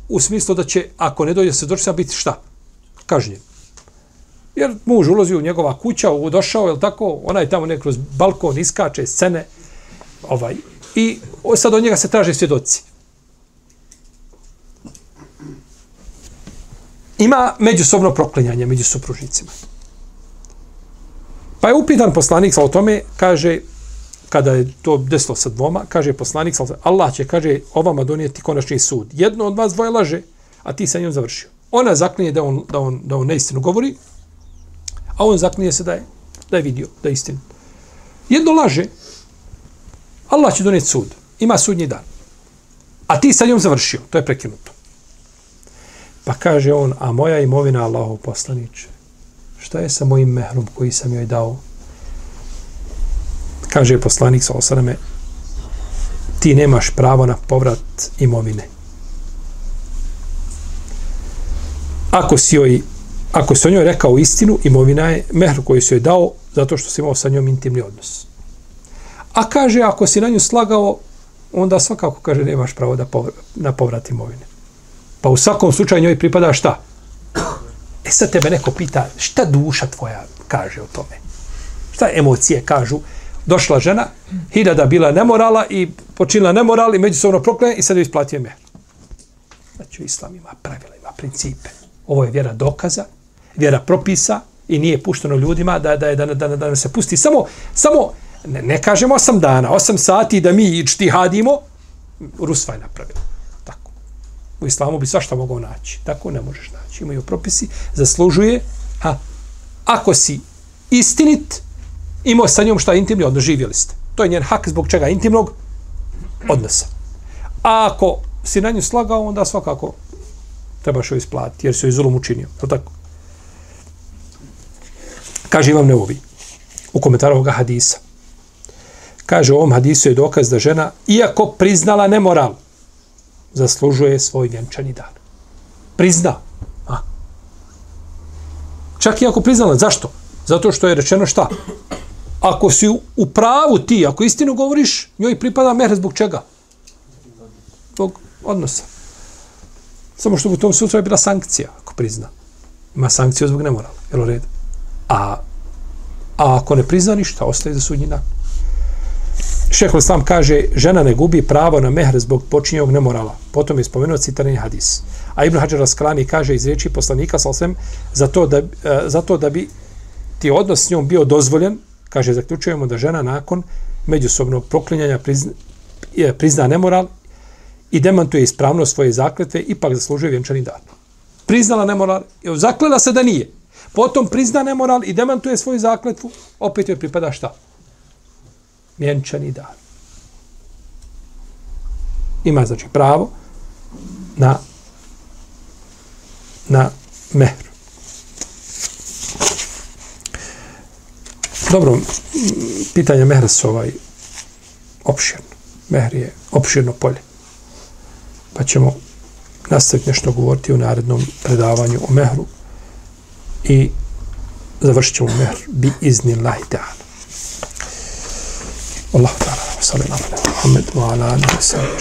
u 0.08 0.20
smislu 0.20 0.54
da 0.54 0.64
će, 0.64 0.88
ako 0.96 1.24
ne 1.24 1.34
dođe 1.34 1.52
svjedočima, 1.52 1.92
biti 1.92 2.14
šta? 2.14 2.40
Kažnjen. 3.06 3.40
Jer 4.56 4.74
muž 4.84 5.08
ulazi 5.08 5.34
u 5.34 5.40
njegova 5.40 5.78
kuća, 5.78 6.10
u 6.10 6.30
došao, 6.30 6.68
je 6.68 6.80
tako? 6.80 7.20
Ona 7.24 7.40
je 7.40 7.48
tamo 7.48 7.66
nekroz 7.66 7.96
balkon, 8.18 8.58
iskače, 8.58 9.06
scene, 9.06 9.46
ovaj, 10.28 10.54
i 10.94 11.18
sad 11.56 11.74
od 11.74 11.82
njega 11.82 11.96
se 11.96 12.08
traže 12.08 12.34
svjedoci. 12.34 12.82
Ima 17.18 17.54
međusobno 17.58 18.14
proklinjanje 18.14 18.66
među 18.66 18.84
supružnicima. 18.84 19.50
Pa 21.60 21.68
je 21.68 21.74
upitan 21.74 22.12
poslanik 22.12 22.54
sa 22.54 22.62
o 22.62 22.68
tome, 22.68 23.02
kaže, 23.16 23.60
kada 24.28 24.52
je 24.52 24.72
to 24.82 24.96
desilo 24.98 25.36
sa 25.36 25.48
dvoma, 25.48 25.84
kaže 25.88 26.12
poslanik 26.12 26.54
Allah 26.82 27.14
će, 27.14 27.26
kaže, 27.26 27.60
ovama 27.74 28.04
donijeti 28.04 28.42
konačni 28.42 28.78
sud. 28.78 29.08
Jedno 29.12 29.44
od 29.44 29.56
vas 29.56 29.72
dvoje 29.72 29.90
laže, 29.90 30.22
a 30.62 30.72
ti 30.72 30.86
sa 30.86 30.98
njom 30.98 31.12
završio. 31.12 31.48
Ona 31.70 31.94
zaklinje 31.94 32.32
da 32.32 32.42
on, 32.42 32.64
da 32.70 32.78
on, 32.78 33.00
da 33.04 33.16
on 33.16 33.26
neistinu 33.26 33.60
govori, 33.60 33.96
a 35.16 35.24
on 35.24 35.38
zaklinje 35.38 35.72
se 35.72 35.84
da 35.84 35.92
je, 35.92 36.02
da 36.50 36.56
je 36.56 36.62
vidio, 36.62 36.88
da 37.02 37.08
je 37.08 37.12
istinu. 37.12 37.38
Jedno 38.28 38.52
laže, 38.52 38.84
Allah 40.28 40.54
će 40.54 40.64
donijeti 40.64 40.86
sud. 40.86 41.14
Ima 41.40 41.58
sudnji 41.58 41.86
dan. 41.86 42.02
A 43.06 43.20
ti 43.20 43.32
sa 43.32 43.46
njom 43.46 43.60
završio. 43.60 44.00
To 44.10 44.18
je 44.18 44.24
prekinuto. 44.24 44.75
Pa 46.26 46.34
kaže 46.34 46.72
on, 46.74 46.94
a 46.98 47.12
moja 47.12 47.38
imovina 47.40 47.84
Allahov 47.84 48.16
poslaniče, 48.16 48.88
šta 49.58 49.78
je 49.78 49.90
sa 49.90 50.04
mojim 50.04 50.28
mehrom 50.28 50.66
koji 50.74 50.92
sam 50.92 51.14
joj 51.14 51.26
dao? 51.26 51.56
Kaže 53.68 54.00
poslanik 54.00 54.42
sa 54.42 54.52
osaname, 54.52 54.96
ti 56.40 56.54
nemaš 56.54 56.90
pravo 56.90 57.26
na 57.26 57.36
povrat 57.46 58.10
imovine. 58.18 58.68
Ako 62.10 62.38
si 62.38 62.56
joj 62.56 62.82
ako 63.32 63.54
si 63.54 63.68
o 63.68 63.70
njoj 63.70 63.84
rekao 63.84 64.18
istinu, 64.18 64.58
imovina 64.64 65.10
je 65.10 65.24
mehr 65.32 65.60
koji 65.64 65.80
si 65.80 65.94
joj 65.94 66.00
dao 66.00 66.32
zato 66.54 66.76
što 66.76 66.90
si 66.90 67.00
imao 67.00 67.14
sa 67.14 67.28
njom 67.28 67.48
intimni 67.48 67.80
odnos. 67.80 68.26
A 69.32 69.48
kaže, 69.48 69.80
ako 69.82 70.06
si 70.06 70.20
na 70.20 70.28
nju 70.28 70.40
slagao, 70.40 70.98
onda 71.52 71.80
svakako 71.80 72.20
kaže, 72.20 72.44
nemaš 72.44 72.74
pravo 72.74 72.96
da 72.96 73.04
povrat, 73.04 73.34
na 73.54 73.72
povrat 73.72 74.10
imovine. 74.10 74.55
Pa 75.26 75.30
u 75.30 75.36
svakom 75.36 75.72
slučaju 75.72 76.02
njoj 76.02 76.18
pripada 76.18 76.52
šta? 76.52 76.78
E 78.04 78.10
sad 78.10 78.30
tebe 78.30 78.50
neko 78.50 78.70
pita, 78.70 79.06
šta 79.16 79.44
duša 79.44 79.86
tvoja 79.86 80.24
kaže 80.48 80.82
o 80.82 80.86
tome? 80.92 81.16
Šta 81.92 82.08
emocije 82.14 82.62
kažu? 82.64 83.00
Došla 83.46 83.80
žena, 83.80 84.06
hiljada 84.52 84.84
bila 84.84 85.12
nemorala 85.12 85.64
i 85.70 85.88
počinila 86.14 86.52
nemoral 86.52 86.94
i 86.94 86.98
međusobno 86.98 87.42
proklene 87.42 87.74
i 87.74 87.82
sad 87.82 87.96
joj 87.96 88.02
isplatio 88.02 88.40
mehr. 88.40 88.54
Znači, 89.76 90.02
islam 90.02 90.36
ima 90.36 90.50
pravila, 90.62 90.96
ima 91.00 91.12
principe. 91.16 91.68
Ovo 92.06 92.24
je 92.24 92.30
vjera 92.30 92.52
dokaza, 92.52 93.04
vjera 93.56 93.80
propisa 93.80 94.40
i 94.68 94.78
nije 94.78 95.02
pušteno 95.02 95.36
ljudima 95.36 95.78
da, 95.78 95.96
da, 95.96 96.14
da, 96.14 96.26
da, 96.26 96.48
da, 96.48 96.56
da 96.56 96.76
se 96.76 96.92
pusti 96.92 97.16
samo, 97.16 97.44
samo 97.74 98.12
Ne, 98.46 98.62
ne 98.62 98.82
kažemo 98.82 99.14
osam 99.14 99.40
dana, 99.40 99.70
osam 99.70 99.98
sati 99.98 100.40
da 100.40 100.52
mi 100.52 100.86
čtihadimo, 100.86 101.60
Rusva 102.38 102.74
je 102.74 102.80
napravila. 102.80 103.35
U 104.60 104.66
islamu 104.66 104.98
bi 104.98 105.06
svašta 105.06 105.34
mogao 105.34 105.58
naći. 105.58 106.00
Tako 106.04 106.30
ne 106.30 106.40
možeš 106.40 106.70
naći. 106.70 107.04
Imaju 107.04 107.22
propisi, 107.22 107.68
zaslužuje, 107.94 108.60
A 109.02 109.16
ako 109.84 110.14
si 110.14 110.40
istinit, 110.90 111.62
imao 112.24 112.48
sa 112.48 112.62
njom 112.62 112.78
šta 112.78 112.94
intimni 112.94 113.24
odnos, 113.24 113.44
živjeli 113.44 113.74
ste. 113.74 113.94
To 114.14 114.22
je 114.22 114.28
njen 114.28 114.42
hak 114.42 114.68
zbog 114.68 114.88
čega 114.88 115.08
intimnog 115.08 115.52
odnosa. 116.48 116.86
A 117.62 117.90
ako 117.92 118.18
si 118.44 118.60
na 118.60 118.70
nju 118.70 118.82
slagao, 118.82 119.26
onda 119.26 119.44
svakako 119.44 119.92
trebaš 120.82 121.10
joj 121.10 121.18
isplatiti, 121.18 121.66
jer 121.66 121.74
si 121.74 121.86
joj 121.86 121.92
zulum 121.92 122.14
učinio. 122.14 122.48
Je 122.62 122.68
tako. 122.68 122.92
Kaže 125.48 125.70
Imam 125.70 125.86
Neovi 125.86 126.20
u 126.92 127.00
komentaru 127.00 127.34
ovoga 127.34 127.50
hadisa. 127.50 127.98
Kaže 129.26 129.52
u 129.52 129.56
ovom 129.56 129.72
hadisu 129.72 130.08
je 130.08 130.14
dokaz 130.14 130.50
da 130.50 130.58
žena, 130.58 130.90
iako 131.06 131.46
priznala 131.46 132.08
nemoral, 132.08 132.54
zaslužuje 133.56 134.20
svoj 134.20 134.48
vjenčani 134.48 134.92
dan. 134.92 135.12
Prizna. 135.96 136.36
A? 136.88 136.96
Čak 138.98 139.22
i 139.22 139.26
ako 139.26 139.40
priznala. 139.40 139.74
Zašto? 139.74 140.10
Zato 140.46 140.72
što 140.72 140.88
je 140.88 140.94
rečeno 140.94 141.26
šta? 141.26 141.48
Ako 142.40 142.70
si 142.70 142.88
u 143.16 143.26
pravu 143.26 143.78
ti, 143.78 144.06
ako 144.06 144.24
istinu 144.24 144.54
govoriš, 144.54 145.08
njoj 145.18 145.38
pripada 145.38 145.72
mehr 145.74 145.94
zbog 145.94 146.14
čega? 146.14 146.44
Zbog 147.94 148.20
odnosa. 148.44 148.82
Samo 150.16 150.36
što 150.36 150.48
u 150.48 150.56
tom 150.56 150.72
slučaju 150.72 150.98
je 150.98 151.02
bila 151.02 151.16
sankcija, 151.16 151.68
ako 151.82 151.94
prizna. 151.94 152.28
Ima 152.96 153.10
sankciju 153.10 153.48
zbog 153.48 153.62
nemorala. 153.62 153.94
Jel 154.12 154.22
u 154.22 154.24
redu? 154.24 154.46
A, 155.08 155.36
a 156.36 156.56
ako 156.56 156.74
ne 156.74 156.82
prizna 156.82 157.14
ništa, 157.14 157.44
ostaje 157.44 157.74
za 157.74 157.80
sudnji 157.80 158.06
dan. 158.06 158.20
Šehol 159.76 159.98
Islam 159.98 160.24
kaže, 160.24 160.62
žena 160.74 161.02
ne 161.02 161.12
gubi 161.14 161.42
pravo 161.42 161.80
na 161.80 161.90
mehr 161.90 162.18
zbog 162.18 162.44
počinjenog 162.50 162.92
nemorala. 162.92 163.34
Potom 163.52 163.78
je 163.78 163.84
spomenuo 163.84 164.18
citarni 164.18 164.56
hadis. 164.56 165.02
A 165.34 165.44
Ibn 165.44 165.58
Hajar 165.58 165.80
Raskalani 165.80 166.24
kaže 166.24 166.54
iz 166.54 166.66
riječi 166.66 166.88
poslanika 166.88 167.38
sa 167.38 167.48
osvem, 167.48 167.74
zato 168.14 168.46
da, 168.46 168.58
e, 168.58 168.64
za 169.06 169.22
to 169.22 169.36
da 169.36 169.50
bi 169.50 169.68
ti 170.38 170.50
odnos 170.50 170.86
s 170.86 170.90
njom 170.90 171.08
bio 171.08 171.24
dozvoljen, 171.24 171.78
kaže, 172.08 172.32
zaključujemo 172.32 172.86
da 172.86 172.98
žena 172.98 173.22
nakon 173.22 173.62
međusobnog 174.06 174.64
proklinjanja 174.64 175.18
prizna, 175.18 175.52
prizna 176.38 176.66
nemoral 176.66 177.08
i 177.90 178.00
demantuje 178.00 178.42
ispravnost 178.42 178.94
svoje 178.94 179.12
zakletve, 179.12 179.60
ipak 179.60 179.94
zaslužuje 179.94 180.30
vjenčani 180.30 180.62
dan. 180.62 180.80
Priznala 181.46 181.84
nemoral, 181.84 182.22
zaklela 182.54 182.98
se 182.98 183.12
da 183.12 183.22
nije. 183.22 183.50
Potom 183.92 184.26
prizna 184.26 184.62
nemoral 184.62 185.04
i 185.04 185.12
demantuje 185.12 185.56
svoju 185.56 185.78
zakletvu, 185.78 186.30
opet 186.60 186.88
joj 186.88 186.96
pripada 186.96 187.32
šta? 187.32 187.54
Vjenčani 188.98 189.52
dan. 189.52 189.74
Ima 192.44 192.66
znači 192.66 192.86
pravo 192.92 193.30
na 194.36 194.58
na 196.68 196.90
mehr. 197.32 197.66
Dobro, 201.70 201.98
pitanje 202.94 203.24
mehra 203.24 203.48
su 203.48 203.68
ovaj 203.68 203.92
opširno. 205.04 205.46
Mehr 205.88 206.14
je 206.14 206.32
opširno 206.52 206.92
polje. 206.92 207.20
Pa 208.54 208.64
ćemo 208.64 208.94
nastaviti 209.70 210.10
nešto 210.10 210.32
govoriti 210.32 210.72
u 210.72 210.78
narednom 210.78 211.26
predavanju 211.42 212.00
o 212.08 212.12
mehru 212.12 212.44
i 213.64 213.90
završit 214.80 215.14
ćemo 215.14 215.36
mehr 215.38 215.56
bi 215.66 215.92
izni 216.00 216.34
Allah 216.34 216.56
ta'ala, 219.24 219.64
sallallahu 219.80 220.20
alaihi 220.20 220.44
wa 220.44 220.52
sallam, 220.52 220.84
wa 220.94 221.12
ala 221.12 221.24
alihi 221.32 221.54
wa 221.56 221.62
sallam, 221.62 221.96